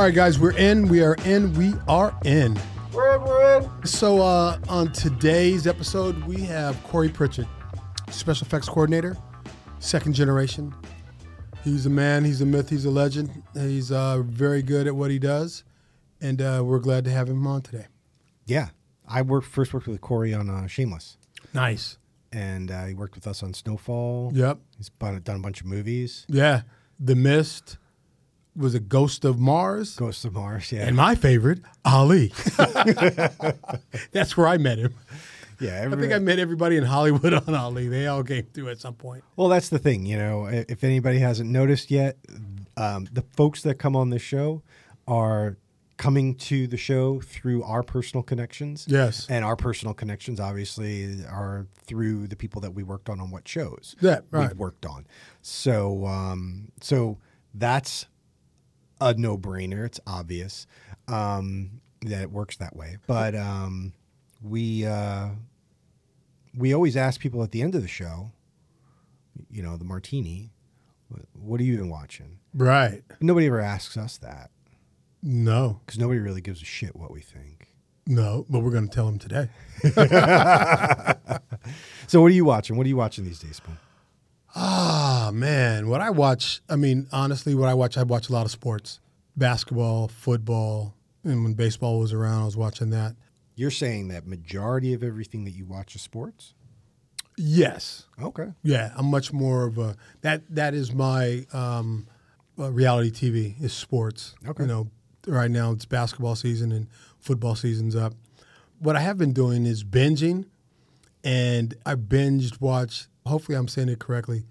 All 0.00 0.06
right, 0.06 0.14
guys, 0.14 0.38
we're 0.38 0.56
in. 0.56 0.88
We 0.88 1.02
are 1.02 1.14
in. 1.26 1.52
We 1.52 1.74
are 1.86 2.18
in. 2.24 2.58
We're 2.90 3.16
in, 3.16 3.22
we're 3.22 3.58
in. 3.58 3.86
So, 3.86 4.22
uh, 4.22 4.58
on 4.66 4.90
today's 4.94 5.66
episode, 5.66 6.24
we 6.24 6.40
have 6.40 6.82
Corey 6.84 7.10
Pritchett, 7.10 7.46
special 8.08 8.46
effects 8.46 8.66
coordinator, 8.66 9.14
second 9.78 10.14
generation. 10.14 10.74
He's 11.64 11.84
a 11.84 11.90
man, 11.90 12.24
he's 12.24 12.40
a 12.40 12.46
myth, 12.46 12.70
he's 12.70 12.86
a 12.86 12.90
legend. 12.90 13.42
He's 13.52 13.92
uh, 13.92 14.22
very 14.22 14.62
good 14.62 14.86
at 14.86 14.96
what 14.96 15.10
he 15.10 15.18
does, 15.18 15.64
and 16.18 16.40
uh, 16.40 16.62
we're 16.64 16.78
glad 16.78 17.04
to 17.04 17.10
have 17.10 17.28
him 17.28 17.46
on 17.46 17.60
today. 17.60 17.84
Yeah. 18.46 18.68
I 19.06 19.20
worked 19.20 19.48
first 19.48 19.74
worked 19.74 19.86
with 19.86 20.00
Corey 20.00 20.32
on 20.32 20.48
uh, 20.48 20.66
Shameless, 20.66 21.18
Nice. 21.52 21.98
and 22.32 22.70
uh, 22.70 22.86
he 22.86 22.94
worked 22.94 23.16
with 23.16 23.26
us 23.26 23.42
on 23.42 23.52
Snowfall. 23.52 24.32
Yep. 24.34 24.60
He's 24.78 24.88
done 24.88 25.20
done 25.20 25.36
a 25.36 25.40
bunch 25.40 25.60
of 25.60 25.66
movies. 25.66 26.24
Yeah. 26.26 26.62
The 26.98 27.16
Mist 27.16 27.76
was 28.60 28.74
a 28.74 28.80
Ghost 28.80 29.24
of 29.24 29.38
Mars. 29.38 29.96
Ghost 29.96 30.24
of 30.24 30.34
Mars. 30.34 30.70
Yeah. 30.70 30.86
And 30.86 30.96
my 30.96 31.14
favorite, 31.14 31.60
Ali. 31.84 32.32
That's 34.12 34.36
where 34.36 34.46
I 34.46 34.58
met 34.58 34.78
him. 34.78 34.94
yeah. 35.60 35.88
I 35.90 35.96
think 35.96 36.12
I 36.12 36.18
met 36.18 36.38
everybody 36.38 36.76
in 36.76 36.84
Hollywood 36.84 37.34
on 37.48 37.54
Ali. 37.54 37.88
They 37.88 38.06
all 38.06 38.22
came 38.24 38.44
through 38.52 38.68
at 38.70 38.78
some 38.78 38.94
point. 38.94 39.24
Well, 39.36 39.48
that's 39.48 39.68
the 39.68 39.78
thing, 39.78 40.06
you 40.06 40.16
know. 40.16 40.46
If 40.46 40.84
anybody 40.84 41.18
hasn't 41.18 41.50
noticed 41.50 41.90
yet, 41.90 42.16
um, 42.76 43.08
the 43.12 43.22
folks 43.36 43.62
that 43.62 43.74
come 43.76 43.96
on 43.96 44.10
this 44.10 44.22
show 44.22 44.62
are 45.08 45.56
coming 45.96 46.34
to 46.34 46.66
the 46.66 46.78
show 46.78 47.20
through 47.20 47.62
our 47.62 47.82
personal 47.82 48.22
connections. 48.22 48.86
Yes. 48.88 49.26
And 49.28 49.44
our 49.44 49.54
personal 49.56 49.92
connections, 49.92 50.40
obviously, 50.40 51.24
are 51.26 51.66
through 51.86 52.26
the 52.28 52.36
people 52.36 52.62
that 52.62 52.70
we 52.72 52.82
worked 52.82 53.10
on 53.10 53.20
on 53.20 53.30
what 53.30 53.46
shows 53.46 53.96
Yeah, 54.00 54.20
right. 54.30 54.48
we've 54.48 54.56
worked 54.58 54.86
on. 54.86 55.06
So, 55.42 56.06
um, 56.06 56.72
so 56.80 57.18
that's 57.52 58.06
a 59.00 59.14
no-brainer. 59.14 59.84
It's 59.86 60.00
obvious 60.06 60.66
um, 61.08 61.80
that 62.02 62.22
it 62.22 62.30
works 62.30 62.56
that 62.58 62.76
way. 62.76 62.96
But 63.06 63.34
um, 63.34 63.92
we 64.42 64.86
uh, 64.86 65.28
we 66.56 66.72
always 66.74 66.96
ask 66.96 67.20
people 67.20 67.42
at 67.42 67.50
the 67.52 67.62
end 67.62 67.74
of 67.74 67.82
the 67.82 67.88
show, 67.88 68.32
you 69.50 69.62
know, 69.62 69.76
the 69.76 69.84
martini, 69.84 70.52
"What- 71.34 71.60
are 71.60 71.64
you 71.64 71.76
been 71.76 71.88
watching? 71.90 72.38
Right. 72.54 73.02
Nobody 73.20 73.46
ever 73.46 73.60
asks 73.60 73.96
us 73.96 74.18
that 74.18 74.50
No, 75.22 75.80
because 75.86 75.98
nobody 75.98 76.18
really 76.20 76.40
gives 76.40 76.60
a 76.62 76.64
shit 76.64 76.96
what 76.96 77.10
we 77.12 77.20
think. 77.20 77.68
no, 78.06 78.44
but 78.50 78.60
we're 78.60 78.72
going 78.72 78.88
to 78.88 78.94
tell 78.94 79.06
him 79.08 79.18
today. 79.18 79.48
So, 82.08 82.20
what 82.20 82.26
are 82.32 82.34
you 82.34 82.44
watching? 82.44 82.76
What 82.76 82.86
are 82.86 82.88
you 82.88 82.96
watching 82.96 83.24
these 83.24 83.38
days, 83.38 83.56
Spoon? 83.58 83.78
Ah, 84.54 85.30
man. 85.32 85.88
What 85.88 86.00
I 86.00 86.10
watch, 86.10 86.60
I 86.68 86.76
mean, 86.76 87.06
honestly, 87.12 87.54
what 87.54 87.68
I 87.68 87.74
watch, 87.74 87.96
I 87.96 88.02
watch 88.02 88.28
a 88.28 88.32
lot 88.32 88.44
of 88.44 88.50
sports 88.50 89.00
basketball, 89.36 90.08
football. 90.08 90.94
And 91.24 91.44
when 91.44 91.54
baseball 91.54 91.98
was 91.98 92.12
around, 92.12 92.42
I 92.42 92.44
was 92.46 92.56
watching 92.56 92.90
that. 92.90 93.14
You're 93.54 93.70
saying 93.70 94.08
that 94.08 94.26
majority 94.26 94.94
of 94.94 95.02
everything 95.02 95.44
that 95.44 95.50
you 95.52 95.66
watch 95.66 95.94
is 95.94 96.02
sports? 96.02 96.54
Yes. 97.36 98.06
Okay. 98.20 98.52
Yeah. 98.62 98.92
I'm 98.96 99.06
much 99.06 99.32
more 99.32 99.66
of 99.66 99.78
a, 99.78 99.96
that, 100.22 100.42
that 100.50 100.74
is 100.74 100.92
my 100.92 101.46
um, 101.52 102.06
uh, 102.58 102.70
reality 102.70 103.10
TV 103.10 103.62
is 103.62 103.72
sports. 103.72 104.34
Okay. 104.46 104.64
You 104.64 104.68
know, 104.68 104.90
right 105.26 105.50
now 105.50 105.72
it's 105.72 105.84
basketball 105.84 106.34
season 106.34 106.72
and 106.72 106.88
football 107.18 107.54
season's 107.54 107.96
up. 107.96 108.14
What 108.78 108.96
I 108.96 109.00
have 109.00 109.18
been 109.18 109.32
doing 109.32 109.66
is 109.66 109.84
binging, 109.84 110.46
and 111.22 111.74
I 111.84 111.94
binged 111.96 112.60
watched, 112.60 113.08
hopefully 113.30 113.56
I'm 113.56 113.68
saying 113.68 113.88
it 113.88 113.98
correctly, 113.98 114.44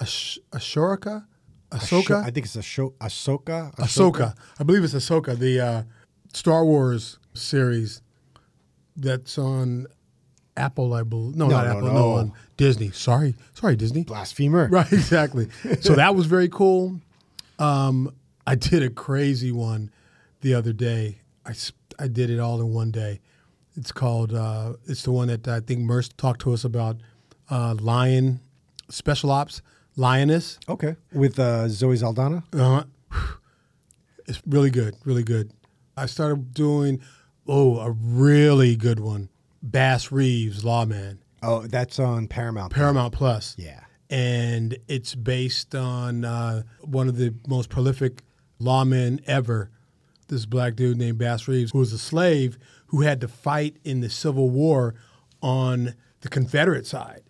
Ash- 0.00 0.38
Ashoraka? 0.52 1.26
Ahsoka? 1.70 2.22
I 2.22 2.30
think 2.30 2.46
it's 2.46 2.56
a 2.56 2.62
show. 2.62 2.90
Ahsoka. 3.00 3.74
Ahsoka. 3.76 4.34
I 4.58 4.64
believe 4.64 4.84
it's 4.84 4.94
Ahsoka, 4.94 5.38
the 5.38 5.60
uh, 5.60 5.82
Star 6.34 6.64
Wars 6.64 7.18
series 7.34 8.02
that's 8.96 9.38
on 9.38 9.86
Apple, 10.56 10.92
I 10.92 11.02
believe. 11.02 11.34
No, 11.36 11.46
No, 11.48 11.56
not 11.56 11.64
no, 11.64 11.70
Apple. 11.70 11.82
No. 11.88 11.92
no. 11.94 12.10
on 12.12 12.32
Disney. 12.58 12.90
Sorry. 12.90 13.34
Sorry, 13.54 13.74
Disney. 13.76 14.04
Blasphemer. 14.04 14.68
Right, 14.70 14.92
exactly. 14.92 15.48
so 15.80 15.94
that 15.94 16.14
was 16.14 16.26
very 16.26 16.48
cool. 16.48 17.00
Um, 17.58 18.12
I 18.46 18.54
did 18.54 18.82
a 18.82 18.90
crazy 18.90 19.50
one 19.52 19.90
the 20.42 20.52
other 20.54 20.72
day. 20.74 21.20
I, 21.46 21.54
I 21.98 22.06
did 22.08 22.28
it 22.28 22.38
all 22.38 22.60
in 22.60 22.72
one 22.74 22.90
day. 22.90 23.20
It's 23.76 23.92
called, 23.92 24.34
uh, 24.34 24.74
it's 24.86 25.04
the 25.04 25.12
one 25.12 25.28
that 25.28 25.48
I 25.48 25.60
think 25.60 25.80
Merce 25.80 26.10
talked 26.10 26.42
to 26.42 26.52
us 26.52 26.64
about, 26.64 26.98
uh, 27.50 27.74
Lion 27.78 28.40
Special 28.88 29.30
Ops, 29.30 29.62
Lioness. 29.96 30.58
Okay. 30.68 30.96
With 31.12 31.38
uh, 31.38 31.68
Zoe 31.68 31.96
Saldana. 31.96 32.44
Uh, 32.52 32.84
it's 34.26 34.42
really 34.46 34.70
good, 34.70 34.96
really 35.04 35.24
good. 35.24 35.52
I 35.96 36.06
started 36.06 36.54
doing, 36.54 37.00
oh, 37.46 37.78
a 37.80 37.90
really 37.90 38.76
good 38.76 39.00
one. 39.00 39.28
Bass 39.62 40.10
Reeves, 40.10 40.64
Lawman, 40.64 41.22
Oh, 41.42 41.62
that's 41.62 41.98
on 41.98 42.28
Paramount. 42.28 42.72
Paramount 42.72 43.12
Plus. 43.12 43.56
Yeah. 43.58 43.80
And 44.08 44.78
it's 44.88 45.14
based 45.14 45.74
on 45.74 46.24
uh, 46.24 46.62
one 46.82 47.08
of 47.08 47.16
the 47.16 47.34
most 47.48 47.68
prolific 47.68 48.22
lawmen 48.60 49.20
ever, 49.26 49.70
this 50.28 50.46
black 50.46 50.76
dude 50.76 50.98
named 50.98 51.18
Bass 51.18 51.48
Reeves, 51.48 51.72
who 51.72 51.78
was 51.78 51.92
a 51.92 51.98
slave 51.98 52.58
who 52.88 53.00
had 53.00 53.20
to 53.22 53.28
fight 53.28 53.76
in 53.84 54.00
the 54.00 54.10
Civil 54.10 54.50
War 54.50 54.94
on 55.40 55.94
the 56.20 56.28
Confederate 56.28 56.86
side. 56.86 57.22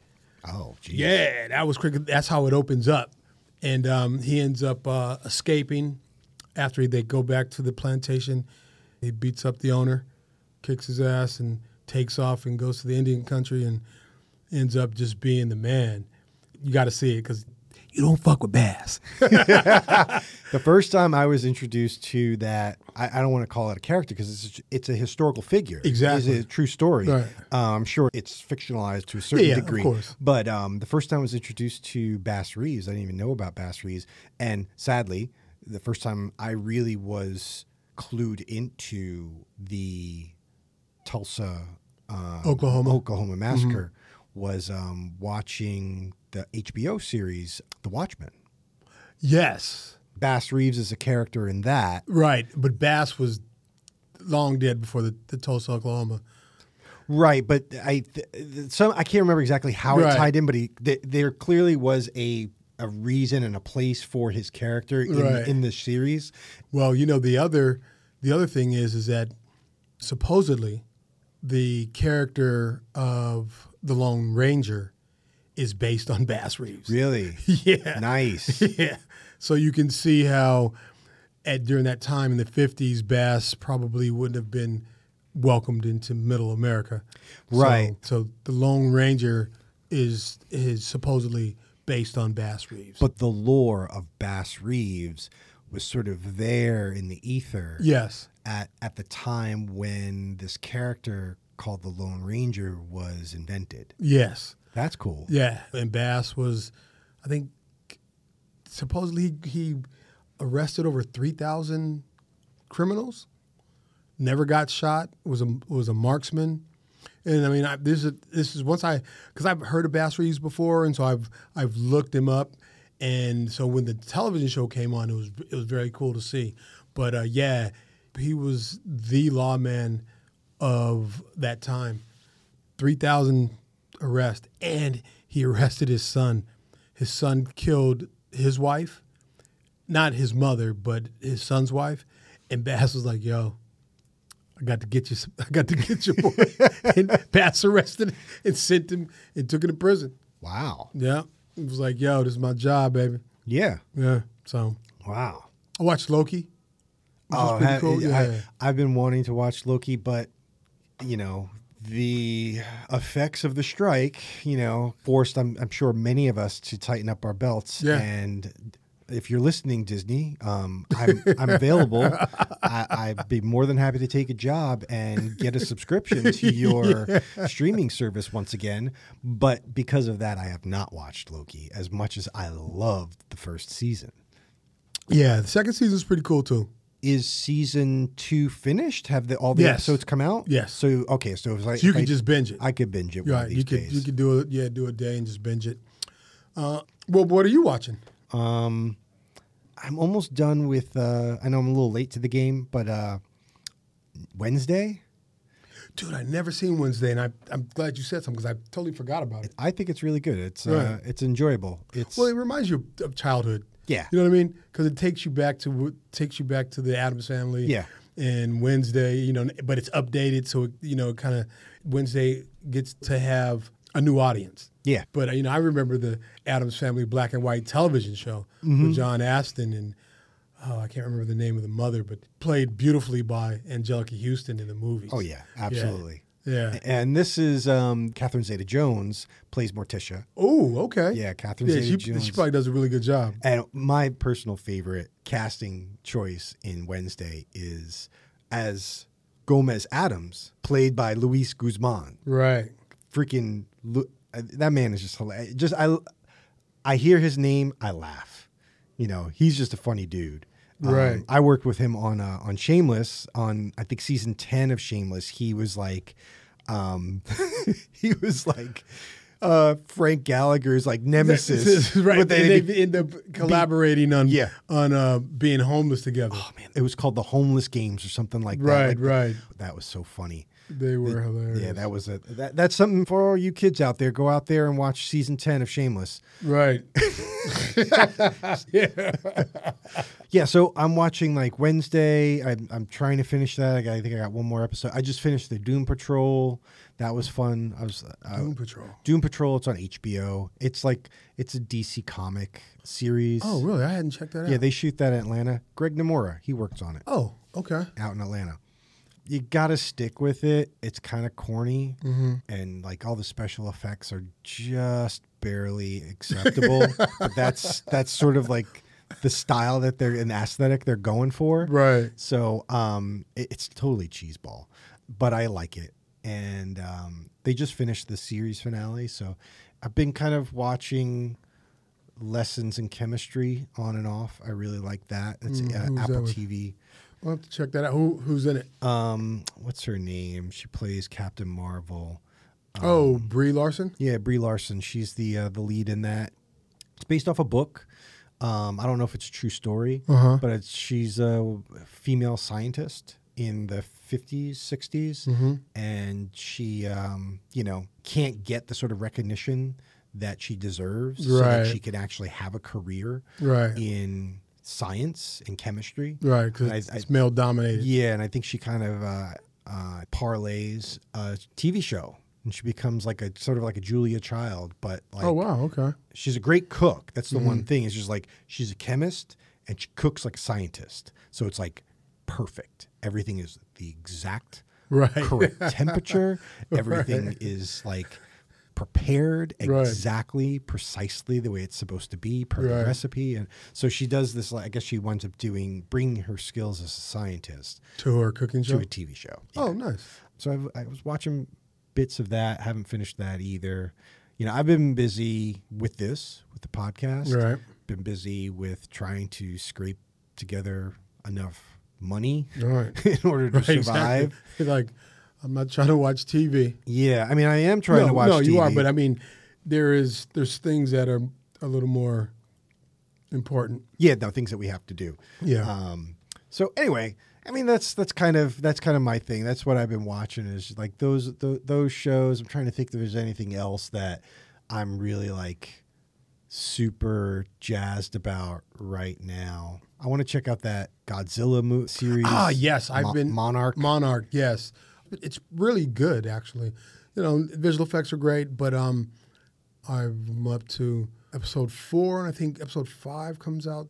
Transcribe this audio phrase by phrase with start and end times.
[0.47, 0.97] Oh, geez.
[0.97, 1.95] Yeah, that was quick.
[1.95, 3.13] That's how it opens up,
[3.63, 6.01] and um, he ends up uh, escaping
[6.57, 8.45] after they go back to the plantation.
[9.01, 10.05] He beats up the owner,
[10.63, 13.81] kicks his ass, and takes off and goes to the Indian country and
[14.51, 16.05] ends up just being the man.
[16.63, 17.45] You got to see it because
[17.93, 19.01] you don't fuck with Bass.
[20.53, 23.79] The first time I was introduced to that, I, I don't want to call it
[23.79, 25.81] a character because it's it's a historical figure.
[25.83, 26.31] Exactly.
[26.33, 27.07] It's a true story.
[27.07, 27.25] Right.
[27.51, 29.83] Uh, I'm sure it's fictionalized to a certain Yeah, of degree.
[29.83, 30.15] course.
[30.21, 33.31] But um, the first time I was introduced to Bass Reeves, I didn't even know
[33.31, 34.07] about Bass Reeves.
[34.39, 35.31] And sadly,
[35.67, 37.65] the first time I really was
[37.97, 40.33] clued into the
[41.07, 41.63] Tulsa,
[42.11, 42.95] um, Oklahoma.
[42.95, 43.91] Oklahoma massacre
[44.35, 48.31] was um, watching the HBO series The Watchmen.
[49.21, 52.05] yes, Bass Reeves is a character in that.
[52.07, 52.47] right.
[52.57, 53.41] But Bass was
[54.21, 56.21] long dead before the, the Tulsa, Oklahoma.
[57.09, 60.13] Right, but I th- th- some I can't remember exactly how Right.
[60.15, 64.03] it tied in, but he th- there clearly was a a reason and a place
[64.03, 65.47] for his character in, Right.
[65.47, 66.33] in the series.
[66.73, 67.81] Well, you know the other
[68.23, 69.33] the other thing is is that
[69.99, 70.85] supposedly
[71.43, 74.92] the character of the Lone Ranger
[75.57, 76.89] is based on Bass Reeves.
[76.89, 77.99] Really Yeah.
[78.01, 78.61] nice.
[78.79, 78.97] Yeah.
[79.39, 80.73] So you can see how
[81.45, 84.87] at during that time in the 50s Bass probably wouldn't have been
[85.35, 87.03] welcomed into middle America.
[87.51, 87.97] So- Right.
[88.03, 89.51] So, the Lone Ranger
[89.91, 92.99] is is supposedly based on Bass Reeves.
[93.01, 95.29] but the lore of Bass Reeves
[95.71, 98.29] was sort of there in the ether yes.
[98.47, 103.95] at at the time when this character called the Lone Ranger was invented.
[103.99, 104.55] Yes.
[104.75, 105.27] That's cool.
[105.29, 106.73] Yeah, and Bass was,
[107.25, 107.51] I think,
[108.69, 109.77] supposedly he,
[110.43, 112.03] arrested over three thousand
[112.69, 113.27] criminals.
[114.19, 115.09] Never got shot.
[115.25, 116.65] Was a was a marksman,
[117.25, 119.01] and I mean I, this is this is once I
[119.33, 122.53] because I've heard of Bass Reeves before, and so I've I've looked him up,
[123.01, 126.21] and so when the television show came on, it was it was very cool to
[126.21, 126.55] see.
[126.95, 127.71] But uh, yeah,
[128.19, 130.03] he was the lawman
[130.61, 132.03] of that time.
[132.79, 133.57] Three thousand
[134.03, 136.45] arrests, and he arrested his son.
[136.93, 139.03] His son killed his wife,
[139.89, 142.05] not his mother, but his son's wife.
[142.51, 143.57] And Bass was like, "Yo,
[144.61, 145.17] I got to get you.
[145.39, 146.33] I got to get your boy."
[146.97, 148.15] and Bass arrested
[148.45, 150.17] and sent him and took him to prison.
[150.41, 150.91] Wow.
[150.93, 151.23] Yeah,
[151.57, 153.79] it was like, "Yo, this is my job, baby." Yeah.
[153.95, 154.21] Yeah.
[154.45, 154.77] So
[155.07, 155.45] Wow.
[155.81, 156.49] I watched Loki.
[157.33, 158.03] Oh, was pretty cool.
[158.03, 158.41] Yeah.
[158.61, 160.29] I, I've been wanting to watch Loki, but
[161.05, 161.49] you know
[161.83, 162.61] the
[162.93, 165.37] effects of the strike, you know, forced.
[165.37, 167.83] I'm, I'm sure many of us to tighten up our belts.
[167.83, 168.01] Yeah.
[168.01, 168.77] And
[169.09, 172.05] if you're listening, Disney, um, I'm I'm available.
[172.63, 176.51] I, I'd be more than happy to take a job and get a subscription to
[176.53, 177.07] your
[177.47, 178.93] streaming service once again.
[179.23, 183.37] But because of that, I have not watched Loki as much as I loved the
[183.37, 184.13] first season.
[185.09, 186.69] yeah, the second season is pretty cool too.
[187.03, 189.09] Is season two finished?
[189.09, 189.75] Have the, all the Yes.
[189.75, 190.45] episodes come out?
[190.49, 190.73] Yes.
[190.73, 192.59] So okay, so like So you could I, just binge it.
[192.61, 193.51] I could binge it right.
[193.51, 193.93] You could days.
[193.93, 194.49] you could do it.
[194.51, 195.79] Yeah, do a day and just binge it.
[196.57, 197.97] Uh, well, what are you watching?
[198.33, 198.97] Um,
[199.83, 200.97] I'm almost done with.
[200.97, 203.19] Uh, I know I'm a little late to the game, but uh,
[204.37, 205.03] Wednesday.
[205.95, 208.95] Dude, I never seen Wednesday, and I, I'm glad you said something because I totally
[208.95, 209.53] forgot about it.
[209.59, 210.39] I think it's really good.
[210.39, 211.01] It's uh, Right.
[211.05, 211.81] it's enjoyable.
[211.93, 213.65] It's Well, it reminds you of childhood.
[213.93, 214.55] Yeah, You know what I mean?
[214.73, 217.67] Because it takes you back to takes you back to the Addams family.
[217.67, 217.85] Yeah.
[218.17, 221.47] And Wednesday, you know, but it's updated, so it, you know, kind of
[221.85, 224.71] Wednesday gets to have a new audience.
[224.85, 225.05] yeah.
[225.13, 228.87] But you know, I remember the Addams Family black and white television show Mm-hmm.
[228.89, 229.95] with John Astin and
[230.67, 234.61] oh, I can't remember the name of the mother, but played beautifully by Anjelica Huston
[234.61, 235.11] in the movies.
[235.13, 236.22] Oh yeah, absolutely.
[236.45, 236.79] Yeah.
[236.85, 240.25] And this is um, Catherine Zeta-Jones plays Morticia.
[240.37, 241.13] Oh, okay.
[241.13, 242.25] Yeah, Catherine Yeah, Zeta-Jones.
[242.25, 243.35] she probably does a really good job.
[243.45, 248.09] And my personal favorite casting choice in Wednesday is
[248.51, 249.07] as
[249.47, 252.19] Gomez Addams, played by Luis Guzman.
[252.25, 252.71] Right.
[253.13, 253.65] Freaking
[253.97, 254.03] uh,
[254.35, 255.55] that man is just hilarious.
[255.55, 255.97] Just I,
[256.85, 258.49] I hear his name, I laugh.
[258.97, 260.47] You know, he's just a funny dude.
[260.83, 261.23] Um, Right.
[261.29, 265.29] I worked with him on uh, on Shameless on I think season ten of Shameless.
[265.29, 266.15] He was like,
[266.69, 267.23] um,
[267.93, 268.85] he was like.
[269.41, 272.19] Uh, Frank Gallagher's like nemesis, right.
[272.19, 274.51] But they- they end up collaborating on Yeah.
[274.69, 276.37] on uh, being homeless together.
[276.39, 278.65] Oh man, it was called the Homeless Games or something like that.
[278.65, 279.37] right, Like, right.
[279.59, 280.47] That was so funny.
[280.79, 281.61] They were hilarious.
[281.61, 284.11] Yeah, that was a that, that's something for all you kids out there.
[284.11, 286.21] Go out there and watch season ten of Shameless.
[286.43, 286.83] right.
[288.73, 289.13] yeah.
[290.31, 292.43] Yeah, so I'm watching like Wednesday.
[292.43, 293.77] I'm, I'm trying to finish that.
[293.77, 294.93] I, got, I think I got one more episode.
[294.95, 296.59] I just finished the Doom Patrol.
[296.97, 297.75] That was fun.
[297.79, 298.87] I was uh, Doom Patrol.
[299.05, 299.57] Doom Patrol.
[299.57, 300.49] It's on HBO.
[300.59, 303.43] It's like it's a DC comic series.
[303.45, 303.85] Oh, really?
[303.85, 304.49] I hadn't checked that out.
[304.51, 304.57] yeah.
[304.57, 305.61] They shoot that in Atlanta.
[305.75, 307.03] Greg Namora, he works on it.
[307.07, 307.83] oh, okay.
[307.99, 308.57] out in Atlanta.
[309.29, 310.73] You got to stick with it.
[310.83, 312.35] It's kind of corny, Mm-hmm.
[312.49, 316.87] and like all the special effects are just barely acceptable.
[317.21, 318.83] but that's that's sort of like
[319.23, 321.67] the style that they're an aesthetic they're going for.
[321.69, 322.11] Right.
[322.17, 324.67] So um, it- it's totally cheeseball,
[325.19, 325.93] but I like it.
[326.25, 329.37] And um, they just finished the series finale, so
[329.83, 331.37] I've been kind of watching
[332.21, 334.41] lessons in chemistry on and off.
[334.45, 335.39] I really like that.
[335.43, 336.35] It's Mm, uh, that Apple with?
[336.37, 336.75] TV.
[337.25, 337.93] I'll have to check that out.
[337.93, 338.67] Who who's in it?
[338.85, 340.51] Um, what's her name?
[340.51, 342.21] She plays Captain Marvel.
[342.83, 343.95] oh, Brie Larson.
[343.99, 344.81] Yeah, Brie Larson.
[344.81, 346.33] She's the uh, the lead in that.
[346.97, 347.87] It's based off a book.
[348.41, 350.39] Um, I don't know if it's a true story, Uh-huh.
[350.41, 355.55] but it's she's a female scientist in the 50s, 60s, Mm-hmm.
[355.77, 359.77] and she, um, you know, can't get the sort of recognition
[360.15, 363.73] that she deserves, so that she can actually have a career Right.
[363.79, 366.17] in science and chemistry.
[366.23, 366.47] Right.
[366.47, 367.83] Because it's, it's male dominated.
[367.85, 369.35] Yeah, and I think she kind of uh,
[369.67, 374.21] uh, parlays a TV show, and she becomes like a sort of like a Julia
[374.21, 375.61] Child, but like oh wow.
[375.65, 375.93] Okay.
[376.15, 377.11] she's a great cook.
[377.15, 377.47] That's the Mm-hmm.
[377.47, 377.85] one thing.
[377.85, 379.37] It's just like she's a chemist
[379.69, 381.83] and she cooks like a scientist, so it's like
[382.27, 382.89] perfect.
[383.03, 385.11] Everything is the exact Right.
[385.11, 386.39] correct temperature.
[386.71, 388.07] Everything is like
[388.87, 389.81] prepared Right.
[389.87, 393.35] exactly, precisely the way it's supposed to be per the recipe.
[393.35, 394.53] And so she does this.
[394.53, 398.33] Like I guess she winds up doing bringing her skills as a scientist to her
[398.33, 399.43] cooking show to a TV show.
[399.57, 400.05] Oh, nice.
[400.39, 401.47] So I've, I was watching
[401.95, 402.61] bits of that.
[402.61, 403.93] Haven't finished that either.
[404.39, 407.35] You know, I've been busy with this, with the podcast.
[407.35, 407.59] Right.
[407.87, 409.99] Been busy with trying to scrape
[410.37, 410.95] together
[411.27, 413.07] enough money right.
[413.07, 414.33] in order to Right, survive.
[414.59, 414.67] Exactly.
[414.67, 414.89] Like,
[415.43, 416.77] I'm not trying to watch TV.
[416.87, 418.29] Yeah, I mean, I am trying no, to watch.
[418.29, 418.33] TV.
[418.33, 418.71] No, you are.
[418.71, 419.21] But I mean,
[419.67, 421.21] there is there's things that are
[421.61, 422.31] a little more
[423.31, 423.83] important.
[423.99, 425.17] yeah, no things that we have to do.
[425.41, 425.63] Yeah.
[425.71, 426.17] Um,
[426.51, 429.43] So anyway, I mean that's that's kind of that's kind of my thing.
[429.45, 432.41] That's what I've been watching is like those those, those shows.
[432.41, 434.23] I'm trying to think if there's anything else that
[434.71, 435.83] I'm really like
[436.49, 439.81] super jazzed about right now.
[439.99, 442.25] I want to check out that Godzilla mo- series.
[442.29, 443.77] Ah, yes, I've Mo- been Monarch.
[443.79, 444.73] Monarch, yes,
[445.23, 446.73] it's really good actually.
[447.15, 449.11] You know, visual effects are great, but um,
[449.89, 453.89] I'm up to episode four, and I think episode five comes out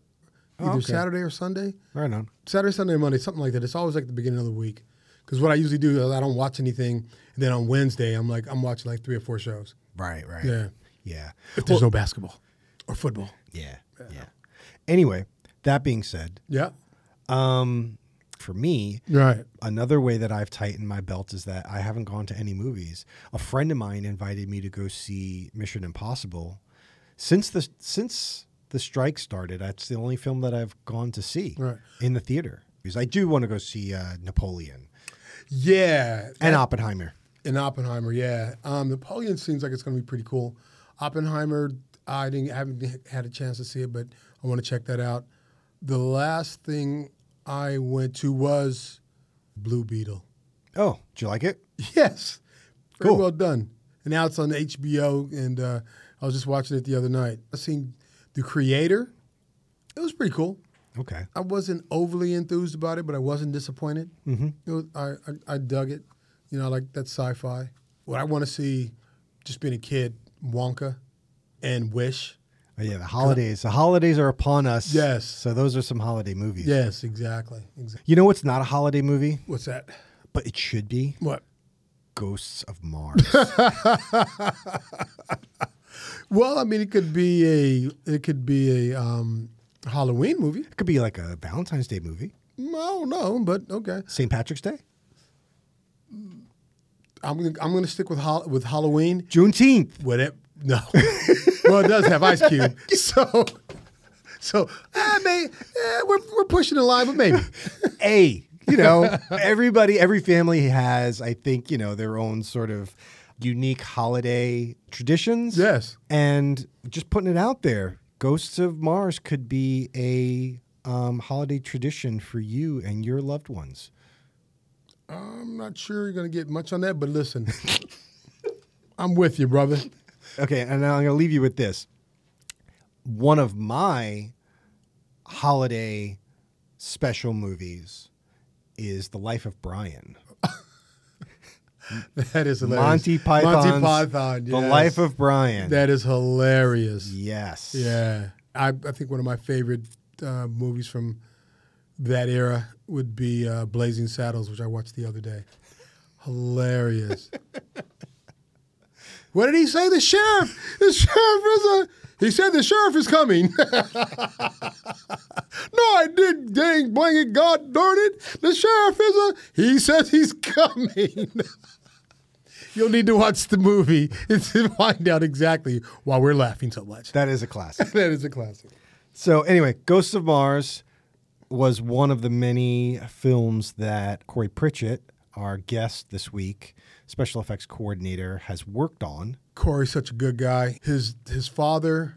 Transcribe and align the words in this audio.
Oh, 0.58 0.66
either 0.66 0.76
okay. 0.78 0.92
Saturday 0.92 1.18
or 1.18 1.30
Sunday. 1.30 1.74
right 1.94 2.12
on. 2.12 2.28
Saturday, 2.46 2.72
Sunday, 2.72 2.96
Monday, 2.96 3.18
something 3.18 3.40
like 3.40 3.52
that. 3.52 3.64
It's 3.64 3.74
always 3.74 3.94
like 3.94 4.06
the 4.06 4.12
beginning 4.12 4.38
of 4.38 4.44
the 4.44 4.52
week. 4.52 4.82
Because 5.24 5.40
what 5.40 5.50
I 5.50 5.54
usually 5.54 5.78
do 5.78 5.98
is 6.04 6.10
I 6.12 6.20
don't 6.20 6.34
watch 6.36 6.60
anything, 6.60 6.96
and 6.96 7.42
then 7.42 7.52
on 7.52 7.66
Wednesday 7.68 8.14
I'm 8.14 8.28
like 8.28 8.46
I'm 8.50 8.60
watching 8.62 8.90
like 8.90 9.02
three 9.02 9.16
or 9.16 9.20
four 9.20 9.38
shows. 9.38 9.74
Right, 9.96 10.26
right. 10.28 10.44
Yeah, 10.44 10.68
Yeah. 11.04 11.30
if 11.56 11.64
there's 11.64 11.80
no 11.82 11.90
basketball 11.90 12.40
or 12.88 12.94
football. 12.94 13.30
Yeah. 13.52 13.76
Yeah. 14.10 14.24
Anyway, 14.88 15.26
that 15.62 15.82
being 15.84 16.02
said, 16.02 16.40
Yeah, 16.48 16.70
um, 17.28 17.98
for 18.42 18.52
me, 18.52 19.00
right. 19.08 19.44
another 19.62 20.00
way 20.00 20.16
that 20.18 20.30
I've 20.32 20.50
tightened 20.50 20.86
my 20.88 21.00
belt 21.00 21.32
is 21.32 21.44
that 21.46 21.64
I 21.68 21.78
haven't 21.80 22.04
gone 22.04 22.26
to 22.26 22.36
any 22.36 22.52
movies. 22.52 23.04
A 23.32 23.38
friend 23.38 23.70
of 23.70 23.78
mine 23.78 24.04
invited 24.04 24.48
me 24.48 24.60
to 24.60 24.68
go 24.68 24.88
see 24.88 25.50
Mission 25.54 25.84
Impossible. 25.84 26.60
Since 27.16 27.50
the 27.50 27.66
since 27.78 28.46
the 28.70 28.78
strike 28.78 29.18
started, 29.18 29.60
that's 29.60 29.86
the 29.88 29.94
only 29.96 30.16
film 30.16 30.40
that 30.40 30.52
I've 30.54 30.74
gone 30.84 31.12
to 31.12 31.22
see 31.22 31.54
Right. 31.58 31.76
in 32.00 32.12
the 32.14 32.20
theater. 32.20 32.62
Because 32.82 32.96
I 32.96 33.04
do 33.04 33.28
want 33.28 33.42
to 33.42 33.48
go 33.48 33.58
see 33.58 33.94
uh, 33.94 34.16
Napoleon 34.22 34.88
Yeah, 35.48 36.30
and 36.40 36.54
Oppenheimer. 36.56 37.12
in 37.44 37.56
Oppenheimer. 37.56 38.12
Yeah, 38.12 38.54
um, 38.64 38.88
Napoleon 38.88 39.36
seems 39.36 39.62
like 39.62 39.72
it's 39.72 39.82
going 39.82 39.96
to 39.96 40.02
be 40.02 40.06
pretty 40.06 40.24
cool. 40.24 40.56
Oppenheimer, 41.00 41.70
I 42.06 42.30
didn't 42.30 42.50
I 42.50 42.56
haven't 42.56 43.06
had 43.08 43.24
a 43.24 43.28
chance 43.28 43.56
to 43.58 43.64
see 43.64 43.82
it, 43.82 43.92
but 43.92 44.06
I 44.42 44.46
want 44.46 44.62
to 44.62 44.68
check 44.68 44.84
that 44.86 45.00
out. 45.00 45.24
The 45.82 45.98
last 45.98 46.62
thing 46.64 47.10
I 47.46 47.78
went 47.78 48.16
to 48.16 48.32
was 48.32 49.00
Blue 49.56 49.84
Beetle. 49.84 50.24
Oh, 50.76 50.98
did 51.14 51.22
you 51.22 51.28
like 51.28 51.44
it? 51.44 51.60
Yes, 51.94 52.40
very 52.98 53.10
Cool. 53.10 53.18
well 53.18 53.30
done. 53.32 53.70
And 54.04 54.12
now 54.12 54.26
it's 54.26 54.38
on 54.38 54.50
HBO, 54.50 55.30
and 55.32 55.58
uh, 55.60 55.80
I 56.20 56.24
was 56.26 56.34
just 56.34 56.46
watching 56.46 56.76
it 56.76 56.84
the 56.84 56.94
other 56.96 57.08
night. 57.08 57.38
I 57.52 57.56
seen 57.56 57.94
the 58.34 58.42
creator. 58.42 59.12
It 59.96 60.00
was 60.00 60.12
pretty 60.12 60.32
cool. 60.34 60.58
Okay. 60.98 61.26
I 61.34 61.40
wasn't 61.40 61.84
overly 61.90 62.34
enthused 62.34 62.74
about 62.74 62.98
it, 62.98 63.06
but 63.06 63.14
I 63.14 63.18
wasn't 63.18 63.52
disappointed. 63.52 64.10
Mm-hmm. 64.26 64.48
It 64.66 64.70
was, 64.70 64.84
I, 64.94 65.12
I 65.30 65.54
I 65.54 65.58
dug 65.58 65.90
it. 65.90 66.02
You 66.50 66.58
know, 66.58 66.64
I 66.66 66.68
like 66.68 66.92
that 66.92 67.08
sci-fi. 67.08 67.70
What 68.04 68.20
I 68.20 68.24
want 68.24 68.42
to 68.44 68.50
see, 68.50 68.92
just 69.44 69.60
being 69.60 69.74
a 69.74 69.78
kid, 69.78 70.14
Wonka, 70.44 70.96
and 71.62 71.92
Wish. 71.92 72.38
Oh, 72.82 72.90
yeah, 72.90 72.98
the 72.98 73.04
holidays. 73.04 73.62
The 73.62 73.70
holidays 73.70 74.18
are 74.18 74.28
upon 74.28 74.66
us. 74.66 74.92
Yes. 74.92 75.24
So 75.24 75.54
those 75.54 75.76
are 75.76 75.82
some 75.82 75.98
holiday 75.98 76.34
movies. 76.34 76.66
Yes, 76.66 77.04
exactly. 77.04 77.62
exactly. 77.78 78.02
You 78.06 78.16
know 78.16 78.24
what's 78.24 78.44
not 78.44 78.60
a 78.60 78.64
holiday 78.64 79.02
movie, 79.02 79.38
What's 79.46 79.66
that? 79.66 79.88
but 80.32 80.46
it 80.46 80.56
should 80.56 80.88
be? 80.88 81.16
What? 81.20 81.42
Ghosts 82.14 82.62
of 82.64 82.82
Mars. 82.82 83.22
Well, 86.30 86.58
I 86.58 86.64
mean, 86.64 86.80
it 86.80 86.90
could 86.90 87.12
be 87.12 87.44
a 87.44 88.10
it 88.10 88.22
could 88.22 88.46
be 88.46 88.90
a 88.92 88.98
um, 89.00 89.50
Halloween 89.86 90.38
movie. 90.38 90.60
it 90.60 90.76
could 90.78 90.86
be 90.86 90.98
like 90.98 91.18
a 91.18 91.36
Valentine's 91.36 91.86
Day 91.86 92.00
movie. 92.00 92.32
I 92.58 92.62
don't 92.72 93.10
know, 93.10 93.38
but 93.40 93.62
okay. 93.70 94.00
St. 94.06 94.30
Patrick's 94.30 94.62
Day? 94.62 94.78
I'm 97.22 97.36
gonna, 97.36 97.52
I'm 97.60 97.72
going 97.72 97.84
to 97.84 97.90
stick 97.90 98.08
with 98.08 98.18
Hol- 98.18 98.44
with 98.48 98.64
Halloween. 98.64 99.22
Juneteenth. 99.22 100.02
What 100.02 100.20
it? 100.20 100.34
No. 100.62 100.80
well, 101.64 101.84
it 101.84 101.88
does 101.88 102.06
have 102.06 102.22
Ice 102.22 102.46
Cube, 102.48 102.76
so 102.90 103.44
so 104.40 104.68
I 104.94 105.18
may 105.20 105.46
eh, 105.46 106.00
we're 106.06 106.18
we're 106.36 106.44
pushing 106.44 106.76
the 106.76 106.82
line, 106.82 107.06
but 107.06 107.16
maybe. 107.16 107.38
A, 108.02 108.46
you 108.68 108.76
know, 108.76 109.18
everybody, 109.30 109.98
every 109.98 110.20
family 110.20 110.68
has, 110.68 111.20
I 111.20 111.34
think, 111.34 111.70
you 111.70 111.78
know, 111.78 111.94
their 111.94 112.18
own 112.18 112.42
sort 112.42 112.70
of 112.70 112.94
unique 113.40 113.80
holiday 113.80 114.74
traditions. 114.90 115.56
Yes. 115.58 115.96
And 116.10 116.66
just 116.88 117.10
putting 117.10 117.30
it 117.30 117.36
out 117.36 117.62
there, 117.62 118.00
Ghosts 118.18 118.58
of 118.58 118.78
Mars 118.78 119.18
could 119.18 119.48
be 119.48 119.88
a 119.96 120.60
um, 120.88 121.18
holiday 121.18 121.58
tradition 121.58 122.20
for 122.20 122.40
you 122.40 122.80
and 122.84 123.04
your 123.04 123.20
loved 123.20 123.48
ones. 123.48 123.90
I'm 125.08 125.56
not 125.56 125.76
sure 125.76 126.04
you're 126.04 126.12
going 126.12 126.30
to 126.30 126.36
get 126.36 126.48
much 126.48 126.72
on 126.72 126.80
that, 126.82 126.98
but 126.98 127.08
listen, 127.08 127.48
I'm 128.98 129.14
with 129.14 129.38
you, 129.38 129.46
brother. 129.46 129.78
Okay, 130.38 130.60
and 130.60 130.72
I'm 130.72 130.80
going 130.80 131.06
to 131.06 131.12
leave 131.12 131.32
you 131.32 131.40
with 131.40 131.56
this. 131.56 131.86
One 133.04 133.38
of 133.38 133.56
my 133.56 134.32
holiday 135.26 136.18
special 136.78 137.32
movies 137.32 138.08
is 138.76 139.08
The 139.08 139.18
Life 139.18 139.46
of 139.46 139.60
Brian. 139.62 140.16
That 142.14 142.46
is 142.46 142.60
hilarious. 142.60 142.86
Monty 142.86 143.18
Python's 143.18 143.82
Monty 143.82 144.12
Python. 144.12 144.44
The 144.44 144.50
yes. 144.60 144.70
Life 144.70 144.98
of 144.98 145.16
Brian. 145.16 145.70
That 145.70 145.90
is 145.90 146.02
hilarious. 146.02 147.10
yes. 147.10 147.74
Yeah, 147.76 148.30
I, 148.54 148.68
I 148.68 148.92
think 148.92 149.10
one 149.10 149.20
of 149.20 149.26
my 149.26 149.36
favorite 149.36 149.82
uh, 150.22 150.46
movies 150.46 150.86
from 150.86 151.20
that 151.98 152.28
era 152.28 152.68
would 152.86 153.14
be 153.14 153.48
uh, 153.48 153.66
Blazing 153.66 154.06
Saddles, 154.06 154.48
which 154.48 154.60
I 154.60 154.66
watched 154.66 154.94
the 154.96 155.04
other 155.04 155.20
day. 155.20 155.44
Hilarious. 156.24 157.30
what 159.32 159.46
did 159.46 159.54
he 159.54 159.66
say? 159.66 159.88
The 159.88 160.00
sheriff. 160.00 160.76
The 160.78 160.92
sheriff 160.92 161.44
is 161.44 161.64
a. 161.64 161.88
He 162.20 162.30
said 162.30 162.50
the 162.50 162.62
sheriff 162.62 162.94
is 162.94 163.08
coming. 163.08 163.52
no, 163.58 163.72
I 165.96 166.06
did. 166.14 166.54
Dang, 166.54 166.94
blang 166.94 167.16
it, 167.16 167.32
God 167.32 167.72
darn 167.72 167.98
it. 167.98 168.20
The 168.40 168.54
sheriff 168.54 169.00
is 169.00 169.16
a. 169.16 169.34
He 169.60 169.78
says 169.78 170.10
he's 170.10 170.32
coming. 170.42 171.30
You'll 172.74 172.90
need 172.90 173.06
to 173.06 173.16
watch 173.16 173.48
the 173.48 173.58
movie 173.58 174.08
to 174.28 174.68
find 174.70 175.08
out 175.08 175.22
exactly 175.22 175.82
why 176.04 176.18
we're 176.18 176.34
laughing 176.34 176.70
so 176.70 176.84
much. 176.84 177.12
That 177.12 177.28
is 177.28 177.42
a 177.42 177.46
classic. 177.46 177.88
That 177.88 178.10
is 178.10 178.24
a 178.24 178.30
classic. 178.30 178.70
so 179.12 179.42
anyway, 179.42 179.74
Ghosts 179.84 180.14
of 180.14 180.24
Mars 180.24 180.82
was 181.50 181.82
one 181.82 182.10
of 182.10 182.22
the 182.22 182.30
many 182.30 182.98
films 183.08 183.72
that 183.72 184.26
Corey 184.26 184.48
Pritchett, 184.48 185.02
our 185.34 185.58
guest 185.58 186.10
this 186.10 186.32
week, 186.32 186.74
special 187.12 187.42
effects 187.42 187.66
coordinator, 187.66 188.38
has 188.38 188.66
worked 188.66 189.02
on. 189.02 189.36
Corey's 189.54 189.90
such 189.92 190.10
a 190.10 190.14
good 190.14 190.38
guy. 190.38 190.78
His 190.82 191.14
his 191.28 191.46
father 191.46 192.16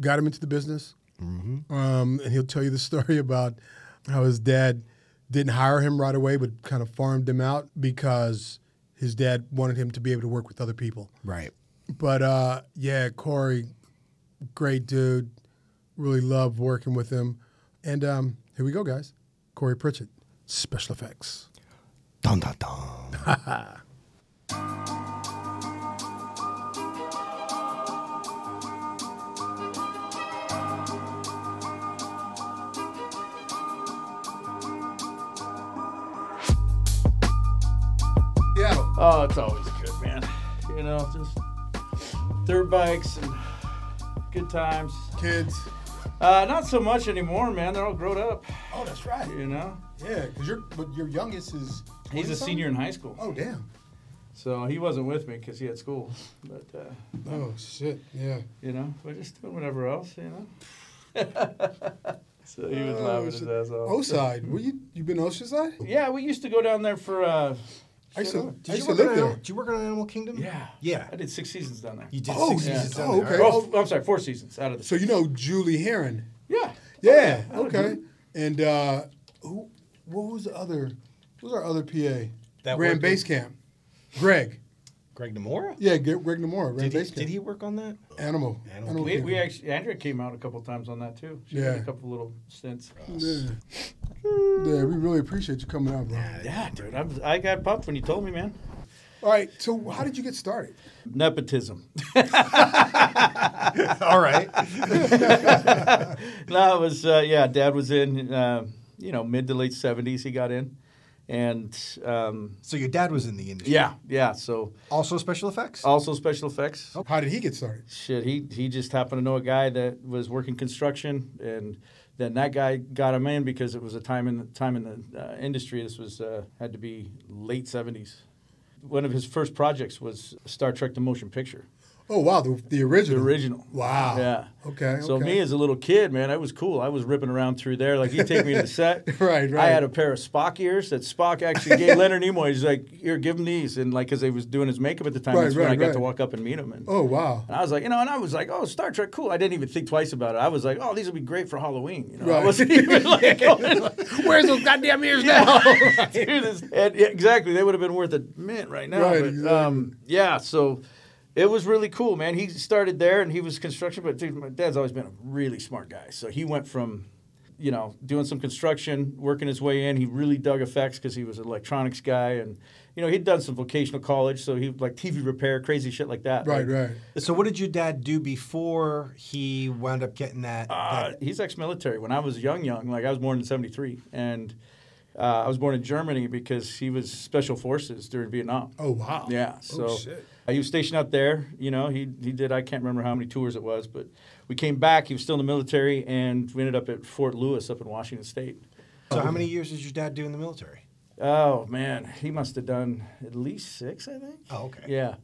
got 0.00 0.18
him 0.18 0.26
into 0.26 0.38
the 0.38 0.46
business, 0.46 0.94
um, 1.20 1.64
and 1.68 2.32
he'll 2.32 2.46
tell 2.46 2.62
you 2.62 2.70
the 2.70 2.78
story 2.90 3.18
about 3.18 3.54
how 4.08 4.22
his 4.22 4.38
dad 4.38 4.84
didn't 5.30 5.52
hire 5.52 5.80
him 5.80 6.00
right 6.00 6.14
away, 6.14 6.36
but 6.36 6.62
kind 6.62 6.82
of 6.82 6.90
farmed 6.90 7.28
him 7.28 7.40
out 7.40 7.68
because 7.78 8.60
his 8.94 9.14
dad 9.16 9.46
wanted 9.50 9.76
him 9.76 9.90
to 9.90 10.00
be 10.00 10.12
able 10.12 10.22
to 10.22 10.28
work 10.28 10.46
with 10.46 10.60
other 10.60 10.74
people. 10.74 11.10
Right. 11.24 11.50
But 11.88 12.22
uh, 12.22 12.62
yeah, 12.76 13.08
Corey, 13.08 13.64
great 14.54 14.86
dude. 14.86 15.30
Really 15.96 16.20
love 16.20 16.60
working 16.60 16.94
with 16.94 17.10
him. 17.10 17.38
And 17.82 18.04
um, 18.04 18.36
here 18.56 18.64
we 18.64 18.70
go, 18.70 18.84
guys. 18.84 19.14
Corey 19.56 19.76
Pritchett, 19.76 20.08
special 20.46 20.92
effects. 20.94 21.48
Dun 22.22 22.38
dun 22.38 22.54
dun. 22.60 23.66
Yeah. 38.56 38.74
Oh, 38.98 39.26
it's 39.28 39.38
always 39.38 39.66
good, 39.80 39.90
man. 40.02 40.22
You 40.76 40.82
know, 40.82 41.08
just 41.14 41.38
dirt 42.46 42.64
bikes 42.70 43.16
and 43.18 43.32
good 44.32 44.50
times. 44.50 44.92
Kids. 45.18 45.58
Uh, 46.20 46.44
not 46.46 46.66
so 46.66 46.78
much 46.78 47.08
anymore, 47.08 47.50
man. 47.50 47.72
They're 47.74 47.84
all 47.86 47.94
grown 47.94 48.18
up. 48.18 48.44
Oh, 48.74 48.84
that's 48.84 49.06
right. 49.06 49.28
You 49.30 49.46
know, 49.46 49.76
Yeah, 50.04 50.26
because 50.26 50.46
your 50.46 50.58
but 50.76 50.92
your 50.94 51.08
youngest 51.08 51.54
is. 51.54 51.82
he's 52.12 52.26
a 52.26 52.32
20-something? 52.34 52.36
senior 52.36 52.68
in 52.68 52.74
high 52.74 52.90
school, 52.90 53.16
Oh 53.18 53.32
damn. 53.32 53.68
So 54.34 54.64
he 54.66 54.78
wasn't 54.78 55.06
with 55.06 55.28
me 55.28 55.36
because 55.36 55.58
he 55.58 55.66
had 55.66 55.78
school. 55.78 56.10
But 56.44 56.64
uh, 56.78 57.30
Oh 57.30 57.54
shit. 57.56 58.00
Yeah. 58.14 58.38
you 58.60 58.72
know, 58.72 58.92
we're 59.04 59.14
just 59.14 59.40
doing 59.40 59.54
whatever 59.54 59.86
else. 59.88 60.14
You 60.16 60.24
know. 60.30 60.46
so 62.44 62.68
he 62.68 62.82
was 62.82 62.96
Oh, 62.98 63.02
laughing 63.02 63.26
his 63.26 63.38
shit. 63.38 63.48
ass 63.48 63.70
off. 63.70 63.88
Oceanside. 63.90 64.48
Were 64.48 64.58
you 64.66 64.80
you 64.94 65.04
been 65.04 65.18
Oceanside? 65.18 65.86
Yeah, 65.88 66.10
we 66.10 66.22
used 66.22 66.42
to 66.42 66.48
go 66.48 66.62
down 66.62 66.82
there 66.82 66.96
for. 66.96 67.24
Uh, 67.24 67.56
I 68.14 68.20
used 68.20 68.32
to, 68.32 68.38
shit, 68.38 68.46
I 68.46 68.50
Did 68.50 68.76
used 68.76 68.78
you, 68.78 68.82
to 68.84 68.88
work 68.88 68.98
live 68.98 69.00
on 69.00 69.06
there. 69.06 69.24
Animal, 69.24 69.36
did 69.36 69.48
you 69.48 69.54
work 69.54 69.68
on 69.68 69.74
Animal 69.80 70.04
Kingdom? 70.06 70.36
yeah, 70.38 70.66
Yeah. 70.82 71.08
I 71.10 71.16
did 71.16 71.30
six 71.30 71.50
seasons 71.50 71.80
down 71.80 71.96
there. 71.96 72.08
You 72.10 72.20
did 72.20 72.34
Oh, 72.36 72.50
six 72.50 72.66
yeah. 72.66 72.74
seasons 72.74 72.96
down 72.96 73.08
Oh, 73.08 73.16
there. 73.20 73.24
okay. 73.34 73.42
All 73.42 73.60
right. 73.62 73.70
Oh, 73.72 73.78
I'm 73.80 73.86
sorry, 73.86 74.04
four 74.04 74.18
seasons 74.18 74.58
out 74.58 74.72
of 74.72 74.78
the. 74.78 74.84
So 74.84 74.96
you 74.96 75.06
know 75.06 75.26
Julie 75.28 75.78
Heron. 75.78 76.26
Yeah. 76.48 76.72
Yeah. 77.00 77.44
I 77.50 77.56
know 77.56 77.66
okay. 77.66 77.96
And 78.34 78.60
uh, 78.60 79.02
who? 79.42 79.70
What 80.04 80.30
was 80.32 80.44
the 80.44 80.54
other? 80.56 80.90
What 81.40 81.42
was 81.42 81.52
our 81.54 81.64
other 81.64 81.82
PA? 81.82 82.28
That 82.64 82.76
ran 82.78 82.98
base 82.98 83.24
camp. 83.24 83.54
Greg. 84.18 84.60
Greg 85.14 85.34
Namora? 85.34 85.74
Yeah, 85.78 85.98
Greg 85.98 86.38
Namora 86.38 86.74
ran 86.76 86.88
Did 86.88 87.06
he, 87.06 87.10
did 87.14 87.28
he 87.28 87.38
work 87.38 87.62
on 87.62 87.76
that? 87.76 87.98
Animal. 88.18 88.58
Animal. 88.74 88.90
Animal 88.90 89.04
We, 89.04 89.20
we 89.20 89.36
actually 89.38 89.70
Andrea 89.70 89.94
came 89.94 90.20
out 90.22 90.34
a 90.34 90.38
couple 90.38 90.60
times 90.62 90.88
on 90.88 91.00
that 91.00 91.18
too. 91.18 91.40
She 91.50 91.56
Yeah. 91.56 91.72
did 91.74 91.82
a 91.82 91.84
couple 91.84 92.08
little 92.08 92.32
stints. 92.48 92.92
Yeah. 93.08 93.50
yeah, 94.24 94.84
we 94.84 94.96
really 94.96 95.18
appreciate 95.18 95.60
you 95.60 95.66
coming 95.66 95.94
out, 95.94 96.08
bro. 96.08 96.18
Yeah, 96.42 96.70
dude, 96.74 96.94
I, 96.94 97.02
was, 97.02 97.20
I 97.20 97.38
got 97.38 97.62
pumped 97.62 97.86
when 97.86 97.94
you 97.96 98.00
told 98.02 98.24
me, 98.24 98.30
man. 98.30 98.54
All 99.22 99.30
right, 99.30 99.50
so 99.58 99.88
how 99.90 100.02
did 100.02 100.16
you 100.16 100.22
get 100.24 100.34
started? 100.34 100.74
Nepotism. 101.06 101.84
All 102.16 102.24
right. 104.18 104.48
no, 106.48 106.76
it 106.76 106.80
was 106.80 107.06
uh, 107.06 107.22
yeah. 107.24 107.46
Dad 107.46 107.72
was 107.74 107.90
in 107.92 108.32
uh, 108.34 108.66
you 108.98 109.12
know 109.12 109.22
mid 109.22 109.46
to 109.46 109.54
late 109.54 109.74
seventies. 109.74 110.24
He 110.24 110.32
got 110.32 110.50
in, 110.50 110.76
and 111.28 111.76
um, 112.04 112.56
So 112.62 112.76
your 112.76 112.88
dad 112.88 113.12
was 113.12 113.26
in 113.26 113.36
the 113.36 113.50
industry. 113.50 113.74
yeah, 113.74 113.94
yeah. 114.08 114.32
So 114.32 114.72
Also 114.90 115.18
special 115.18 115.48
effects? 115.48 115.84
also 115.84 116.14
special 116.14 116.48
effects. 116.48 116.96
How 117.06 117.20
did 117.20 117.30
he 117.30 117.40
get 117.40 117.54
started? 117.54 117.84
Shit, 117.88 118.24
he 118.24 118.46
he 118.50 118.68
just 118.68 118.92
happened 118.92 119.18
to 119.20 119.22
know 119.24 119.36
a 119.36 119.40
guy 119.40 119.70
that 119.70 120.04
was 120.04 120.28
working 120.28 120.56
construction, 120.56 121.30
and 121.42 121.76
then 122.18 122.34
that 122.34 122.52
guy 122.52 122.76
got 122.76 123.14
him 123.14 123.26
in 123.26 123.42
because 123.44 123.74
it 123.74 123.82
was 123.82 123.94
a 123.94 124.00
time 124.00 124.28
in 124.28 124.38
the 124.38 124.44
time 124.46 124.76
in 124.76 124.84
the 124.84 125.20
uh, 125.32 125.36
industry. 125.38 125.82
This 125.82 125.98
was 125.98 126.20
uh, 126.20 126.42
had 126.58 126.72
to 126.72 126.78
be 126.78 127.10
late 127.28 127.68
seventies. 127.68 128.22
One 128.80 129.04
of 129.04 129.12
his 129.12 129.24
first 129.24 129.54
projects 129.54 130.00
was 130.00 130.34
Star 130.44 130.72
Trek: 130.72 130.94
The 130.94 131.00
Motion 131.00 131.30
Picture. 131.30 131.66
Oh 132.10 132.18
wow, 132.18 132.40
the, 132.40 132.60
the 132.68 132.82
original. 132.82 133.18
The 133.18 133.24
original. 133.24 133.66
Wow. 133.72 134.16
Yeah. 134.18 134.44
Okay. 134.64 134.98
So 135.00 135.14
okay. 135.14 135.24
me 135.24 135.38
as 135.40 135.50
a 135.50 135.56
little 135.56 135.74
kid, 135.76 136.12
man, 136.12 136.30
I 136.30 136.36
was 136.36 136.52
cool. 136.52 136.80
I 136.80 136.88
was 136.88 137.04
ripping 137.04 137.28
around 137.30 137.56
through 137.56 137.78
there. 137.78 137.98
Like 137.98 138.10
he'd 138.12 138.26
take 138.26 138.46
me 138.46 138.54
to 138.54 138.62
the 138.62 138.68
set. 138.68 139.08
Right, 139.20 139.50
right. 139.50 139.54
I 139.54 139.68
had 139.68 139.82
a 139.82 139.88
pair 139.88 140.12
of 140.12 140.18
Spock 140.18 140.60
ears 140.60 140.90
that 140.90 141.02
Spock 141.02 141.42
actually 141.42 141.78
gave 141.78 141.96
Leonard 141.98 142.22
Nimoy. 142.22 142.48
He's 142.48 142.62
like, 142.62 142.88
"Here, 142.88 143.18
give 143.18 143.38
him 143.38 143.44
these," 143.44 143.78
and 143.78 143.92
like, 143.92 144.06
because 144.08 144.20
he 144.20 144.30
was 144.30 144.46
doing 144.46 144.68
his 144.68 144.78
makeup 144.78 145.06
at 145.06 145.14
the 145.14 145.20
time, 145.20 145.36
Right, 145.36 145.44
that's 145.44 145.56
when 145.56 145.66
I 145.66 145.70
right, 145.70 145.78
got 145.78 145.86
right. 145.86 145.92
to 145.94 146.00
walk 146.00 146.20
up 146.20 146.32
and 146.32 146.44
meet 146.44 146.58
him. 146.58 146.72
And, 146.72 146.84
Oh 146.86 147.02
wow. 147.02 147.44
and 147.48 147.56
I 147.56 147.60
was 147.60 147.72
like, 147.72 147.82
you 147.82 147.88
know, 147.88 147.98
and 147.98 148.10
I 148.10 148.18
was 148.18 148.32
like, 148.34 148.50
"Oh, 148.50 148.64
Star 148.66 148.90
Trek, 148.90 149.10
cool." 149.10 149.30
I 149.30 149.36
didn't 149.36 149.54
even 149.54 149.68
think 149.68 149.88
twice 149.88 150.12
about 150.12 150.34
it. 150.34 150.38
I 150.38 150.48
was 150.48 150.64
like, 150.64 150.78
"Oh, 150.80 150.94
these 150.94 151.06
will 151.06 151.14
be 151.14 151.20
great 151.20 151.48
for 151.48 151.58
Halloween." 151.58 152.08
You 152.10 152.18
know, 152.18 152.32
I 152.32 152.44
wasn't 152.44 152.70
even 152.70 153.02
like, 153.04 153.40
Where's 154.24 154.46
those 154.46 154.62
goddamn 154.62 155.02
ears 155.04 155.24
yeah. 155.24 156.08
Dude, 156.12 156.28
and, 156.72 156.94
yeah, 156.94 157.06
exactly. 157.06 157.52
They 157.52 157.62
would 157.62 157.74
have 157.74 157.80
been 157.80 157.94
worth 157.94 158.12
a 158.12 158.22
mint 158.36 158.68
right 158.68 158.88
now. 158.88 159.00
Right, 159.02 159.20
but, 159.20 159.28
exactly. 159.28 159.50
um, 159.50 159.96
yeah, 160.06 160.38
so 160.38 160.82
it 161.34 161.50
was 161.50 161.66
really 161.66 161.88
cool, 161.88 162.16
man. 162.16 162.34
He 162.34 162.48
started 162.48 162.98
there 162.98 163.22
and 163.22 163.32
he 163.32 163.40
was 163.40 163.58
construction, 163.58 164.04
but 164.04 164.18
dude, 164.18 164.36
my 164.36 164.48
dad's 164.48 164.76
always 164.76 164.92
been 164.92 165.06
a 165.06 165.12
really 165.22 165.58
smart 165.58 165.88
guy. 165.88 166.08
So 166.10 166.28
he 166.28 166.44
went 166.44 166.68
from, 166.68 167.06
you 167.58 167.70
know, 167.70 167.94
doing 168.04 168.24
some 168.24 168.38
construction, 168.38 169.14
working 169.16 169.48
his 169.48 169.62
way 169.62 169.88
in. 169.88 169.96
He 169.96 170.04
really 170.04 170.36
dug 170.36 170.60
effects 170.60 170.98
because 170.98 171.14
he 171.14 171.24
was 171.24 171.38
an 171.38 171.46
electronics 171.46 172.00
guy. 172.00 172.32
And, 172.32 172.58
you 172.96 173.02
know, 173.02 173.08
he'd 173.08 173.24
done 173.24 173.40
some 173.40 173.54
vocational 173.54 174.00
college. 174.00 174.44
So 174.44 174.56
he 174.56 174.70
like 174.70 174.94
TV 174.94 175.24
repair, 175.24 175.60
crazy 175.60 175.90
shit 175.90 176.08
like 176.08 176.24
that. 176.24 176.46
Right, 176.46 176.66
Like, 176.66 176.90
right. 176.90 177.22
So 177.22 177.32
what 177.32 177.44
did 177.44 177.58
your 177.58 177.68
dad 177.68 178.04
do 178.04 178.20
before 178.20 179.14
he 179.16 179.70
wound 179.70 180.02
up 180.02 180.14
getting 180.14 180.42
that? 180.42 180.66
Uh, 180.68 181.10
that- 181.10 181.22
he's 181.22 181.40
ex-military. 181.40 181.98
When 181.98 182.12
I 182.12 182.18
was 182.18 182.42
young, 182.42 182.64
young, 182.64 182.88
like 182.88 183.04
I 183.04 183.10
was 183.10 183.18
born 183.18 183.38
in 183.38 183.44
'73, 183.44 184.02
and 184.12 184.54
uh, 185.18 185.44
I 185.44 185.48
was 185.48 185.56
born 185.56 185.74
in 185.74 185.82
Germany 185.82 186.26
because 186.26 186.76
he 186.76 186.90
was 186.90 187.10
special 187.10 187.56
forces 187.56 188.08
during 188.08 188.30
Vietnam. 188.30 188.72
Oh 188.78 188.90
wow. 188.92 189.28
Yeah, 189.30 189.60
so 189.60 189.86
oh, 189.86 189.96
shit. 189.96 190.26
He 190.48 190.58
was 190.58 190.66
stationed 190.66 190.96
out 190.96 191.10
there. 191.10 191.46
You 191.58 191.70
know, 191.70 191.88
he 191.88 192.08
he 192.22 192.32
did. 192.32 192.52
I 192.52 192.62
can't 192.62 192.82
remember 192.82 193.02
how 193.02 193.14
many 193.14 193.26
tours 193.26 193.56
it 193.56 193.62
was, 193.62 193.86
but 193.86 194.06
we 194.48 194.54
came 194.54 194.76
back. 194.76 195.08
He 195.08 195.14
was 195.14 195.22
still 195.22 195.34
in 195.34 195.38
the 195.38 195.44
military, 195.44 196.04
and 196.06 196.50
we 196.52 196.62
ended 196.62 196.74
up 196.76 196.88
at 196.88 197.04
Fort 197.06 197.34
Lewis 197.34 197.70
up 197.70 197.80
in 197.80 197.86
Washington 197.88 198.24
State. 198.24 198.62
so 199.12 199.20
how 199.20 199.30
many 199.30 199.44
years 199.46 199.70
did 199.70 199.80
your 199.82 199.92
dad 199.92 200.14
do 200.14 200.24
in 200.26 200.32
the 200.32 200.38
military? 200.38 200.86
Oh 201.20 201.66
man, 201.66 202.12
he 202.20 202.30
must 202.30 202.56
have 202.56 202.66
done 202.66 203.04
at 203.24 203.34
least 203.36 203.76
six, 203.78 204.08
I 204.08 204.18
think. 204.18 204.36
Oh, 204.50 204.64
okay. 204.64 204.84
Yeah, 204.88 205.16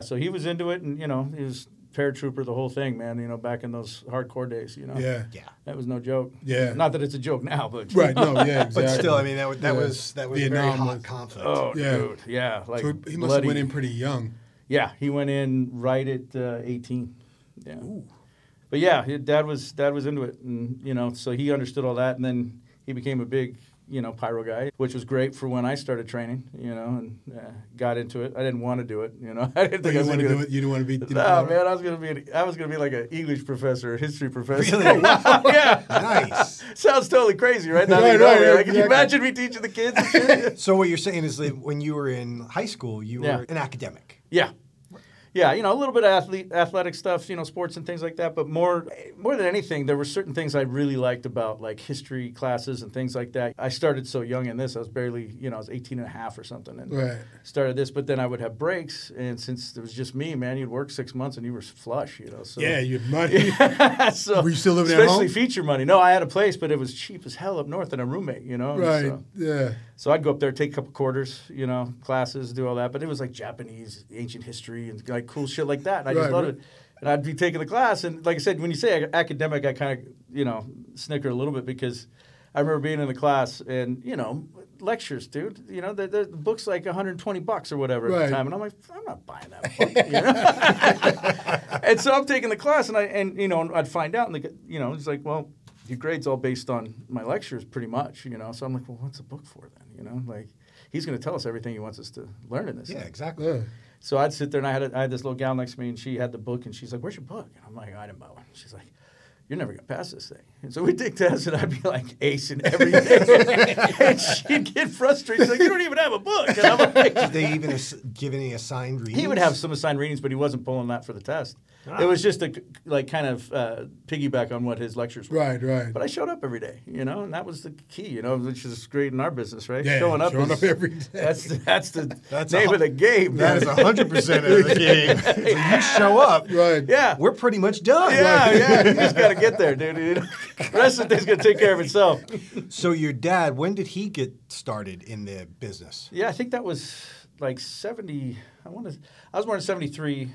so 0.00 0.16
he 0.16 0.28
was 0.28 0.46
into 0.46 0.70
it, 0.70 0.82
and 0.82 0.98
you 1.00 1.06
know, 1.06 1.30
he 1.36 1.44
was 1.44 1.68
paratrooper, 1.92 2.44
the 2.44 2.52
whole 2.52 2.68
thing, 2.68 2.98
man. 2.98 3.18
You 3.18 3.28
know, 3.28 3.36
back 3.38 3.62
in 3.62 3.70
those 3.72 4.02
hardcore 4.08 4.50
days. 4.50 4.76
You 4.76 4.86
know. 4.86 4.98
Yeah. 4.98 5.24
Yeah. 5.32 5.42
That 5.64 5.76
was 5.76 5.86
no 5.86 5.98
joke. 6.00 6.32
Yeah. 6.42 6.74
Not 6.74 6.92
that 6.92 7.02
it's 7.02 7.14
a 7.14 7.18
joke 7.18 7.42
now, 7.42 7.68
but 7.72 7.94
Right. 7.94 8.14
No. 8.14 8.32
Yeah. 8.44 8.64
Exactly. 8.66 8.82
But 8.82 8.88
still, 8.90 9.14
I 9.14 9.22
mean, 9.22 9.36
that, 9.36 9.48
was- 9.48 9.58
that 9.60 9.74
Yeah. 9.74 9.80
was 9.80 10.12
that 10.12 10.28
was 10.30 10.40
very 10.40 10.50
Vietnam 10.50 10.78
hot 10.78 10.94
was- 10.96 11.02
conflict. 11.04 11.46
Oh, 11.46 11.72
Yeah. 11.76 11.96
dude, 11.96 12.20
yeah, 12.26 12.64
like 12.68 12.80
so 12.82 12.88
he 12.88 12.92
must 12.92 13.08
have 13.10 13.18
bloody. 13.18 13.46
went 13.46 13.58
in 13.58 13.68
pretty 13.68 13.88
young. 13.88 14.34
Yeah, 14.68 14.92
he 14.98 15.10
went 15.10 15.30
in 15.30 15.70
right 15.72 16.06
at 16.08 16.34
uh, 16.34 16.58
18. 16.64 17.14
Yeah. 17.64 17.76
But 18.70 18.80
yeah, 18.80 19.04
his 19.04 19.20
dad 19.20 19.46
was 19.46 19.72
dad 19.72 19.94
was 19.94 20.06
into 20.06 20.22
it, 20.24 20.40
and 20.42 20.80
you 20.82 20.92
know, 20.94 21.12
so 21.12 21.30
he 21.30 21.52
understood 21.52 21.84
all 21.84 21.94
that, 21.94 22.16
and 22.16 22.24
then 22.24 22.60
he 22.84 22.92
became 22.92 23.20
a 23.20 23.24
big, 23.24 23.56
you 23.88 24.02
know, 24.02 24.10
pyro 24.12 24.42
guy, 24.42 24.72
which 24.76 24.92
was 24.92 25.04
great 25.04 25.36
for 25.36 25.48
when 25.48 25.64
I 25.64 25.76
started 25.76 26.08
training, 26.08 26.42
you 26.58 26.74
know, 26.74 26.86
and 26.98 27.18
uh, 27.32 27.42
got 27.76 27.96
into 27.96 28.22
it. 28.22 28.32
I 28.36 28.40
didn't 28.42 28.60
want 28.60 28.80
to 28.80 28.84
do 28.84 29.02
it, 29.02 29.14
you 29.22 29.32
know. 29.34 29.52
I 29.56 29.68
didn't 29.68 29.84
think 29.84 29.86
I 29.86 29.90
you 29.92 29.98
was 30.00 30.08
gonna 30.08 30.28
do 30.28 30.40
it. 30.40 30.48
You 30.50 30.60
didn't 30.62 30.70
want 30.70 30.80
to 30.80 30.84
be. 30.84 30.94
You 30.94 30.98
didn't 30.98 31.14
No, 31.14 31.24
wanna- 31.24 31.48
man, 31.48 31.66
I 31.68 31.72
was 31.72 31.82
gonna 31.82 31.96
be 31.96 32.08
an, 32.08 32.28
I 32.34 32.42
was 32.42 32.56
gonna 32.56 32.68
be 32.70 32.76
like 32.76 32.92
an 32.92 33.06
English 33.12 33.44
professor, 33.46 33.94
a 33.94 33.98
history 33.98 34.30
professor. 34.30 34.76
Really? 34.78 35.00
yeah. 35.00 35.82
Nice. 35.88 36.64
Sounds 36.74 37.08
totally 37.08 37.34
crazy, 37.34 37.70
right? 37.70 37.88
Right, 37.88 38.18
right, 38.18 38.40
right, 38.40 38.54
Like, 38.56 38.66
Can 38.66 38.74
you 38.74 38.84
imagine 38.84 39.22
me 39.22 39.30
teaching 39.30 39.62
the 39.62 39.68
kids? 39.68 40.60
So 40.60 40.74
what 40.74 40.88
you're 40.88 40.98
saying 40.98 41.22
is 41.22 41.36
that 41.36 41.56
when 41.56 41.80
you 41.80 41.94
were 41.94 42.08
in 42.08 42.40
high 42.40 42.66
school, 42.66 43.00
you 43.02 43.22
Yeah. 43.24 43.36
were 43.38 43.42
an 43.48 43.56
academic. 43.56 44.05
Yeah. 44.30 44.50
Yeah, 45.34 45.52
you 45.52 45.62
know, 45.62 45.70
a 45.70 45.76
little 45.76 45.92
bit 45.92 46.02
of 46.02 46.08
athlete, 46.10 46.50
athletic 46.50 46.94
stuff, 46.94 47.28
you 47.28 47.36
know, 47.36 47.44
sports 47.44 47.76
and 47.76 47.84
things 47.84 48.02
like 48.02 48.16
that. 48.16 48.34
But 48.34 48.48
more, 48.48 48.86
more 49.18 49.36
than 49.36 49.44
anything, 49.44 49.84
there 49.84 49.98
were 49.98 50.06
certain 50.06 50.32
things 50.32 50.54
I 50.54 50.62
really 50.62 50.96
liked 50.96 51.26
about 51.26 51.60
like 51.60 51.78
history 51.78 52.30
classes 52.30 52.80
and 52.80 52.90
things 52.90 53.14
like 53.14 53.32
that. 53.32 53.52
I 53.58 53.68
started 53.68 54.06
so 54.08 54.22
young 54.22 54.46
in 54.46 54.56
this; 54.56 54.76
I 54.76 54.78
was 54.78 54.88
barely, 54.88 55.30
you 55.38 55.50
know, 55.50 55.56
I 55.56 55.58
was 55.58 55.68
18 55.68 55.98
and 55.98 56.06
a 56.06 56.10
half 56.10 56.38
or 56.38 56.44
something, 56.44 56.80
and 56.80 56.90
Right. 56.90 57.18
started 57.42 57.76
this. 57.76 57.90
But 57.90 58.06
then 58.06 58.18
I 58.18 58.26
would 58.26 58.40
have 58.40 58.56
breaks, 58.56 59.12
and 59.14 59.38
since 59.38 59.76
it 59.76 59.80
was 59.82 59.92
just 59.92 60.14
me, 60.14 60.34
man, 60.36 60.56
you'd 60.56 60.70
work 60.70 60.88
six 60.90 61.14
months 61.14 61.36
and 61.36 61.44
you 61.44 61.52
were 61.52 61.60
flush, 61.60 62.18
you 62.18 62.30
know. 62.30 62.42
So 62.42 62.62
Yeah. 62.62 62.78
You 62.80 62.98
had 62.98 63.10
money. 63.10 63.50
so 64.14 64.40
Were 64.40 64.48
you 64.48 64.54
still 64.56 64.72
living 64.72 64.94
at 64.94 65.00
especially 65.00 65.26
home? 65.26 65.34
feature 65.34 65.62
money? 65.62 65.84
No, 65.84 66.00
I 66.00 66.12
had 66.12 66.22
a 66.22 66.26
place, 66.26 66.56
but 66.56 66.70
it 66.70 66.78
was 66.78 66.94
cheap 66.94 67.26
as 67.26 67.34
hell 67.34 67.58
up 67.58 67.66
north 67.66 67.92
and 67.92 68.00
a 68.00 68.06
roommate, 68.06 68.44
you 68.44 68.56
know. 68.56 68.78
right. 68.78 69.04
so- 69.04 69.24
Yeah. 69.36 69.72
So 69.96 70.12
I'd 70.12 70.22
go 70.22 70.30
up 70.30 70.40
there, 70.40 70.52
take 70.52 70.72
a 70.72 70.74
couple 70.74 70.92
quarters, 70.92 71.40
you 71.48 71.66
know, 71.66 71.92
classes, 72.02 72.52
do 72.52 72.68
all 72.68 72.74
that. 72.74 72.92
But 72.92 73.02
it 73.02 73.08
was 73.08 73.18
like 73.18 73.32
Japanese, 73.32 74.04
ancient 74.12 74.44
history, 74.44 74.90
and 74.90 75.06
like 75.08 75.26
cool 75.26 75.46
shit 75.46 75.66
like 75.66 75.84
that. 75.84 76.00
And 76.00 76.10
I 76.10 76.14
just 76.14 76.30
loved 76.30 76.48
right. 76.48 76.56
it. 76.56 76.64
And 77.00 77.08
I'd 77.08 77.22
be 77.22 77.34
taking 77.34 77.60
the 77.60 77.66
class, 77.66 78.04
and 78.04 78.24
like 78.24 78.36
I 78.36 78.38
said, 78.38 78.60
when 78.60 78.70
you 78.70 78.76
say 78.76 79.06
academic, 79.12 79.66
I 79.66 79.74
kind 79.74 79.98
of, 79.98 80.06
you 80.32 80.44
know, 80.46 80.66
snicker 80.94 81.28
a 81.28 81.34
little 81.34 81.52
bit 81.52 81.66
because 81.66 82.06
I 82.54 82.60
remember 82.60 82.80
being 82.80 83.00
in 83.00 83.06
the 83.06 83.14
class 83.14 83.60
and 83.60 84.02
you 84.02 84.16
know, 84.16 84.48
lectures, 84.80 85.26
dude. 85.26 85.64
You 85.68 85.82
know, 85.82 85.92
the, 85.92 86.06
the 86.08 86.24
book's 86.24 86.66
like 86.66 86.86
120 86.86 87.40
bucks 87.40 87.72
or 87.72 87.76
whatever 87.76 88.06
at 88.12 88.30
the 88.30 88.34
time, 88.34 88.46
and 88.46 88.54
I'm 88.54 88.60
like, 88.60 88.72
I'm 88.94 89.04
not 89.04 89.26
buying 89.26 89.48
that 89.50 89.62
book. 89.78 90.06
You 90.06 91.72
know? 91.72 91.80
and 91.90 92.00
so 92.00 92.12
I'm 92.12 92.24
taking 92.24 92.48
the 92.48 92.56
class, 92.56 92.88
and 92.88 92.96
I 92.96 93.02
and 93.04 93.40
you 93.40 93.48
know, 93.48 93.70
I'd 93.74 93.88
find 93.88 94.14
out, 94.14 94.28
and 94.28 94.36
the, 94.36 94.54
you 94.66 94.78
know, 94.78 94.94
it's 94.94 95.06
like, 95.06 95.20
well, 95.22 95.50
your 95.86 95.98
grades 95.98 96.26
all 96.26 96.36
based 96.36 96.70
on 96.70 96.94
my 97.08 97.22
lectures, 97.22 97.64
pretty 97.64 97.88
much. 97.88 98.24
You 98.24 98.38
know, 98.38 98.52
so 98.52 98.66
I'm 98.66 98.72
like, 98.72 98.88
well, 98.88 98.98
what's 99.00 99.18
the 99.18 99.24
book 99.24 99.44
for 99.44 99.68
then? 99.76 99.85
You 99.96 100.04
know, 100.04 100.22
like 100.26 100.48
he's 100.90 101.06
going 101.06 101.18
to 101.18 101.22
tell 101.22 101.34
us 101.34 101.46
everything 101.46 101.72
he 101.72 101.78
wants 101.78 101.98
us 101.98 102.10
to 102.10 102.28
learn 102.48 102.68
in 102.68 102.76
this. 102.78 102.90
Yeah, 102.90 103.00
thing. 103.00 103.08
exactly. 103.08 103.46
Yeah. 103.46 103.60
So 104.00 104.18
I'd 104.18 104.32
sit 104.32 104.50
there 104.50 104.58
and 104.58 104.66
I 104.66 104.72
had 104.72 104.82
a, 104.82 104.90
I 104.96 105.00
had 105.02 105.10
this 105.10 105.24
little 105.24 105.34
gal 105.34 105.54
next 105.54 105.74
to 105.74 105.80
me 105.80 105.88
and 105.88 105.98
she 105.98 106.16
had 106.16 106.32
the 106.32 106.38
book 106.38 106.66
and 106.66 106.74
she's 106.74 106.92
like, 106.92 107.00
"Where's 107.02 107.16
your 107.16 107.24
book?" 107.24 107.48
And 107.56 107.64
I'm 107.66 107.74
like, 107.74 107.94
"I 107.94 108.06
didn't 108.06 108.18
buy 108.18 108.26
one." 108.26 108.44
She's 108.52 108.72
like, 108.74 108.92
"You're 109.48 109.58
never 109.58 109.72
gonna 109.72 109.82
pass 109.82 110.12
this 110.12 110.28
thing." 110.28 110.42
And 110.66 110.74
so 110.74 110.82
we 110.82 110.94
take 110.94 111.14
tests 111.14 111.46
and 111.46 111.56
I'd 111.56 111.70
be 111.70 111.88
like 111.88 112.16
ace 112.20 112.50
in 112.50 112.60
everything, 112.66 113.78
and 114.00 114.20
she'd 114.20 114.74
get 114.74 114.90
frustrated. 114.90 115.44
She's 115.46 115.50
like, 115.52 115.60
"You 115.60 115.68
don't 115.68 115.80
even 115.82 115.96
have 115.98 116.12
a 116.12 116.18
book." 116.18 116.48
And 116.48 116.58
I'm 116.66 116.92
like, 116.92 117.14
Did 117.14 117.30
they 117.32 117.52
even 117.54 117.70
ass- 117.72 117.94
give 118.12 118.34
any 118.34 118.52
assigned 118.52 119.00
readings? 119.02 119.18
he 119.20 119.28
would 119.28 119.38
have 119.38 119.56
some 119.56 119.70
assigned 119.70 120.00
readings, 120.00 120.20
but 120.20 120.32
he 120.32 120.34
wasn't 120.34 120.64
pulling 120.64 120.88
that 120.88 121.04
for 121.04 121.12
the 121.12 121.20
test. 121.20 121.56
Ah. 121.88 122.02
It 122.02 122.06
was 122.06 122.20
just 122.20 122.42
a 122.42 122.52
like 122.84 123.06
kind 123.06 123.28
of 123.28 123.52
uh, 123.52 123.84
piggyback 124.08 124.50
on 124.50 124.64
what 124.64 124.78
his 124.80 124.96
lectures 124.96 125.30
were. 125.30 125.38
Right. 125.38 125.62
Right. 125.62 125.92
But 125.92 126.02
I 126.02 126.06
showed 126.08 126.28
up 126.28 126.40
every 126.42 126.58
day, 126.58 126.80
you 126.84 127.04
know, 127.04 127.22
and 127.22 127.32
that 127.32 127.46
was 127.46 127.62
the 127.62 127.70
key, 127.88 128.08
you 128.08 128.22
know, 128.22 128.36
which 128.36 128.64
is 128.64 128.88
great 128.88 129.12
in 129.12 129.20
our 129.20 129.30
business, 129.30 129.68
right? 129.68 129.84
Yeah, 129.84 130.00
showing 130.00 130.20
up, 130.20 130.32
showing 130.32 130.50
is- 130.50 130.64
up 130.64 130.68
every 130.68 130.90
day. 130.90 131.06
That's 131.12 131.44
the, 131.44 131.54
that's 131.58 131.90
the 131.90 132.06
That's 132.30 132.52
name 132.52 132.70
a- 132.70 132.72
of 132.74 132.80
the 132.80 132.88
game. 132.88 133.36
That 133.36 133.62
man. 133.62 133.76
is 133.76 133.82
hundred 133.84 134.10
percent 134.10 134.44
of 134.44 134.64
the 134.66 134.74
game. 134.76 135.18
So 135.18 135.40
you 135.40 135.80
show 135.80 136.18
up, 136.18 136.48
Right. 136.50 136.84
yeah, 136.88 137.14
we're 137.20 137.30
pretty 137.30 137.58
much 137.58 137.84
done. 137.84 138.12
yeah, 138.12 138.50
yeah. 138.50 138.88
You 138.88 138.94
just 138.94 139.14
got 139.16 139.28
to 139.28 139.36
get 139.36 139.56
there, 139.56 139.76
dude. 139.76 140.28
The 140.72 140.78
rest 140.78 140.98
of 140.98 141.08
the 141.08 141.16
thing's 141.16 141.26
gonna 141.26 141.42
take 141.42 141.58
care 141.58 141.74
of 141.74 141.80
itself. 141.80 142.22
So 142.70 142.92
your 142.92 143.12
dad, 143.12 143.58
when 143.58 143.74
did 143.74 143.88
he 143.88 144.08
get 144.08 144.32
started 144.48 145.02
in 145.02 145.26
the 145.26 145.46
business? 145.60 146.08
Yeah, 146.10 146.28
I 146.28 146.32
think 146.32 146.52
that 146.52 146.64
was 146.64 147.04
like 147.40 147.60
seventy. 147.60 148.38
I 148.64 148.70
want 148.70 148.88
to. 148.88 148.98
I 149.34 149.36
was 149.36 149.44
born 149.44 149.58
in 149.58 149.62
seventy 149.62 149.88
three. 149.88 150.30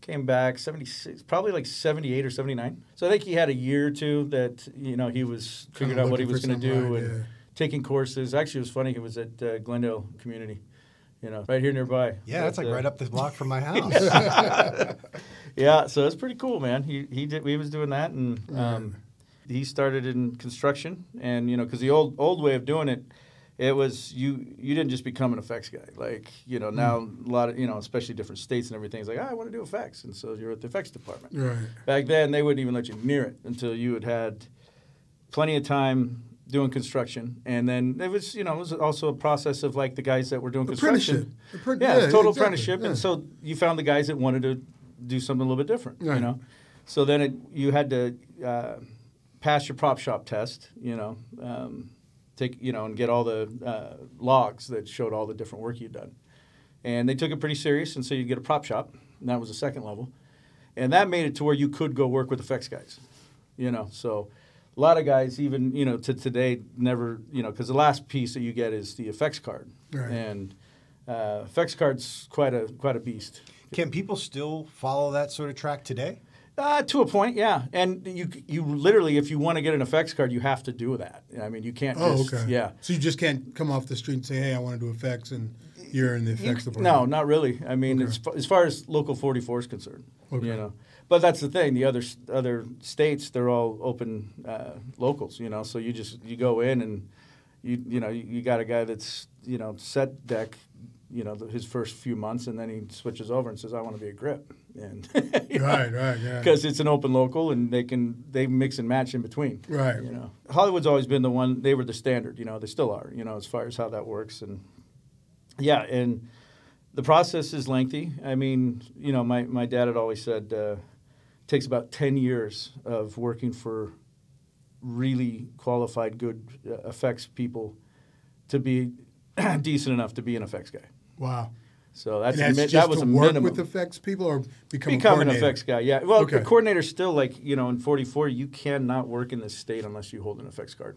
Came 0.00 0.24
back 0.24 0.58
seventy 0.58 0.86
six, 0.86 1.22
probably 1.22 1.52
like 1.52 1.66
seventy 1.66 2.14
eight 2.14 2.24
or 2.24 2.30
seventy 2.30 2.54
nine. 2.54 2.82
So 2.94 3.06
I 3.06 3.10
think 3.10 3.22
he 3.22 3.34
had 3.34 3.50
a 3.50 3.54
year 3.54 3.88
or 3.88 3.90
two 3.90 4.24
that 4.30 4.66
you 4.76 4.96
know 4.96 5.08
he 5.08 5.24
was 5.24 5.68
figuring 5.72 6.00
out 6.00 6.08
what 6.08 6.18
he 6.18 6.26
was 6.26 6.44
going 6.44 6.58
to 6.58 6.66
do 6.66 6.94
and 6.94 7.08
yeah. 7.08 7.24
taking 7.54 7.82
courses. 7.82 8.34
Actually, 8.34 8.60
it 8.60 8.62
was 8.62 8.70
funny. 8.70 8.92
He 8.94 8.98
was 8.98 9.18
at 9.18 9.42
uh, 9.42 9.58
Glendale 9.58 10.08
Community, 10.20 10.62
you 11.22 11.28
know, 11.28 11.44
right 11.48 11.60
here 11.60 11.72
nearby. 11.72 12.14
Yeah, 12.24 12.40
that's 12.42 12.56
like 12.56 12.66
uh, 12.66 12.72
right 12.72 12.86
up 12.86 12.96
the 12.98 13.04
block 13.10 13.34
from 13.34 13.48
my 13.48 13.60
house. 13.68 13.92
Yeah, 15.56 15.86
so 15.86 16.06
it's 16.06 16.16
pretty 16.16 16.34
cool, 16.36 16.60
man. 16.60 16.82
He 16.82 17.06
he 17.10 17.26
did. 17.26 17.46
He 17.46 17.56
was 17.56 17.70
doing 17.70 17.90
that, 17.90 18.10
and 18.10 18.40
um, 18.56 18.96
he 19.48 19.64
started 19.64 20.06
in 20.06 20.36
construction, 20.36 21.04
and 21.20 21.50
you 21.50 21.56
know, 21.56 21.64
because 21.64 21.80
the 21.80 21.90
old 21.90 22.14
old 22.18 22.42
way 22.42 22.54
of 22.54 22.64
doing 22.64 22.88
it, 22.88 23.04
it 23.58 23.72
was 23.72 24.12
you 24.12 24.54
you 24.58 24.74
didn't 24.74 24.90
just 24.90 25.04
become 25.04 25.32
an 25.32 25.38
effects 25.38 25.68
guy. 25.68 25.80
Like 25.96 26.30
you 26.46 26.58
know 26.58 26.70
now 26.70 26.98
a 26.98 27.28
lot 27.28 27.48
of 27.48 27.58
you 27.58 27.66
know 27.66 27.78
especially 27.78 28.14
different 28.14 28.38
states 28.38 28.68
and 28.68 28.76
everything. 28.76 29.00
It's 29.00 29.08
like 29.08 29.18
oh, 29.18 29.28
I 29.30 29.34
want 29.34 29.50
to 29.50 29.56
do 29.56 29.62
effects, 29.62 30.04
and 30.04 30.14
so 30.14 30.34
you're 30.34 30.52
at 30.52 30.60
the 30.60 30.68
effects 30.68 30.90
department. 30.90 31.34
Right. 31.36 31.68
Back 31.86 32.06
then, 32.06 32.30
they 32.30 32.42
wouldn't 32.42 32.60
even 32.60 32.74
let 32.74 32.88
you 32.88 32.98
near 33.02 33.24
it 33.24 33.36
until 33.44 33.74
you 33.74 33.94
had 33.94 34.04
had 34.04 34.46
plenty 35.30 35.56
of 35.56 35.64
time 35.64 36.24
doing 36.48 36.70
construction, 36.70 37.42
and 37.46 37.68
then 37.68 37.98
it 38.00 38.08
was 38.08 38.34
you 38.34 38.44
know 38.44 38.54
it 38.54 38.58
was 38.58 38.72
also 38.72 39.08
a 39.08 39.14
process 39.14 39.62
of 39.62 39.76
like 39.76 39.96
the 39.96 40.02
guys 40.02 40.30
that 40.30 40.40
were 40.40 40.50
doing 40.50 40.66
construction. 40.66 41.34
Apprenticeship. 41.52 41.64
Appren- 41.64 41.80
yeah, 41.80 41.94
yeah, 41.94 42.00
total 42.06 42.30
exactly, 42.30 42.40
apprenticeship, 42.40 42.80
yeah. 42.80 42.86
and 42.86 42.98
so 42.98 43.24
you 43.42 43.56
found 43.56 43.78
the 43.78 43.82
guys 43.82 44.06
that 44.06 44.16
wanted 44.16 44.42
to 44.42 44.62
do 45.06 45.20
something 45.20 45.46
a 45.46 45.48
little 45.48 45.62
bit 45.62 45.66
different. 45.72 46.00
You 46.02 46.20
know, 46.20 46.40
so 46.86 47.04
then 47.04 47.20
it, 47.20 47.32
you 47.52 47.72
had 47.72 47.90
to 47.90 48.16
uh, 48.44 48.74
pass 49.40 49.68
your 49.68 49.76
prop 49.76 49.98
shop 49.98 50.26
test. 50.26 50.68
You 50.80 50.96
know, 50.96 51.16
um, 51.40 51.90
take 52.36 52.60
you 52.60 52.72
know 52.72 52.84
and 52.86 52.96
get 52.96 53.08
all 53.10 53.24
the 53.24 53.48
uh, 53.64 54.04
logs 54.18 54.68
that 54.68 54.88
showed 54.88 55.12
all 55.12 55.26
the 55.26 55.34
different 55.34 55.62
work 55.62 55.80
you'd 55.80 55.92
done, 55.92 56.12
and 56.84 57.08
they 57.08 57.14
took 57.14 57.30
it 57.30 57.40
pretty 57.40 57.54
serious, 57.54 57.96
and 57.96 58.04
so 58.04 58.14
you'd 58.14 58.28
get 58.28 58.38
a 58.38 58.42
prop 58.42 58.64
shop, 58.64 58.94
and 59.20 59.28
that 59.28 59.38
was 59.40 59.48
the 59.48 59.54
second 59.54 59.84
level, 59.84 60.10
and 60.76 60.92
that 60.92 61.08
made 61.08 61.26
it 61.26 61.34
to 61.36 61.44
where 61.44 61.54
you 61.54 61.68
could 61.68 61.94
go 61.94 62.06
work 62.06 62.30
with 62.30 62.40
effects 62.40 62.68
guys. 62.68 62.98
You 63.56 63.70
know, 63.70 63.88
so 63.92 64.28
a 64.76 64.80
lot 64.80 64.96
of 64.98 65.04
guys, 65.04 65.38
even 65.38 65.76
you 65.76 65.84
know, 65.84 65.98
to 65.98 66.14
today, 66.14 66.62
never 66.76 67.20
you 67.30 67.42
know, 67.42 67.50
because 67.50 67.68
the 67.68 67.74
last 67.74 68.08
piece 68.08 68.34
that 68.34 68.40
you 68.40 68.52
get 68.52 68.72
is 68.72 68.94
the 68.94 69.08
effects 69.08 69.38
card, 69.38 69.70
Right. 69.92 70.10
and 70.10 70.54
uh, 71.06 71.42
effects 71.44 71.74
card's 71.74 72.26
quite 72.30 72.54
a 72.54 72.66
quite 72.78 72.96
a 72.96 73.00
beast. 73.00 73.42
Can 73.72 73.90
people 73.90 74.16
still 74.16 74.68
follow 74.76 75.10
that 75.12 75.32
sort 75.32 75.50
of 75.50 75.56
track 75.56 75.82
today? 75.84 76.20
Uh, 76.58 76.82
to 76.82 77.00
a 77.00 77.06
point, 77.06 77.34
yeah. 77.34 77.62
And 77.72 78.06
you 78.06 78.28
you 78.46 78.62
literally, 78.62 79.16
if 79.16 79.30
you 79.30 79.38
want 79.38 79.56
to 79.56 79.62
get 79.62 79.72
an 79.74 79.80
effects 79.80 80.12
card, 80.12 80.30
you 80.30 80.40
have 80.40 80.62
to 80.64 80.72
do 80.72 80.96
that. 80.98 81.24
I 81.42 81.48
mean, 81.48 81.62
you 81.62 81.72
can't. 81.72 81.96
Oh, 81.98 82.18
just, 82.18 82.34
okay. 82.34 82.44
Yeah. 82.50 82.72
So 82.82 82.92
you 82.92 82.98
just 82.98 83.18
can't 83.18 83.54
come 83.54 83.70
off 83.70 83.86
the 83.86 83.96
street 83.96 84.14
and 84.16 84.26
say, 84.26 84.36
"Hey, 84.36 84.54
I 84.54 84.58
want 84.58 84.78
to 84.78 84.86
do 84.86 84.90
effects," 84.90 85.30
and 85.30 85.54
you're 85.90 86.14
in 86.14 86.26
the 86.26 86.32
You- 86.32 86.54
department. 86.54 86.82
no, 86.82 87.06
not 87.06 87.26
really. 87.26 87.58
I 87.66 87.74
mean, 87.74 88.02
Okay. 88.02 88.10
as, 88.10 88.36
as 88.36 88.46
far 88.46 88.66
as 88.66 88.86
local 88.86 89.14
44 89.14 89.60
is 89.60 89.66
concerned, 89.66 90.04
Okay. 90.30 90.46
you 90.46 90.54
know. 90.54 90.74
But 91.08 91.22
that's 91.22 91.40
the 91.40 91.48
thing. 91.48 91.72
The 91.72 91.84
other 91.86 92.02
other 92.30 92.66
states, 92.80 93.30
they're 93.30 93.48
all 93.48 93.78
open 93.80 94.34
uh, 94.46 94.72
locals, 94.98 95.40
you 95.40 95.48
know. 95.48 95.62
So 95.62 95.78
you 95.78 95.94
just 95.94 96.22
you 96.22 96.36
go 96.36 96.60
in 96.60 96.82
and 96.82 97.08
you 97.62 97.82
you 97.88 97.98
know 97.98 98.10
you, 98.10 98.24
you 98.28 98.42
got 98.42 98.60
a 98.60 98.64
guy 98.66 98.84
that's 98.84 99.26
you 99.42 99.56
know 99.56 99.74
set 99.78 100.26
deck, 100.26 100.58
you 101.12 101.24
know, 101.24 101.34
the, 101.34 101.46
his 101.46 101.64
first 101.64 101.94
few 101.94 102.16
months, 102.16 102.46
and 102.46 102.58
then 102.58 102.70
he 102.70 102.82
switches 102.94 103.30
over 103.30 103.50
and 103.50 103.58
says, 103.58 103.74
"I 103.74 103.80
want 103.80 103.96
to 103.96 104.00
be 104.00 104.08
a 104.08 104.12
grip," 104.12 104.52
and 104.74 105.06
Right, 105.14 105.92
right, 105.92 106.18
yeah. 106.18 106.38
because 106.38 106.64
it's 106.64 106.80
an 106.80 106.88
open 106.88 107.12
local 107.12 107.50
and 107.52 107.70
they 107.70 107.84
can 107.84 108.24
they 108.30 108.46
mix 108.46 108.78
and 108.78 108.88
match 108.88 109.14
in 109.14 109.20
between. 109.22 109.62
Right. 109.68 110.02
You 110.02 110.12
know, 110.12 110.30
Hollywood's 110.50 110.86
always 110.86 111.06
been 111.06 111.22
the 111.22 111.30
one. 111.30 111.60
They 111.60 111.74
were 111.74 111.84
the 111.84 111.92
standard. 111.92 112.38
You 112.38 112.44
know, 112.46 112.58
they 112.58 112.66
still 112.66 112.90
are. 112.90 113.12
You 113.14 113.24
know, 113.24 113.36
as 113.36 113.46
far 113.46 113.66
as 113.66 113.76
how 113.76 113.90
that 113.90 114.06
works 114.06 114.42
and 114.42 114.60
yeah, 115.58 115.82
and 115.82 116.28
the 116.94 117.02
process 117.02 117.52
is 117.52 117.68
lengthy. 117.68 118.12
I 118.24 118.34
mean, 118.34 118.82
you 118.98 119.12
know, 119.12 119.22
my 119.24 119.42
my 119.42 119.66
dad 119.66 119.88
had 119.88 119.96
always 119.96 120.22
said 120.22 120.52
uh, 120.52 120.56
it 120.56 120.78
takes 121.46 121.66
about 121.66 121.92
ten 121.92 122.16
years 122.16 122.72
of 122.84 123.18
working 123.18 123.52
for 123.52 123.92
really 124.80 125.48
qualified, 125.58 126.18
good 126.18 126.48
uh, 126.66 126.88
effects 126.88 127.26
people 127.26 127.76
to 128.48 128.58
be 128.58 128.92
decent 129.60 129.94
enough 129.94 130.14
to 130.14 130.22
be 130.22 130.36
an 130.36 130.42
effects 130.42 130.70
guy. 130.70 130.80
Wow. 131.22 131.50
So 131.94 132.20
that's, 132.20 132.36
that's 132.38 132.58
a, 132.58 132.60
mi- 132.62 132.66
just 132.68 132.72
that 132.72 132.88
was 132.88 133.00
to 133.00 133.04
a 133.04 133.08
work 133.08 133.26
minimum. 133.34 133.44
with 133.44 133.58
effects 133.58 133.98
people 133.98 134.26
or 134.26 134.42
become 134.70 134.94
a 134.94 134.96
Become 134.96 135.20
an 135.20 135.28
effects 135.28 135.62
guy, 135.62 135.80
yeah. 135.80 136.02
Well, 136.02 136.20
Okay. 136.22 136.38
the 136.38 136.44
coordinator's 136.44 136.88
still 136.88 137.12
like 137.12 137.42
you 137.44 137.54
know 137.54 137.68
in 137.68 137.78
44, 137.78 138.28
you 138.28 138.48
cannot 138.48 139.08
work 139.08 139.32
in 139.32 139.40
this 139.40 139.56
state 139.56 139.84
unless 139.84 140.12
you 140.12 140.22
hold 140.22 140.40
an 140.40 140.46
effects 140.46 140.74
card. 140.74 140.96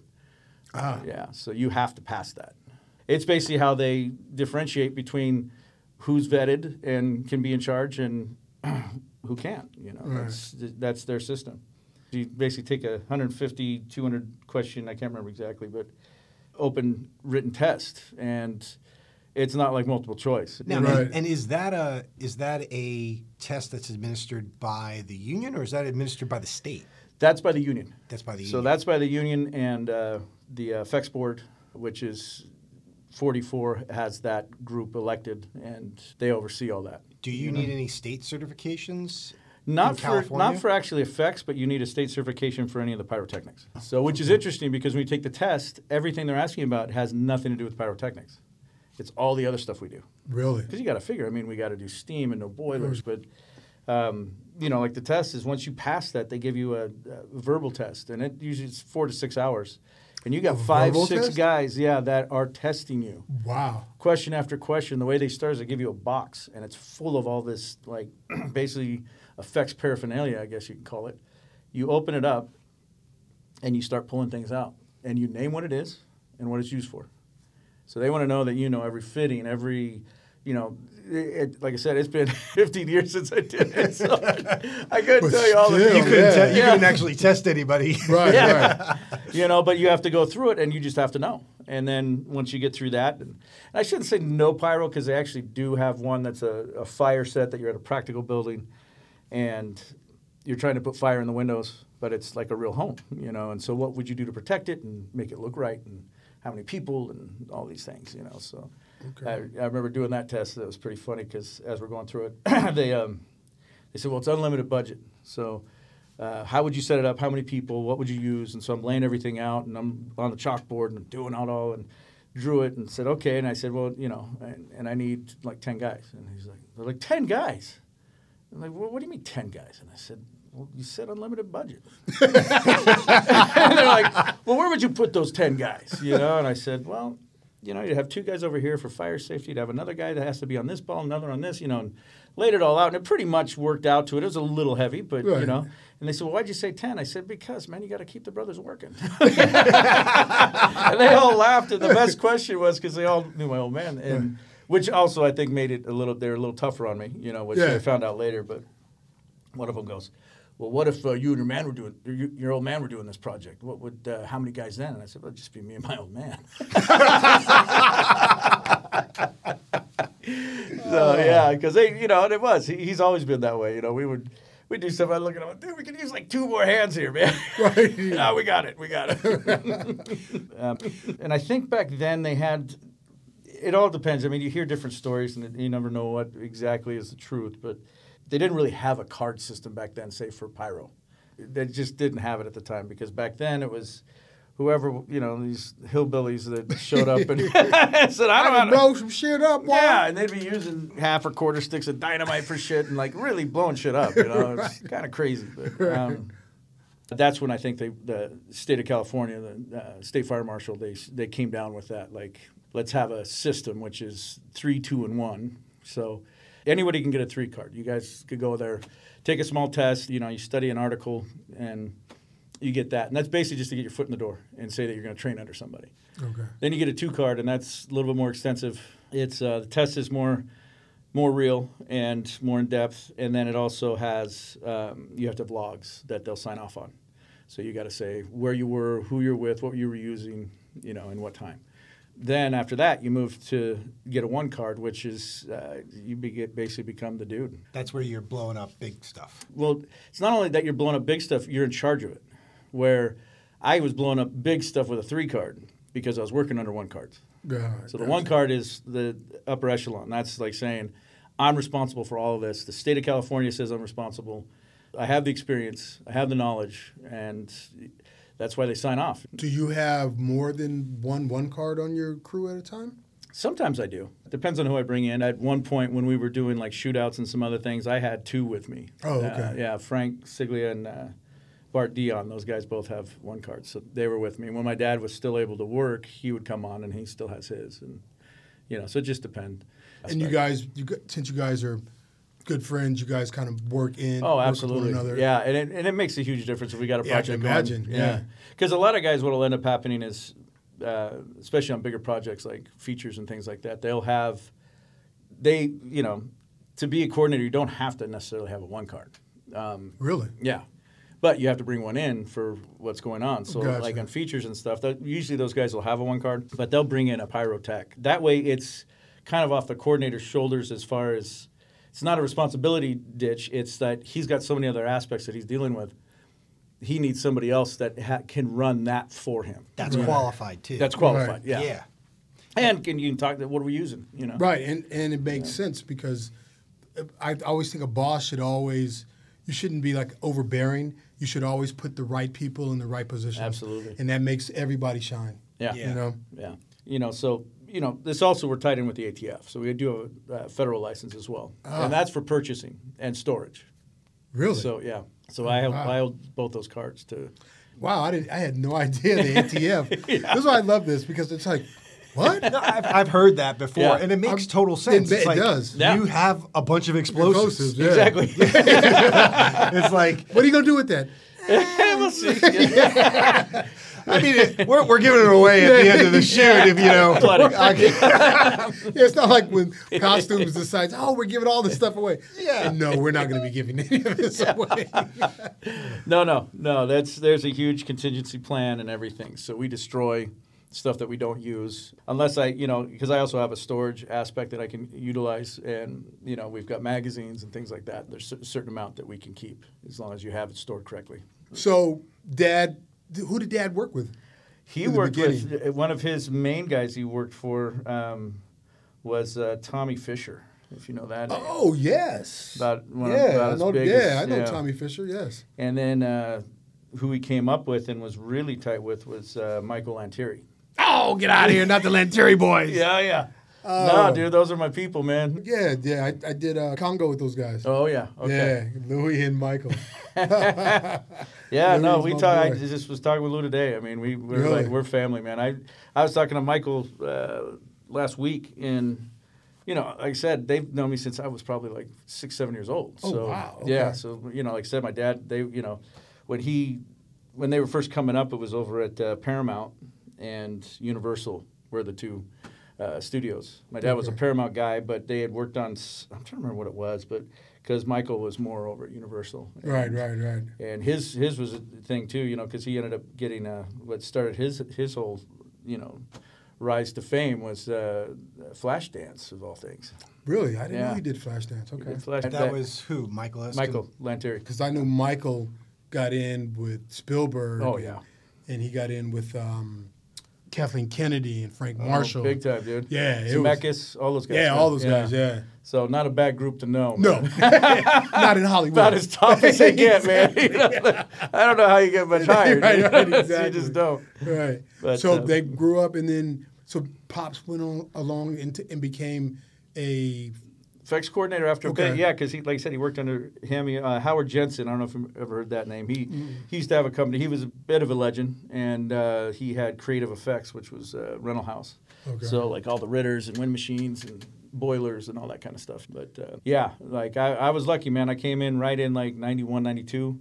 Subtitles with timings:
[0.73, 2.53] Ah, Yeah, so you have to pass that.
[3.07, 5.51] It's basically how they differentiate between
[5.99, 8.35] who's vetted and can be in charge and
[9.27, 9.69] who can't.
[9.77, 10.21] You know, Right.
[10.23, 11.61] that's that's their system.
[12.11, 14.87] You basically take a 150, 200 question.
[14.87, 15.87] I can't remember exactly, but
[16.57, 18.65] open written test, and
[19.35, 20.61] it's not like multiple choice.
[20.65, 21.07] Now, Right.
[21.07, 25.63] and, and is that a is that a test that's administered by the union or
[25.63, 26.85] is that administered by the state?
[27.19, 27.93] That's by the union.
[28.09, 28.51] That's by the union.
[28.51, 30.19] So that's by the union and uh,
[30.53, 31.41] the uh, effects board,
[31.73, 32.45] which is
[33.11, 37.01] 44, has that group elected, and they oversee all that.
[37.21, 39.33] Do you need any state certifications?
[39.65, 40.51] Not in for California?
[40.51, 43.67] not for actually effects, but you need a state certification for any of the pyrotechnics.
[43.81, 47.13] So, which is interesting because when you take the test, everything they're asking about has
[47.13, 48.39] nothing to do with pyrotechnics.
[48.97, 50.03] It's all the other stuff we do.
[50.29, 50.61] really?
[50.63, 51.27] Because you got to figure.
[51.27, 53.21] I mean, we got to do steam and no boilers, but
[53.87, 56.85] um, you know, like the test is once you pass that, they give you a,
[56.85, 56.89] a
[57.33, 59.79] verbal test, and it usually it's four to six hours,
[60.23, 61.37] and you got A five, six test?
[61.37, 63.85] guys, yeah, that are testing you, Wow.
[63.99, 64.97] question after question.
[64.97, 67.41] The way they start is they give you a box, and it's full of all
[67.41, 68.07] this like
[68.53, 69.03] basically
[69.37, 71.19] effects paraphernalia, I guess you can call it.
[71.71, 72.49] You open it up,
[73.61, 75.99] and you start pulling things out, and you name what it is
[76.39, 77.09] and what it's used for.
[77.85, 80.01] So they want to know that you know every fitting, every,
[80.43, 84.15] you know, it, like I said, it's been 15 years since I did it, so
[84.91, 86.45] I couldn't tell you all the still, You couldn't, Yeah.
[86.47, 86.71] te- you Yeah.
[86.71, 87.95] couldn't actually test anybody.
[88.09, 88.97] Right, Yeah.
[89.11, 89.19] right.
[89.33, 91.43] you know, but you have to go through it, and you just have to know.
[91.67, 93.39] And then once you get through that, and
[93.73, 97.25] I shouldn't say no pyro because they actually do have one that's a, a fire
[97.25, 98.67] set that you're at a practical building,
[99.31, 99.81] and
[100.43, 103.31] you're trying to put fire in the windows, but it's like a real home, you
[103.31, 103.51] know.
[103.51, 106.03] And so, what would you do to protect it and make it look right, and
[106.45, 108.37] how many people, and all these things, you know.
[108.39, 108.69] So,
[109.09, 109.29] Okay.
[109.29, 110.55] I, I remember doing that test.
[110.55, 113.19] That was pretty funny because as we're going through it, they um,
[113.91, 114.99] they said, well, it's unlimited budget.
[115.23, 115.63] So,
[116.19, 117.19] uh, how would you set it up?
[117.19, 117.83] How many people?
[117.83, 118.53] What would you use?
[118.53, 121.73] And so I'm laying everything out, and I'm on the chalkboard and doing it all,
[121.73, 121.87] and
[122.35, 123.37] drew it and said, okay.
[123.37, 126.05] And I said, well, you know, and, and I need like ten guys.
[126.13, 127.79] And he's like, they're like ten guys.
[128.53, 129.79] I'm like, well, what do you mean ten guys?
[129.81, 130.23] And I said,
[130.55, 131.83] well, you said unlimited budget.
[132.21, 132.33] and
[133.77, 134.13] they're like,
[134.45, 135.99] well, where would you put those ten guys?
[136.01, 136.37] You know?
[136.37, 137.17] And I said, well.
[137.61, 139.47] You know, you'd have two guys over here for fire safety.
[139.47, 141.67] You'd have another guy that has to be on this ball, another on this, you
[141.67, 141.95] know, and
[142.35, 142.89] laid it all out.
[142.89, 144.21] And it pretty much worked out to it.
[144.21, 145.65] It was a little heavy, but, you know.
[145.99, 146.99] And they said, well, why'd you say 10?
[146.99, 148.93] I said, because, man, you got to keep the brothers working.
[149.19, 149.35] and
[150.99, 151.71] they all laughed.
[151.71, 153.97] And the best question was because they all knew my old man.
[153.97, 154.37] And
[154.67, 157.33] which also, I think, made it a little, they're a little tougher on me, you
[157.33, 157.73] know, which Yeah.
[157.73, 158.43] I found out later.
[158.43, 158.61] But
[159.55, 160.11] one of them goes,
[160.57, 162.87] well, what if uh, you and your man were doing, your, your old man were
[162.87, 163.61] doing this project?
[163.61, 164.93] What would, uh, how many guys then?
[164.93, 166.39] And I said, well, it'd just be me and my old man.
[170.89, 172.67] so yeah, because they, you know, and it was.
[172.67, 173.75] He, he's always been that way.
[173.75, 174.29] You know, we would,
[174.69, 175.11] we do stuff.
[175.11, 177.33] I look at them, dude, we can use like two more hands here, man.
[177.59, 177.97] Right.
[177.97, 178.79] no, we got it.
[178.79, 180.41] We got it.
[180.57, 180.77] um,
[181.19, 182.75] and I think back then they had.
[183.43, 184.25] It all depends.
[184.25, 187.57] I mean, you hear different stories, and you never know what exactly is the truth.
[187.61, 187.79] But
[188.27, 190.91] they didn't really have a card system back then, say for pyro.
[191.37, 194.03] They just didn't have it at the time because back then it was
[194.57, 197.41] whoever you know these hillbillies that showed up and
[198.13, 199.75] said, "I I don't can know." blow some shit up, boy.
[199.75, 203.13] Yeah, and they'd be using half or quarter sticks of dynamite for shit and like
[203.15, 204.15] really blowing shit up.
[204.15, 205.47] You know, it's kind of crazy.
[205.55, 206.29] But um,
[207.09, 210.95] that's when I think they, the state of California, the uh, state fire marshal, they
[211.11, 212.13] they came down with that.
[212.13, 212.39] Like,
[212.73, 215.57] let's have a system which is three, two, and one.
[215.83, 216.23] So
[216.65, 217.75] anybody can get a three card.
[217.75, 218.81] You guys could go there,
[219.23, 220.09] take a small test.
[220.09, 221.25] You know, you study an article
[221.57, 221.95] and
[222.59, 224.71] you get that, and that's basically just to get your foot in the door and
[224.71, 225.89] say that you're going to train under somebody.
[226.21, 226.43] Okay.
[226.59, 228.81] Then you get a two card, and that's a little bit more extensive.
[229.11, 230.45] It's uh, the test is more
[231.13, 235.43] more real and more in depth, and then it also has um, you have to
[235.43, 236.93] have logs that they'll sign off on.
[237.47, 240.51] So you got to say where you were, who you're with, what you were using,
[240.81, 241.61] you know, and what time.
[242.17, 246.45] Then after that, you move to get a one card, which is uh, you be,
[246.45, 247.59] basically become the dude.
[247.73, 249.45] That's where you're blowing up big stuff.
[249.53, 252.23] Well, it's not only that you're blowing up big stuff, you're in charge of it.
[252.71, 253.17] Where
[253.61, 256.71] I was blowing up big stuff with a three card because I was working under
[256.71, 257.21] one cards.
[257.47, 260.09] Yeah, So the one card is the upper echelon.
[260.09, 260.93] That's like saying,
[261.37, 262.63] I'm responsible for all of this.
[262.63, 264.47] The state of California says I'm responsible.
[264.97, 267.53] I have the experience, I have the knowledge, and
[268.37, 269.25] that's why they sign off.
[269.35, 272.97] Do you have more than one one card on your crew at a time?
[273.31, 274.09] Sometimes I do.
[274.25, 275.21] It depends on who I bring in.
[275.21, 278.25] At one point, when we were doing like shootouts and some other things, I had
[278.25, 278.87] two with me.
[279.03, 279.55] Oh, Uh, okay.
[279.57, 281.05] yeah, Frank Siglia and uh,
[281.73, 282.29] Bart Dion.
[282.29, 284.49] Those guys both have one card, so they were with me.
[284.49, 287.27] When my dad was still able to work, he would come on, and he still
[287.27, 287.81] has his.
[287.81, 287.99] And
[288.69, 289.65] you know, so it just depends.
[290.05, 291.79] And you guys, you since you guys are
[292.45, 294.23] good friends, you guys kind of work in.
[294.23, 294.81] Oh, absolutely.
[294.93, 295.17] One another.
[295.17, 297.21] Yeah, and it, and it makes a huge difference if we got a Yeah, I
[297.21, 297.85] can project.
[297.85, 297.95] going.
[297.99, 298.21] yeah.
[298.51, 300.33] Because a lot of guys, what will end up happening is,
[300.83, 304.51] uh, especially on bigger projects like features and things like that, they'll have,
[305.41, 306.23] they, you know,
[306.77, 309.17] to be a coordinator, you don't have to necessarily have a one card.
[309.53, 310.29] Um, Really?
[310.41, 310.61] yeah.
[311.21, 313.45] But you have to bring one in for what's going on.
[313.45, 313.81] So, Gotcha.
[313.81, 316.69] like on features and stuff, that, usually those guys will have a one card, but
[316.69, 317.85] they'll bring in a pyrotech.
[317.97, 318.85] That way, it's
[319.23, 321.47] kind of off the coordinator's shoulders as far as
[321.95, 323.49] it's not a responsibility ditch.
[323.53, 325.93] It's that he's got so many other aspects that he's dealing with.
[326.81, 329.65] He needs somebody else that ha- can run that for him.
[329.77, 330.77] That's qualified too.
[330.77, 331.29] That's qualified.
[331.29, 331.45] Right.
[331.45, 331.61] Yeah.
[331.61, 331.83] yeah.
[332.57, 334.07] And can you talk to what are we using?
[334.13, 334.35] You know.
[334.35, 336.31] Right, and and it makes sense because
[337.21, 339.05] I always think a boss should always
[339.45, 340.95] you shouldn't be like overbearing.
[341.19, 343.41] You should always put the right people in the right position.
[343.41, 343.95] Absolutely.
[343.99, 345.39] and that makes everybody shine.
[345.59, 345.73] Yeah.
[345.73, 345.87] Yeah.
[345.87, 346.15] You know.
[346.37, 346.55] Yeah.
[346.83, 347.45] You know, so
[347.75, 349.87] you know, this also we're tied in with the ATF, so we do
[350.29, 351.83] have a uh, federal license as well, Ah.
[351.83, 353.65] and that's for purchasing and storage.
[354.33, 354.55] Really?
[354.65, 355.91] So yeah, so I have Wow.
[355.91, 357.29] I held both those cards to.
[357.79, 358.29] wow, I didn't.
[358.31, 359.83] I had no idea the ATF.
[360.07, 361.63] This is why I love this because it's like,
[362.13, 362.41] what?
[362.43, 363.97] No, I've, I've heard that before, Yeah.
[364.01, 365.11] and it makes I'm- total sense.
[365.11, 365.75] it It's like, does.
[365.75, 365.95] Yeah.
[365.95, 367.59] You have a bunch of explosives.
[367.59, 367.87] Explosives, yeah.
[367.89, 368.27] Exactly.
[369.79, 371.09] it's like, What are you gonna do with that?
[371.99, 372.33] we'll see.
[374.07, 376.79] I mean, it, we're, we're giving it away at the end of the shoot if
[376.79, 377.15] you know.
[378.95, 382.19] It's not like when costumes decides, oh, we're giving all this stuff away.
[382.37, 382.69] Yeah.
[382.69, 384.89] And no, we're not going to be giving any of this away.
[386.05, 386.85] No, no, no.
[386.85, 389.37] That's there's a huge contingency plan and everything.
[389.37, 390.29] So we destroy
[390.69, 394.05] stuff that we don't use unless I, you know, because I also have a storage
[394.09, 398.09] aspect that I can utilize, and you know, we've got magazines and things like that.
[398.09, 400.85] There's a certain amount that we can keep as long as you have it stored
[400.85, 401.21] correctly.
[401.53, 402.77] so, Dad,
[403.15, 404.15] who did Dad work with?
[404.63, 406.95] He worked with uh, one of his main guys.
[406.95, 408.41] He worked for um,
[409.03, 410.41] was uh, Tommy Fisher,
[410.75, 411.29] if you know that.
[411.29, 411.39] name.
[411.43, 412.55] Oh, yes.
[412.55, 414.45] About one of- yeah, about I know, big yeah, I know yeah.
[414.45, 415.43] Tommy Fisher, yes.
[415.59, 416.41] And then uh,
[416.97, 420.41] who he came up with and was really tight with was uh, Michael Lantieri.
[420.79, 422.71] Oh, get out of here, not the Lantieri boys.
[422.75, 423.27] Yeah, yeah.
[423.67, 423.87] Oh.
[424.09, 425.41] No, dude, those are my people, man.
[425.43, 427.65] Yeah, yeah, I, I did uh, Congo with those guys.
[427.65, 428.71] Oh yeah, okay.
[428.75, 429.71] Yeah, Louis and Michael.
[431.51, 432.25] Yeah, no, we talked.
[432.25, 433.75] I just was talking with Lou today.
[433.75, 434.63] I mean, we we're Really?
[434.63, 435.39] like we're family, man.
[435.39, 435.55] I
[435.95, 439.09] I was talking to Michael uh, last week, and
[439.65, 442.53] you know, like I said, they've known me since I was probably like six, seven
[442.53, 442.99] years old.
[443.03, 445.79] Oh, so, wow, Yeah, so you know, like I said, my dad, they, you know,
[446.25, 446.79] when he
[447.33, 449.73] when they were first coming up, it was over at uh, Paramount
[450.19, 452.25] and Universal were the two
[452.79, 453.61] uh, studios.
[453.71, 455.71] My dad was a Paramount guy, but they had worked on.
[456.11, 457.23] I'm trying to remember what it was, but
[457.65, 459.51] because Michael was more over at Universal.
[459.63, 460.43] right, And- right, right.
[460.69, 463.63] and his his was a thing too, you know, because he ended up getting uh,
[463.83, 465.19] what started his his whole
[465.65, 465.99] you know
[466.59, 468.07] rise to fame was uh,
[468.53, 469.93] Flashdance of all things.
[470.25, 470.95] Really, I didn't know Yeah.
[470.95, 471.73] he did Flashdance.
[471.73, 473.07] Okay, did Flash- That was who?
[473.07, 473.55] Michael Eskin?
[473.57, 474.39] Michael Lantieri.
[474.39, 475.49] because I knew Michael
[475.89, 477.61] got in with Spielberg.
[477.61, 477.99] Oh, and- yeah.
[478.47, 479.89] and he got in with um,
[480.55, 482.21] Kathleen Kennedy and Frank Marshall.
[482.21, 482.87] Oh, big time, dude.
[482.89, 484.35] Yeah, Zemeckis, all those guys.
[484.35, 484.57] Yeah, man.
[484.57, 485.11] all those guys.
[485.11, 485.41] Yeah.
[485.63, 486.95] So not a bad group to know.
[486.97, 488.77] No, not in Hollywood.
[488.77, 490.33] About as tough as they get, man.
[490.37, 492.59] You know, I don't know how you get much higher.
[492.59, 494.01] Right, right, you just don't.
[494.21, 494.61] Right.
[494.81, 498.79] But, so uh, they grew up, and then so pops went on along into, and
[498.79, 499.39] became
[499.75, 500.31] a
[500.85, 503.65] Effects coordinator after a bit, yeah, because he, like I said, he worked under him.
[503.67, 505.87] He- Uh, Howard Jensen, I don't know if you've ever heard that name.
[505.89, 506.27] He Mm-hmm.
[506.47, 507.17] he used to have a company.
[507.17, 510.93] He was a bit of a legend, and uh, he had Creative Effects, which was
[510.93, 511.77] a rental house.
[512.07, 512.25] Okay.
[512.27, 515.61] So like all the Ritters and wind machines and boilers and all that kind of
[515.61, 515.87] stuff.
[515.89, 518.07] But uh, yeah, like I, I was lucky, man.
[518.09, 520.19] I came in right in like 91, 92,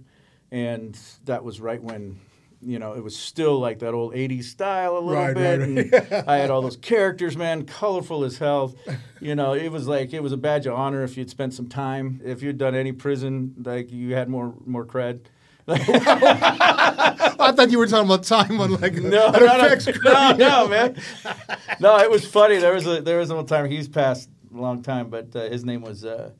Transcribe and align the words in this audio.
and 0.51 0.97
that 1.25 1.43
was 1.43 1.59
right 1.61 1.81
when. 1.81 2.19
You 2.65 2.79
know, 2.79 2.93
it 2.93 3.03
was 3.03 3.15
still 3.15 3.59
like 3.59 3.79
that 3.79 3.93
old 3.93 4.13
'80s 4.15 4.45
style 4.45 4.97
a 4.97 4.99
little 4.99 5.23
Right, 5.23 5.35
bit. 5.35 5.59
right, 5.59 6.13
and 6.13 6.27
I 6.29 6.37
had 6.37 6.49
all 6.49 6.61
those 6.63 6.77
characters, 6.77 7.37
man, 7.37 7.65
colorful 7.65 8.23
as 8.23 8.39
hell. 8.39 8.73
You 9.21 9.35
know, 9.35 9.53
it 9.53 9.71
was 9.71 9.87
like 9.87 10.13
it 10.13 10.23
was 10.23 10.31
a 10.31 10.37
badge 10.37 10.65
of 10.65 10.73
honor 10.73 11.03
if 11.03 11.15
you'd 11.15 11.29
spent 11.29 11.53
some 11.53 11.67
time. 11.67 12.21
If 12.25 12.41
you'd 12.41 12.57
done 12.57 12.73
any 12.73 12.91
prison, 12.91 13.53
like 13.63 13.91
you 13.91 14.15
had 14.15 14.29
more 14.29 14.55
more 14.65 14.85
cred. 14.85 15.19
I 15.67 17.51
thought 17.55 17.71
you 17.71 17.79
were 17.79 17.87
talking 17.87 18.05
about 18.07 18.23
time 18.23 18.59
on 18.61 18.73
like 18.79 18.93
No, 18.95 19.27
an 19.27 19.33
no, 19.33 19.39
no, 19.39 19.75
no, 20.03 20.31
no, 20.35 20.67
man. 20.67 20.95
No, 21.79 21.97
it 21.99 22.09
was 22.09 22.25
funny. 22.25 22.57
There 22.57 22.73
was 22.73 22.85
a 22.87 23.01
there 23.01 23.17
was 23.19 23.29
a 23.29 23.35
one 23.35 23.45
time 23.45 23.69
he's 23.69 23.87
passed 23.87 24.29
a 24.53 24.57
long 24.59 24.81
time, 24.83 25.09
but 25.09 25.35
uh, 25.35 25.49
his 25.49 25.65
name 25.65 25.81
was 25.81 26.05
uh, 26.05 26.31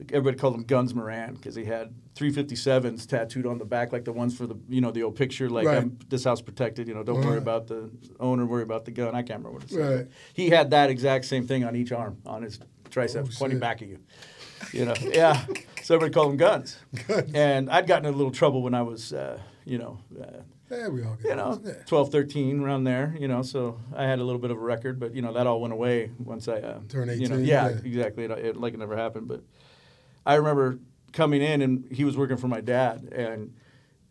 everybody 0.00 0.36
called 0.36 0.54
him 0.54 0.64
Guns 0.64 0.94
Moran 0.94 1.34
because 1.34 1.54
he 1.54 1.64
had 1.64 1.94
357s 2.16 3.06
tattooed 3.06 3.46
on 3.46 3.58
the 3.58 3.64
back, 3.64 3.92
like 3.92 4.04
the 4.04 4.12
ones 4.12 4.36
for 4.36 4.46
the 4.46 4.56
you 4.68 4.80
know 4.80 4.90
the 4.90 5.02
old 5.02 5.16
picture, 5.16 5.48
like 5.50 5.66
Right. 5.66 6.10
this 6.10 6.24
house 6.24 6.40
protected. 6.40 6.88
You 6.88 6.94
know, 6.94 7.02
don't 7.02 7.24
worry 7.24 7.38
about 7.38 7.66
the 7.66 7.90
owner, 8.20 8.44
worry 8.46 8.62
about 8.62 8.84
the 8.84 8.90
gun. 8.90 9.14
I 9.14 9.22
can't 9.22 9.38
remember 9.44 9.52
what 9.52 9.62
it 9.64 9.70
said. 9.70 9.96
Right. 9.96 10.06
He 10.34 10.50
had 10.50 10.70
that 10.70 10.90
exact 10.90 11.24
same 11.26 11.46
thing 11.46 11.64
on 11.64 11.76
each 11.76 11.92
arm 11.92 12.18
on 12.26 12.42
his 12.42 12.58
tricep, 12.90 13.26
Oh, 13.26 13.30
pointing 13.38 13.58
back 13.58 13.82
at 13.82 13.88
you. 13.88 13.98
You 14.72 14.86
know, 14.86 14.94
yeah. 15.00 15.44
So 15.82 15.96
everybody 15.96 16.12
called 16.14 16.30
him 16.32 16.36
Guns. 16.38 16.78
And 17.34 17.68
I'd 17.70 17.86
gotten 17.86 18.06
in 18.06 18.14
a 18.14 18.16
little 18.16 18.32
trouble 18.32 18.62
when 18.62 18.72
I 18.74 18.82
was, 18.82 19.12
uh, 19.12 19.38
you 19.66 19.76
know. 19.78 19.98
Uh, 20.18 20.42
Yeah, 20.70 20.88
we 20.88 21.02
all 21.04 21.16
get 21.16 21.30
you 21.30 21.36
know. 21.36 21.60
Yeah. 21.62 21.72
12, 21.86 22.10
13, 22.10 22.60
around 22.62 22.84
there, 22.84 23.14
you 23.20 23.28
know, 23.28 23.42
so 23.42 23.78
I 23.94 24.04
had 24.06 24.18
a 24.20 24.24
little 24.24 24.40
bit 24.40 24.50
of 24.50 24.56
a 24.56 24.60
record, 24.60 24.98
but, 24.98 25.14
you 25.14 25.20
know, 25.20 25.32
that 25.34 25.46
all 25.46 25.60
went 25.60 25.74
away 25.74 26.10
once 26.18 26.48
I, 26.48 26.54
uh, 26.60 26.78
Turned 26.88 27.10
you 27.20 27.28
know, 27.28 27.34
18, 27.34 27.44
yeah, 27.46 27.68
yeah. 27.68 27.76
exactly, 27.84 28.24
it, 28.24 28.30
it, 28.30 28.56
like 28.56 28.72
it 28.72 28.78
never 28.78 28.96
happened, 28.96 29.28
but 29.28 29.42
I 30.26 30.34
remember 30.34 30.78
coming 31.12 31.42
in 31.42 31.62
and 31.62 31.84
he 31.90 32.04
was 32.04 32.16
working 32.16 32.36
for 32.36 32.48
my 32.48 32.60
dad, 32.60 33.12
and 33.12 33.54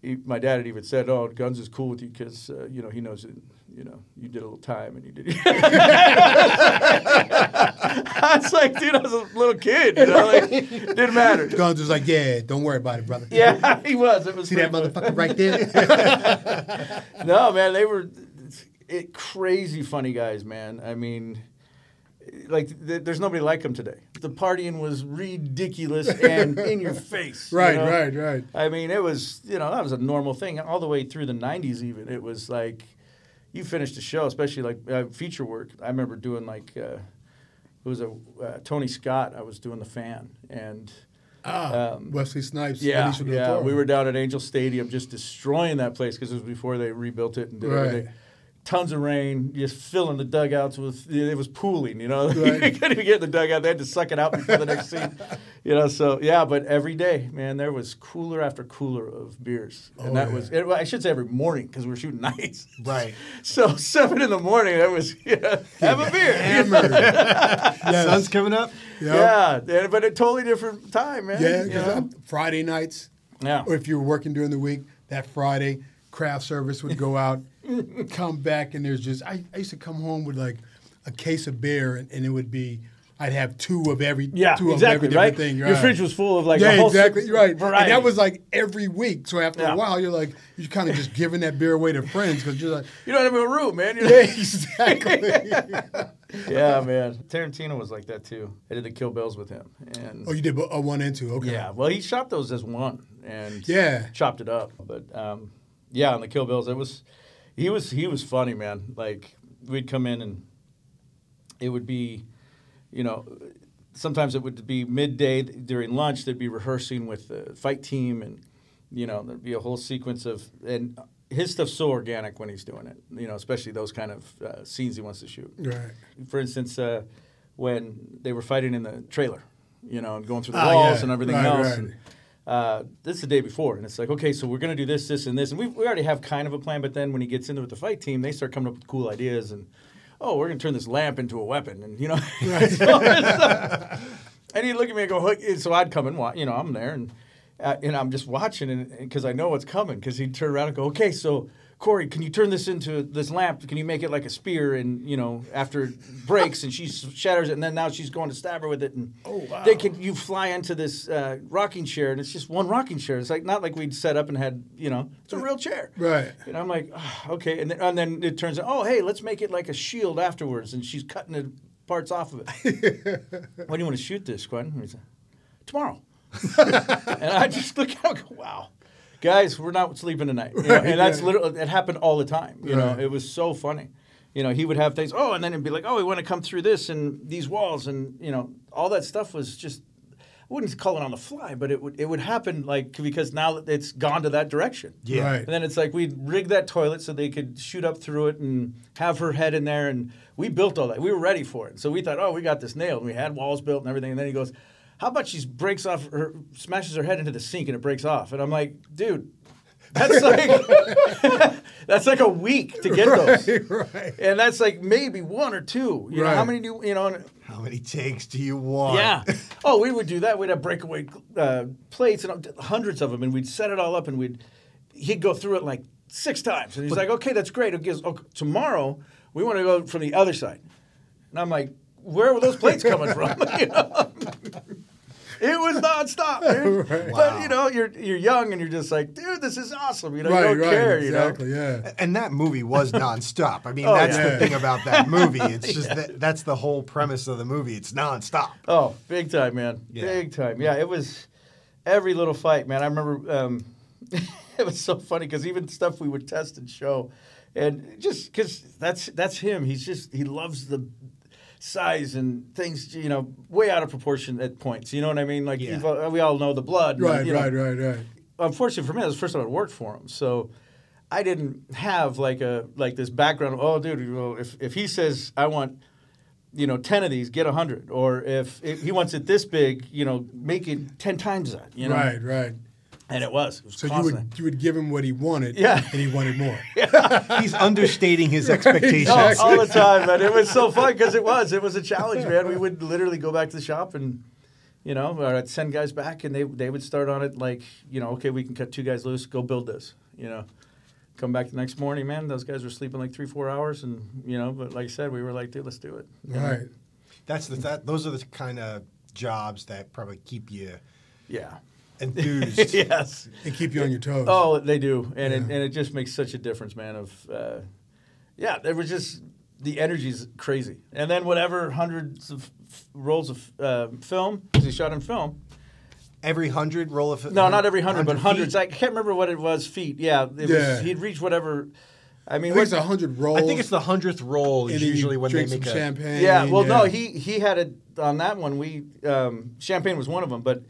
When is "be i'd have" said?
82.52-83.58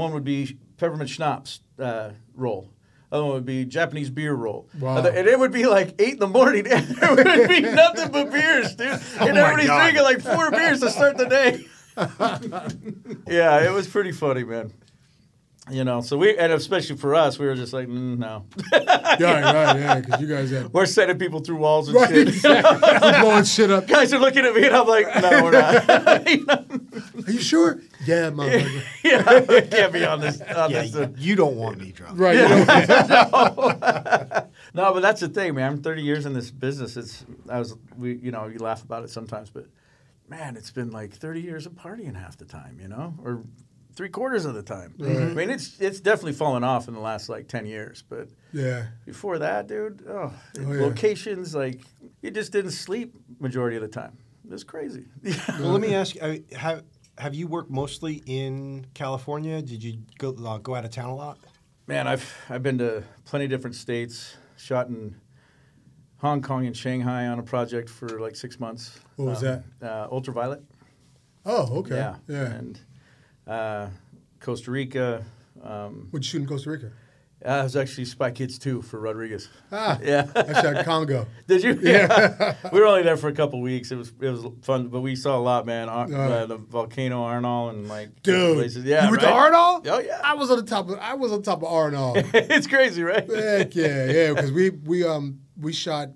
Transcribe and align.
one 0.00 0.12
would 0.12 0.24
be 0.24 0.58
peppermint 0.76 1.10
schnapps 1.10 1.60
uh, 1.78 2.10
roll. 2.34 2.70
Other 3.12 3.24
one 3.24 3.32
would 3.34 3.46
be 3.46 3.64
Japanese 3.64 4.08
beer 4.10 4.32
roll. 4.34 4.68
Wow. 4.78 4.96
Other- 4.98 5.10
and 5.10 5.26
it 5.26 5.38
would 5.38 5.52
be 5.52 5.66
like 5.66 5.94
eight 6.00 6.14
in 6.14 6.18
the 6.20 6.28
morning, 6.28 6.66
and 6.66 6.86
there 6.96 7.14
would 7.14 7.48
be 7.48 7.60
nothing 7.60 8.10
but 8.10 8.30
beers, 8.30 8.74
dude. 8.76 8.88
and 8.88 9.00
my 9.18 9.26
everybody's 9.26 9.66
God. 9.66 9.80
drinking 9.82 10.02
like 10.02 10.20
four 10.20 10.50
beers 10.50 10.80
to 10.80 10.90
start 10.90 11.16
the 11.16 11.26
day. 11.26 11.66
yeah, 13.28 13.64
it 13.64 13.72
was 13.72 13.88
pretty 13.88 14.12
funny, 14.12 14.44
man. 14.44 14.72
You 15.70 15.84
know, 15.84 16.00
so 16.00 16.16
we 16.18 16.36
and 16.36 16.52
especially 16.52 16.96
for 16.96 17.14
us, 17.14 17.38
we 17.38 17.46
were 17.46 17.54
just 17.54 17.72
like, 17.72 17.86
mm, 17.88 18.18
no, 18.18 18.44
Yeah, 18.72 18.80
right, 18.80 19.54
right, 19.54 19.76
yeah, 19.76 20.00
because 20.00 20.20
you 20.20 20.26
guys 20.26 20.50
had 20.50 20.72
we're 20.72 20.86
sending 20.86 21.18
people 21.18 21.40
through 21.40 21.56
walls 21.56 21.88
and 21.88 21.96
right, 21.96 22.08
shit. 22.08 22.28
exactly. 22.28 23.20
blowing 23.20 23.44
shit 23.44 23.70
up. 23.70 23.86
Guys 23.86 24.12
are 24.12 24.18
looking 24.18 24.44
at 24.44 24.54
me, 24.54 24.66
and 24.66 24.74
I'm 24.74 24.86
like, 24.86 25.06
no, 25.20 25.44
we're 25.44 25.50
not. 25.52 25.80
You 26.30 26.44
know? 26.44 26.64
Are 27.26 27.30
you 27.30 27.40
sure? 27.40 27.80
Yeah, 28.04 28.30
motherfucker. 28.30 28.82
yeah, 29.04 29.22
I 29.26 29.60
can't 29.62 29.92
be 29.92 30.04
on 30.04 30.20
this. 30.20 30.40
On 30.40 30.70
Yeah, 30.70 30.82
this 30.82 30.94
uh, 30.94 31.08
you 31.16 31.36
don't 31.36 31.56
want 31.56 31.78
me 31.78 31.92
drunk. 31.92 32.18
Right. 32.18 32.36
you 32.36 32.48
know, 32.48 34.46
no, 34.74 34.94
but 34.94 35.00
that's 35.00 35.20
the 35.20 35.28
thing, 35.28 35.54
man. 35.54 35.72
I'm 35.72 35.82
30 35.82 36.02
years 36.02 36.26
in 36.26 36.32
this 36.32 36.50
business. 36.50 36.96
It's 36.96 37.24
I 37.48 37.58
was 37.58 37.76
we 37.96 38.16
you 38.16 38.30
know 38.30 38.46
you 38.46 38.58
laugh 38.58 38.82
about 38.82 39.04
it 39.04 39.10
sometimes, 39.10 39.50
but 39.50 39.66
man, 40.28 40.56
it's 40.56 40.70
been 40.70 40.90
like 40.90 41.12
30 41.12 41.40
years 41.40 41.66
of 41.66 41.72
partying 41.72 42.14
half 42.14 42.36
the 42.38 42.44
time, 42.44 42.78
you 42.80 42.88
know, 42.88 43.14
or 43.22 43.42
three 44.00 44.08
quarters 44.08 44.46
of 44.46 44.54
the 44.54 44.62
time. 44.62 44.94
I 44.98 45.04
mean, 45.04 45.50
it's 45.50 45.78
it's 45.78 46.00
definitely 46.00 46.32
fallen 46.32 46.64
off 46.64 46.88
in 46.88 46.94
the 46.94 47.00
last 47.00 47.28
like 47.28 47.48
10 47.48 47.66
years, 47.66 48.02
but 48.08 48.28
yeah. 48.50 48.86
before 49.04 49.38
that, 49.40 49.66
dude, 49.66 50.02
oh, 50.08 50.32
Oh, 50.58 50.72
yeah. 50.72 50.80
locations 50.80 51.54
like 51.54 51.82
you 52.22 52.30
just 52.30 52.50
didn't 52.50 52.70
sleep 52.70 53.14
majority 53.38 53.76
of 53.76 53.82
the 53.82 53.88
time. 53.88 54.16
It 54.46 54.50
was 54.50 54.64
crazy. 54.64 55.04
Well, 55.60 55.68
let 55.72 55.82
me 55.82 55.94
ask 55.94 56.14
you: 56.14 56.42
have 56.56 56.82
have 57.18 57.34
you 57.34 57.46
worked 57.46 57.70
mostly 57.70 58.22
in 58.24 58.86
California? 58.94 59.60
Did 59.60 59.84
you 59.84 59.98
go 60.16 60.30
uh, 60.46 60.56
go 60.56 60.74
out 60.74 60.86
of 60.86 60.90
town 60.90 61.10
a 61.10 61.14
lot? 61.14 61.36
Man, 61.86 62.06
I've 62.08 62.24
I've 62.48 62.62
been 62.62 62.78
to 62.78 63.04
plenty 63.26 63.44
of 63.44 63.50
different 63.50 63.76
states. 63.76 64.34
Shot 64.56 64.88
in 64.88 65.14
Hong 66.22 66.40
Kong 66.40 66.64
and 66.66 66.74
Shanghai 66.74 67.26
on 67.26 67.38
a 67.38 67.42
project 67.42 67.90
for 67.90 68.18
like 68.18 68.34
six 68.34 68.58
months. 68.58 68.98
What 69.16 69.26
was 69.26 69.44
Um, 69.44 69.62
Uh, 69.82 70.06
ultraviolet. 70.10 70.62
Oh, 71.44 71.78
okay. 71.80 71.96
Yeah. 71.96 72.16
Yeah. 72.28 72.46
And 72.58 72.80
Costa 74.40 74.70
Rica. 74.70 75.24
Um, 75.62 76.08
What'd 76.10 76.24
you 76.24 76.30
shoot 76.30 76.42
in 76.42 76.46
Costa 76.48 76.70
Rica? 76.70 76.92
I 77.44 77.62
was 77.62 77.74
actually 77.74 78.04
Spy 78.04 78.30
Kids 78.32 78.58
2 78.58 78.82
for 78.82 79.00
Rodriguez. 79.00 79.48
Ah, 79.72 79.98
Yeah. 80.04 80.30
I 80.36 80.60
shot 80.60 80.84
Congo. 80.84 81.26
Did 81.46 81.62
you? 81.64 81.78
Yeah. 81.80 82.54
we 82.72 82.80
were 82.80 82.86
only 82.86 83.02
there 83.02 83.16
for 83.16 83.28
a 83.28 83.32
couple 83.32 83.62
weeks. 83.62 83.90
It 83.90 83.96
was 83.96 84.12
it 84.20 84.28
was 84.28 84.44
fun, 84.60 84.88
but 84.88 85.00
we 85.00 85.16
saw 85.16 85.38
a 85.38 85.40
lot, 85.40 85.64
man. 85.64 85.88
Ar- 85.88 86.04
Uh. 86.12 86.16
uh, 86.28 86.46
the 86.46 86.56
volcano 86.58 87.24
Arenal 87.24 87.70
and 87.70 87.88
like 87.88 88.22
Dude, 88.22 88.56
places. 88.58 88.84
Yeah, 88.84 89.06
you 89.06 89.10
went 89.12 89.22
right? 89.22 89.30
to 89.30 89.34
Arenal? 89.34 89.86
Oh 89.86 90.00
yeah. 90.00 90.20
I 90.22 90.34
was 90.34 90.50
on 90.50 90.58
the 90.58 90.64
top 90.66 90.90
of 90.90 90.98
I 90.98 91.14
was 91.14 91.32
on 91.32 91.40
top 91.42 91.62
of 91.62 91.68
Arenal. 91.70 92.22
it's 92.34 92.66
crazy, 92.66 93.02
right? 93.02 93.26
Heck 93.26 93.74
yeah, 93.74 94.10
yeah. 94.12 94.32
Because 94.34 94.52
we 94.52 94.68
we 94.70 95.02
um 95.04 95.40
we 95.58 95.72
shot. 95.72 96.10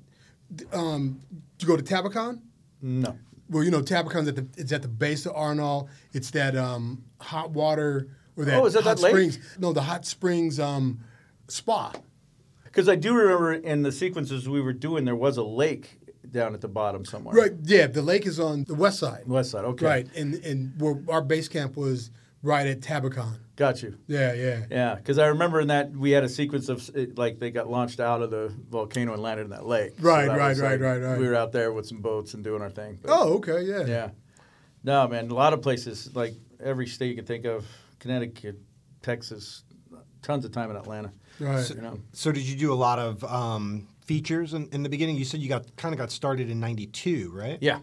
Um, 0.75 1.21
did 1.57 1.67
you 1.67 1.69
go 1.69 1.77
to 1.79 1.83
Tabacon? 1.83 2.43
No. 2.83 3.17
Well, 3.51 3.63
you 3.63 3.71
know, 3.71 3.81
Tabacon's 3.83 4.29
at 4.29 4.37
the 4.37 4.47
it's 4.57 4.73
at 4.73 4.83
the 4.83 4.89
base 4.89 5.27
of 5.27 5.35
Arenal. 5.35 5.89
It's 6.13 6.31
that 6.31 6.57
um 6.57 7.05
hot 7.21 7.51
water 7.51 8.09
or 8.37 8.45
that 8.45 8.55
Oh, 8.59 8.67
is 8.67 8.73
that 8.75 8.85
hot 8.85 8.97
that 8.97 9.03
lake? 9.03 9.11
springs. 9.33 9.39
No, 9.59 9.73
the 9.73 9.83
hot 9.83 10.07
springs 10.07 10.59
um 10.59 11.01
spa. 11.49 11.93
Because 12.65 12.89
I 12.89 12.97
do 12.97 13.15
remember 13.15 13.53
in 13.53 13.83
the 13.83 13.93
sequences 13.93 14.49
we 14.49 14.61
were 14.61 14.73
doing, 14.73 15.05
there 15.05 15.15
was 15.15 15.37
a 15.37 15.45
lake 15.45 16.01
down 16.31 16.55
at 16.55 16.61
the 16.61 16.69
bottom 16.69 17.05
somewhere. 17.05 17.35
Right. 17.37 17.53
Yeah, 17.63 17.87
the 17.87 18.03
lake 18.03 18.27
is 18.27 18.41
on 18.41 18.65
the 18.65 18.75
west 18.75 18.99
side. 18.99 19.23
West 19.27 19.51
side. 19.53 19.65
Okay. 19.65 19.87
Right, 19.87 20.09
and 20.17 20.35
and 20.45 20.81
where 20.81 21.01
our 21.09 21.23
base 21.23 21.47
camp 21.49 21.77
was 21.77 22.11
right 22.43 22.67
at 22.67 22.81
Tabacon. 22.81 23.39
Got 23.57 23.83
you. 23.83 23.97
Yeah, 24.09 24.33
yeah. 24.33 24.65
Yeah, 24.71 24.95
because 24.97 25.19
I 25.19 25.27
remember 25.27 25.61
in 25.61 25.69
that 25.69 25.93
we 25.93 26.11
had 26.11 26.25
a 26.25 26.29
sequence 26.29 26.69
of 26.69 26.91
it, 26.97 27.17
like 27.17 27.39
they 27.39 27.51
got 27.53 27.71
launched 27.71 28.01
out 28.01 28.21
of 28.21 28.31
the 28.31 28.53
volcano 28.69 29.13
and 29.13 29.23
landed 29.23 29.45
in 29.45 29.51
that 29.51 29.65
lake. 29.65 29.93
Right, 30.01 30.27
that 30.27 30.37
right, 30.37 30.49
was, 30.49 30.61
right, 30.61 30.73
like, 30.73 30.81
right, 30.81 30.99
right. 31.01 31.19
We 31.19 31.29
were 31.29 31.37
out 31.37 31.53
there 31.53 31.73
with 31.73 31.87
some 31.87 32.01
boats 32.01 32.35
and 32.35 32.43
doing 32.43 32.63
our 32.63 32.71
thing. 32.71 32.99
but- 33.01 33.13
Oh, 33.13 33.35
okay, 33.35 33.63
yeah. 33.63 33.87
yeah. 33.87 34.11
No, 34.83 35.07
man, 35.07 35.31
a 35.31 35.35
lot 35.35 35.53
of 35.53 35.63
places 35.63 36.15
like 36.15 36.35
every 36.63 36.87
state 36.89 37.09
you 37.11 37.15
can 37.15 37.25
think 37.25 37.45
of, 37.45 37.65
Connecticut, 38.01 38.59
Texas, 39.03 39.63
tons 40.21 40.45
of 40.45 40.51
time 40.53 40.71
in 40.71 40.77
Atlanta. 40.77 41.13
Right. 41.39 41.69
You 41.71 41.81
know. 41.81 41.99
So, 42.13 42.33
did 42.33 42.43
you 42.43 42.57
do 42.57 42.73
a 42.73 42.75
lot 42.75 42.99
of 42.99 43.23
um, 43.25 43.87
features 44.05 44.53
in, 44.53 44.69
in 44.73 44.83
the 44.83 44.89
beginning? 44.89 45.17
You 45.17 45.25
said 45.25 45.41
you 45.41 45.49
got 45.49 45.75
kind 45.77 45.95
of 45.95 45.99
got 45.99 46.11
started 46.11 46.51
in 46.51 46.61
'92, 46.61 47.31
right? 47.33 47.59
Yeah. 47.61 47.81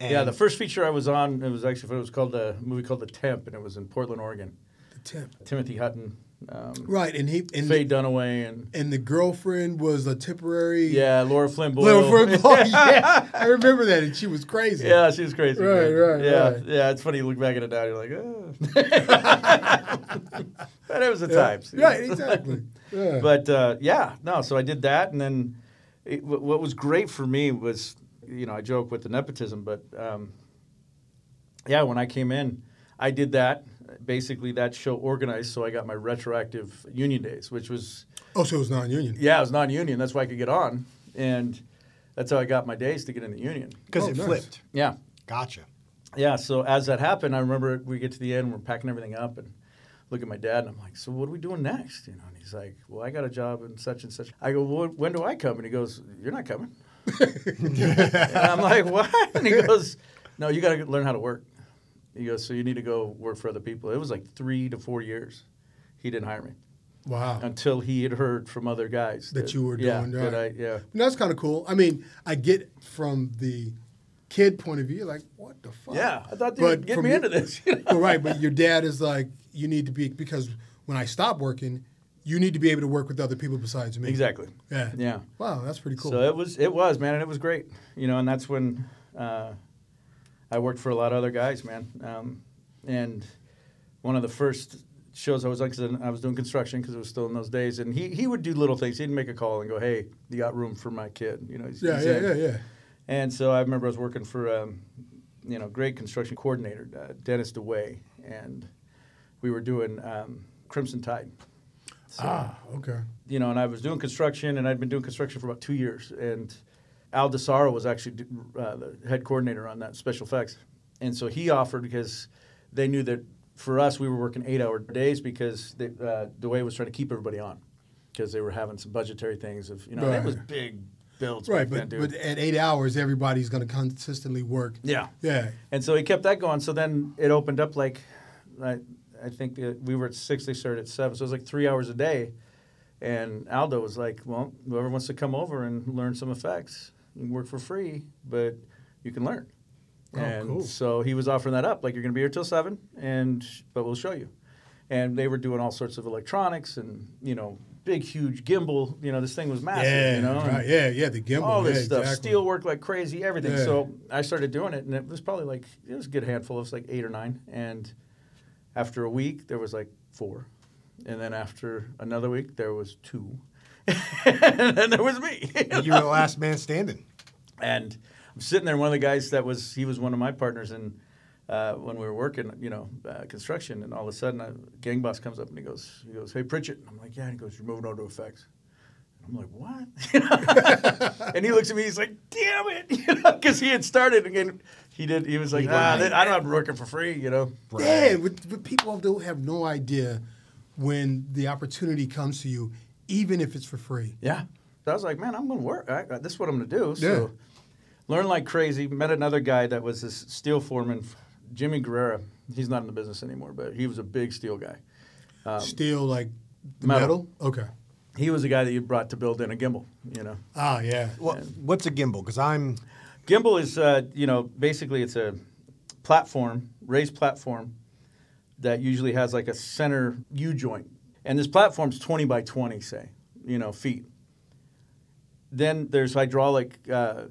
yeah, 0.00 0.24
the 0.24 0.32
first 0.32 0.58
feature 0.58 0.84
I 0.84 0.90
was 0.90 1.08
on, 1.08 1.42
it 1.42 1.48
was 1.50 1.64
actually 1.64 1.96
it 1.96 1.98
was 2.00 2.10
called 2.10 2.34
a 2.34 2.56
movie 2.60 2.82
called 2.82 3.00
The 3.00 3.06
Temp, 3.06 3.46
and 3.46 3.54
it 3.54 3.62
was 3.62 3.76
in 3.76 3.86
Portland, 3.86 4.20
Oregon. 4.20 4.56
Temp. 5.04 5.44
Timothy 5.44 5.76
Hutton, 5.76 6.16
um, 6.48 6.74
Right, 6.86 7.14
and 7.14 7.28
he 7.28 7.40
and 7.54 7.68
Faye 7.68 7.84
Dunaway, 7.84 8.48
and 8.48 8.68
and 8.74 8.92
the 8.92 8.98
girlfriend 8.98 9.80
was 9.80 10.06
a 10.06 10.14
temporary. 10.16 10.86
yeah, 10.88 11.22
Lara 11.22 11.48
Flynn 11.48 11.72
Boyle. 11.72 11.84
Little 11.84 12.10
friend 12.10 12.42
boy. 12.42 12.62
yeah, 12.66 13.28
I 13.34 13.46
remember 13.46 13.84
that, 13.86 14.02
and 14.02 14.16
she 14.16 14.26
was 14.26 14.44
crazy. 14.44 14.86
Yeah, 14.88 15.10
she 15.10 15.22
was 15.22 15.34
crazy. 15.34 15.62
Right, 15.62 15.90
man. 15.90 15.94
right, 15.94 16.24
yeah, 16.24 16.48
right. 16.50 16.64
yeah. 16.66 16.90
It's 16.90 17.02
funny 17.02 17.18
you 17.18 17.26
look 17.26 17.38
back 17.38 17.56
at 17.56 17.62
it 17.62 17.70
now, 17.70 17.84
you're 17.84 17.96
like, 17.96 18.10
oh. 18.12 18.54
but 20.88 21.02
it 21.02 21.10
was 21.10 21.20
the 21.20 21.28
Yeah. 21.28 21.34
times. 21.34 21.74
Right, 21.76 22.04
exactly. 22.04 22.62
Yeah. 22.92 23.18
But 23.20 23.48
uh, 23.48 23.76
yeah, 23.80 24.14
no. 24.22 24.42
So 24.42 24.56
I 24.56 24.62
did 24.62 24.82
that, 24.82 25.10
and 25.10 25.20
then 25.20 25.56
it, 26.04 26.22
what 26.22 26.60
was 26.60 26.74
great 26.74 27.10
for 27.10 27.26
me 27.26 27.50
was, 27.50 27.96
you 28.28 28.46
know, 28.46 28.52
I 28.52 28.60
joke 28.60 28.92
with 28.92 29.02
the 29.02 29.08
nepotism, 29.08 29.64
but 29.64 29.82
um, 29.98 30.32
yeah, 31.66 31.82
when 31.82 31.98
I 31.98 32.06
came 32.06 32.30
in, 32.30 32.62
I 32.96 33.10
did 33.10 33.32
that. 33.32 33.64
Basically, 34.04 34.52
that 34.52 34.74
show 34.74 34.94
organized, 34.96 35.52
so 35.52 35.64
I 35.64 35.70
got 35.70 35.86
my 35.86 35.94
retroactive 35.94 36.86
union 36.92 37.22
days, 37.22 37.50
which 37.50 37.68
was 37.70 38.06
oh, 38.36 38.44
so 38.44 38.56
it 38.56 38.58
was 38.60 38.70
non-union. 38.70 39.16
yeah, 39.18 39.38
it 39.38 39.40
was 39.40 39.50
non-union. 39.52 39.98
That's 39.98 40.14
why 40.14 40.22
I 40.22 40.26
could 40.26 40.38
get 40.38 40.48
on, 40.48 40.86
and 41.14 41.60
that's 42.14 42.30
how 42.30 42.38
I 42.38 42.44
got 42.44 42.66
my 42.66 42.74
days 42.76 43.04
to 43.06 43.12
get 43.12 43.22
in 43.22 43.30
the 43.32 43.40
union. 43.40 43.70
Because 43.86 44.04
Oh, 44.04 44.08
it 44.08 44.16
nice. 44.16 44.26
flipped. 44.26 44.60
Yeah, 44.72 44.94
Gotcha. 45.26 45.62
yeah. 46.16 46.36
So 46.36 46.62
as 46.62 46.86
that 46.86 47.00
happened, 47.00 47.34
I 47.34 47.40
remember 47.40 47.82
we 47.84 47.98
get 47.98 48.12
to 48.12 48.18
the 48.18 48.34
end, 48.34 48.52
we're 48.52 48.58
packing 48.58 48.88
everything 48.90 49.14
up, 49.16 49.38
and 49.38 49.52
look 50.10 50.22
at 50.22 50.28
my 50.28 50.36
dad, 50.36 50.60
and 50.64 50.68
I'm 50.68 50.78
like, 50.78 50.96
"So 50.96 51.10
what 51.12 51.28
are 51.28 51.32
we 51.32 51.38
doing 51.38 51.62
next?" 51.62 52.06
You 52.06 52.14
know, 52.14 52.22
and 52.28 52.36
he's 52.36 52.54
like, 52.54 52.76
"Well, 52.88 53.04
I 53.04 53.10
got 53.10 53.24
a 53.24 53.30
job 53.30 53.62
in 53.64 53.76
such 53.78 54.04
and 54.04 54.12
such." 54.12 54.32
I 54.40 54.52
go, 54.52 54.62
well, 54.62 54.88
"When 54.88 55.12
do 55.12 55.24
I 55.24 55.34
come?" 55.34 55.56
And 55.56 55.64
he 55.64 55.70
goes, 55.70 56.02
"You're 56.22 56.32
not 56.32 56.46
coming." 56.46 56.70
and 57.20 58.36
I'm 58.36 58.60
like, 58.60 58.84
"What?" 58.86 59.10
And 59.34 59.46
he 59.46 59.60
goes, 59.62 59.96
"No, 60.38 60.48
you 60.48 60.60
got 60.60 60.74
to 60.76 60.84
learn 60.86 61.04
how 61.04 61.12
to 61.12 61.18
work." 61.18 61.42
He 62.16 62.24
goes, 62.24 62.44
"So 62.46 62.54
you 62.54 62.64
need 62.64 62.76
to 62.76 62.82
go 62.82 63.14
work 63.18 63.36
for 63.38 63.48
other 63.48 63.60
people." 63.60 63.90
It 63.90 63.96
was 63.98 64.10
like 64.10 64.24
three 64.34 64.68
to 64.68 64.78
four 64.78 65.02
years. 65.02 65.44
He 65.98 66.10
didn't 66.10 66.26
hire 66.26 66.42
me 66.42 66.50
Wow. 67.06 67.40
until 67.42 67.80
he 67.80 68.02
had 68.02 68.12
heard 68.12 68.48
from 68.48 68.66
other 68.68 68.88
guys 68.88 69.30
That 69.32 69.52
you 69.54 69.64
were 69.64 69.78
yeah, 69.78 70.00
doing, 70.00 70.10
that 70.12 70.32
right. 70.32 70.34
I, 70.34 70.54
yeah. 70.56 70.78
And 70.92 71.00
that's 71.00 71.16
kind 71.16 71.30
of 71.30 71.36
cool. 71.38 71.64
I 71.68 71.74
mean, 71.74 72.04
I 72.26 72.34
get 72.34 72.70
from 72.82 73.32
the 73.40 73.72
kid 74.28 74.58
point 74.58 74.80
of 74.80 74.86
view, 74.86 75.04
like, 75.04 75.22
what 75.36 75.62
the 75.62 75.70
fuck? 75.72 75.94
Yeah, 75.94 76.24
I 76.30 76.34
thought 76.36 76.56
they 76.56 76.62
would 76.62 76.86
get 76.86 76.98
me 77.02 77.08
your- 77.10 77.16
into 77.16 77.28
this. 77.28 77.60
You 77.66 77.82
know? 77.88 77.98
Right, 77.98 78.22
but 78.22 78.40
your 78.40 78.50
dad 78.50 78.84
is 78.84 79.00
like, 79.00 79.28
you 79.52 79.66
need 79.68 79.86
to 79.86 79.92
be 79.92 80.08
because 80.08 80.50
when 80.86 80.96
I 80.98 81.04
stop 81.04 81.38
working, 81.38 81.84
you 82.24 82.38
need 82.40 82.52
to 82.54 82.58
be 82.58 82.70
able 82.70 82.80
to 82.82 82.88
work 82.88 83.08
with 83.08 83.20
other 83.20 83.36
people 83.36 83.58
besides 83.58 83.98
me. 83.98 84.08
Exactly. 84.08 84.48
Yeah. 84.70 84.90
Yeah. 84.96 85.20
Wow, 85.38 85.62
that's 85.64 85.78
pretty 85.78 85.96
cool. 85.96 86.10
So 86.10 86.22
it 86.22 86.34
was, 86.34 86.58
it 86.58 86.72
was, 86.72 86.98
man, 86.98 87.14
and 87.14 87.22
it 87.22 87.28
was 87.28 87.38
great. 87.38 87.66
You 87.96 88.08
know, 88.08 88.18
and 88.18 88.26
that's 88.26 88.48
when 88.48 88.84
uh, 89.16 89.52
I 90.54 90.58
worked 90.60 90.78
for 90.78 90.90
a 90.90 90.94
lot 90.94 91.12
of 91.12 91.18
other 91.18 91.30
guys, 91.32 91.64
man. 91.64 91.90
Um, 92.02 92.42
and 92.86 93.26
one 94.02 94.14
of 94.14 94.22
the 94.22 94.28
first 94.28 94.84
shows 95.12 95.44
I 95.44 95.48
was 95.48 95.60
on, 95.60 95.68
because 95.70 95.96
I 96.02 96.10
was 96.10 96.20
doing 96.20 96.36
construction 96.36 96.80
because 96.80 96.94
it 96.94 96.98
was 96.98 97.08
still 97.08 97.26
in 97.26 97.34
those 97.34 97.48
days, 97.48 97.80
and 97.80 97.92
he 97.92 98.08
he 98.08 98.26
would 98.26 98.42
do 98.42 98.54
little 98.54 98.76
things. 98.76 98.98
He'd 98.98 99.10
make 99.10 99.28
a 99.28 99.34
call 99.34 99.60
and 99.62 99.68
go, 99.70 99.80
"Hey, 99.80 100.06
you 100.30 100.38
got 100.38 100.54
room 100.54 100.74
for 100.76 100.90
my 100.90 101.08
kid?" 101.08 101.46
You 101.50 101.58
know. 101.58 101.66
He's, 101.66 101.82
yeah, 101.82 101.96
he's 101.96 102.06
yeah, 102.06 102.16
in. 102.18 102.22
yeah, 102.24 102.34
yeah. 102.34 102.56
And 103.08 103.32
so 103.32 103.50
I 103.50 103.60
remember 103.60 103.86
I 103.86 103.90
was 103.90 103.98
working 103.98 104.24
for, 104.24 104.42
um, 104.56 104.80
you 105.46 105.58
know, 105.58 105.68
great 105.68 105.96
construction 105.96 106.36
coordinator, 106.36 106.88
uh, 106.96 107.12
Dennis 107.22 107.52
DeWay, 107.52 107.98
and 108.24 108.66
we 109.42 109.50
were 109.50 109.60
doing 109.60 110.02
um, 110.04 110.44
Crimson 110.68 111.02
Tide. 111.02 111.30
So, 112.06 112.22
Ah, 112.24 112.56
okay. 112.76 113.00
you 113.26 113.38
know, 113.40 113.50
and 113.50 113.58
I 113.58 113.66
was 113.66 113.82
doing 113.82 113.98
construction, 113.98 114.56
and 114.56 114.66
I'd 114.68 114.80
been 114.80 114.88
doing 114.88 115.02
construction 115.02 115.40
for 115.40 115.48
about 115.48 115.60
two 115.60 115.74
years. 115.74 116.12
And 116.12 116.54
Al 117.14 117.30
DiSarro 117.30 117.72
was 117.72 117.86
actually 117.86 118.26
uh, 118.58 118.76
the 118.76 118.98
head 119.08 119.24
coordinator 119.24 119.66
on 119.68 119.78
that 119.78 119.94
special 119.96 120.26
effects, 120.26 120.58
and 121.00 121.16
so 121.16 121.28
he 121.28 121.48
offered 121.50 121.82
because 121.82 122.28
they 122.72 122.88
knew 122.88 123.02
that 123.04 123.24
for 123.54 123.78
us 123.78 124.00
we 124.00 124.08
were 124.08 124.16
working 124.16 124.42
eight-hour 124.46 124.80
days 124.80 125.20
because 125.20 125.74
they, 125.78 125.86
uh, 125.86 126.26
DeWay 126.40 126.64
was 126.64 126.74
trying 126.74 126.86
to 126.86 126.92
keep 126.92 127.12
everybody 127.12 127.38
on 127.38 127.60
because 128.12 128.32
they 128.32 128.40
were 128.40 128.50
having 128.50 128.76
some 128.78 128.90
budgetary 128.90 129.36
things 129.36 129.70
of 129.70 129.86
you 129.86 129.94
know 129.96 130.08
Right. 130.08 130.16
it 130.18 130.24
was 130.24 130.34
big 130.36 130.80
builds 131.20 131.48
Right, 131.48 131.70
but, 131.70 131.88
then, 131.88 132.00
but 132.00 132.12
at 132.14 132.38
eight 132.40 132.56
hours, 132.56 132.96
everybody's 132.96 133.48
going 133.48 133.66
to 133.66 133.72
consistently 133.72 134.42
work. 134.42 134.74
yeah, 134.82 135.06
Yeah. 135.22 135.50
and 135.70 135.82
so 135.84 135.94
he 135.94 136.02
kept 136.02 136.24
that 136.24 136.40
going. 136.40 136.58
So 136.58 136.72
then 136.72 137.14
it 137.16 137.30
opened 137.30 137.60
up 137.60 137.76
like, 137.76 138.00
I, 138.60 138.78
I 139.24 139.28
think 139.30 139.56
we 139.84 139.94
were 139.94 140.06
at 140.06 140.14
six, 140.14 140.44
they 140.44 140.54
started 140.54 140.80
at 140.80 140.88
seven. 140.88 141.14
So 141.16 141.22
it 141.22 141.26
was 141.26 141.32
like 141.32 141.46
three 141.46 141.68
hours 141.68 141.88
a 141.88 141.94
day. 141.94 142.32
And 143.00 143.48
Aldo 143.48 143.78
was 143.80 143.96
like, 143.96 144.22
well, 144.24 144.52
whoever 144.68 144.88
wants 144.88 145.06
to 145.06 145.14
come 145.14 145.34
over 145.36 145.62
and 145.62 145.86
learn 145.86 146.14
some 146.16 146.30
effects, 146.32 146.90
you 147.16 147.32
work 147.32 147.46
for 147.46 147.58
free, 147.58 148.04
but 148.24 148.56
you 149.02 149.12
can 149.12 149.24
learn. 149.24 149.46
Oh, 150.16 150.20
and 150.20 150.48
cool. 150.48 150.62
so 150.62 151.02
he 151.02 151.14
was 151.14 151.28
offering 151.28 151.54
that 151.54 151.64
up, 151.64 151.82
like 151.82 151.94
you're 151.94 152.02
going 152.02 152.12
to 152.12 152.14
be 152.14 152.20
here 152.20 152.28
till 152.28 152.44
seven, 152.44 152.78
and 152.96 153.44
but 153.72 153.84
we'll 153.84 153.94
show 153.94 154.12
you. 154.12 154.28
And 154.90 155.16
they 155.16 155.28
were 155.28 155.38
doing 155.38 155.60
all 155.60 155.70
sorts 155.70 155.98
of 155.98 156.06
electronics 156.06 156.76
and 156.76 157.08
you 157.20 157.34
know 157.34 157.58
big 157.84 158.02
huge 158.02 158.44
gimbal. 158.44 159.02
You 159.02 159.12
know 159.12 159.20
this 159.20 159.34
thing 159.34 159.48
was 159.48 159.62
massive. 159.62 159.84
yeah, 159.84 160.16
you 160.16 160.22
know, 160.22 160.34
right. 160.40 160.66
Yeah, 160.66 160.88
yeah, 160.88 161.08
the 161.08 161.20
gimbal. 161.20 161.44
all 161.44 161.62
this 161.62 161.78
yeah, 161.78 161.84
stuff, 161.84 162.00
exactly. 162.00 162.30
steel 162.30 162.44
work 162.44 162.64
like 162.64 162.80
crazy, 162.80 163.22
everything. 163.24 163.52
Yeah. 163.52 163.64
So 163.64 163.92
I 164.10 164.22
started 164.22 164.50
doing 164.50 164.74
it, 164.74 164.84
and 164.84 164.94
it 164.94 165.06
was 165.06 165.20
probably 165.20 165.44
like 165.44 165.64
it 165.88 165.94
was 165.94 166.06
a 166.06 166.10
good 166.10 166.24
handful. 166.24 166.56
It 166.58 166.60
was 166.60 166.72
like 166.72 166.86
eight 166.88 167.04
or 167.04 167.10
nine, 167.10 167.40
and 167.50 167.92
after 168.76 169.04
a 169.04 169.10
week, 169.10 169.46
there 169.46 169.58
was 169.58 169.72
like 169.72 169.88
four, 170.12 170.46
and 171.06 171.20
then 171.20 171.32
after 171.34 171.90
another 172.00 172.30
week, 172.30 172.56
there 172.56 172.74
was 172.74 172.96
two, 172.96 173.38
and 173.86 174.76
then 174.76 174.90
there 174.90 175.02
was 175.02 175.20
me. 175.20 175.50
you 175.82 175.92
were 175.92 176.00
the 176.00 176.06
last 176.06 176.38
man 176.38 176.58
standing. 176.58 177.04
and 177.60 177.96
I'm 178.34 178.40
sitting 178.40 178.64
there. 178.66 178.76
One 178.76 178.86
of 178.86 178.92
the 178.92 178.98
guys 178.98 179.30
that 179.30 179.44
was 179.44 179.74
he 179.74 179.84
was 179.84 180.00
one 180.00 180.12
of 180.12 180.18
my 180.18 180.32
partners, 180.32 180.70
and 180.70 180.98
uh, 181.48 181.74
when 181.74 181.96
we 181.96 182.06
were 182.06 182.14
working, 182.14 182.50
you 182.60 182.70
know, 182.70 182.88
uh, 183.08 183.24
construction, 183.28 183.82
and 183.82 183.92
all 183.94 184.02
of 184.02 184.08
a 184.08 184.12
sudden, 184.12 184.40
a 184.40 184.52
gang 184.80 185.00
boss 185.00 185.20
comes 185.20 185.38
up 185.38 185.48
and 185.48 185.58
he 185.58 185.64
goes, 185.64 186.02
he 186.06 186.12
goes, 186.12 186.32
"Hey, 186.32 186.42
Pritchett," 186.42 186.78
I'm 186.88 186.98
like, 186.98 187.16
"Yeah," 187.16 187.24
and 187.24 187.32
he 187.32 187.38
goes, 187.38 187.58
"You're 187.58 187.66
moving 187.66 187.86
on 187.86 187.96
to 187.96 188.04
effects." 188.04 188.46
I'm 189.26 189.36
like, 189.36 189.48
"What?" 189.52 191.32
and 191.34 191.44
he 191.44 191.52
looks 191.52 191.70
at 191.70 191.76
me. 191.76 191.84
He's 191.84 191.96
like, 191.98 192.14
"Damn 192.30 192.68
it!" 192.70 192.86
You 193.06 193.14
know, 193.22 193.32
because 193.32 193.60
he 193.60 193.68
had 193.68 193.84
started 193.84 194.26
again. 194.26 194.60
He 194.90 195.06
did. 195.06 195.26
He 195.26 195.38
was 195.38 195.52
like, 195.52 195.66
"Ah, 195.68 195.96
Right. 196.00 196.12
I 196.12 196.24
don't 196.24 196.34
have 196.34 196.44
working 196.46 196.74
for 196.76 196.86
free," 196.86 197.12
you 197.14 197.30
know. 197.30 197.52
Yeah, 197.78 198.16
but, 198.16 198.48
but 198.48 198.64
people 198.64 198.98
don't 198.98 199.22
have 199.22 199.38
no 199.44 199.64
idea 199.64 200.22
when 200.76 201.26
the 201.32 201.46
opportunity 201.48 202.06
comes 202.06 202.42
to 202.42 202.48
you, 202.48 202.72
even 203.08 203.40
if 203.40 203.54
it's 203.54 203.66
for 203.66 203.76
free. 203.76 204.16
Yeah. 204.20 204.42
So 204.84 204.90
I 204.90 204.94
was 204.94 205.04
like, 205.04 205.18
man, 205.18 205.34
I'm 205.34 205.48
going 205.48 205.60
to 205.60 205.64
work. 205.64 205.90
I, 205.90 206.02
this 206.18 206.34
is 206.34 206.38
what 206.38 206.48
I'm 206.48 206.58
going 206.58 206.68
to 206.68 206.78
do. 206.78 207.06
Yeah. 207.06 207.26
Learn 208.06 208.26
like 208.26 208.44
crazy. 208.44 208.86
Met 208.86 209.10
another 209.10 209.40
guy 209.40 209.66
that 209.66 209.82
was 209.82 210.02
this 210.02 210.26
steel 210.28 210.60
foreman, 210.60 211.04
Jimmy 211.54 211.80
Guerrera. 211.80 212.22
He's 212.54 212.68
not 212.68 212.82
in 212.82 212.86
the 212.86 212.92
business 212.92 213.22
anymore, 213.22 213.52
but 213.52 213.74
he 213.74 213.86
was 213.86 213.98
a 213.98 214.02
big 214.02 214.32
steel 214.32 214.58
guy. 214.58 214.76
Steel 215.60 216.04
like 216.04 216.28
the 216.80 216.86
metal. 216.86 217.00
metal. 217.00 217.28
Okay. 217.40 217.66
He 218.16 218.30
was 218.30 218.42
the 218.42 218.48
guy 218.48 218.64
that 218.64 218.72
you 218.72 218.80
brought 218.80 219.10
to 219.10 219.16
build 219.16 219.40
in 219.40 219.50
a 219.50 219.56
gimbal, 219.56 219.86
you 220.16 220.22
know. 220.22 220.36
Ah, 220.54 220.80
yeah. 220.80 221.08
Well, 221.18 221.36
what's 221.60 221.86
a 221.86 221.90
gimbal? 221.90 222.20
Because 222.20 222.38
I'm 222.38 222.76
Gimbal 223.26 223.60
is, 223.60 223.78
uh, 223.78 224.02
you 224.14 224.26
know, 224.26 224.42
basically 224.42 225.02
it's 225.02 225.16
a 225.16 225.34
platform, 226.02 226.70
raised 226.86 227.14
platform 227.14 227.74
that 228.58 228.80
usually 228.80 229.12
has 229.12 229.32
like 229.32 229.48
a 229.48 229.54
center 229.54 230.18
U 230.30 230.52
joint. 230.52 230.90
And 231.24 231.38
this 231.38 231.46
platform's 231.46 231.98
20 231.98 232.24
by 232.24 232.42
20, 232.42 232.80
say, 232.80 233.08
you 233.44 233.58
know, 233.58 233.72
feet. 233.72 234.04
Then 235.50 235.88
there's 235.90 236.14
hydraulic 236.14 236.78
uh, 236.90 237.24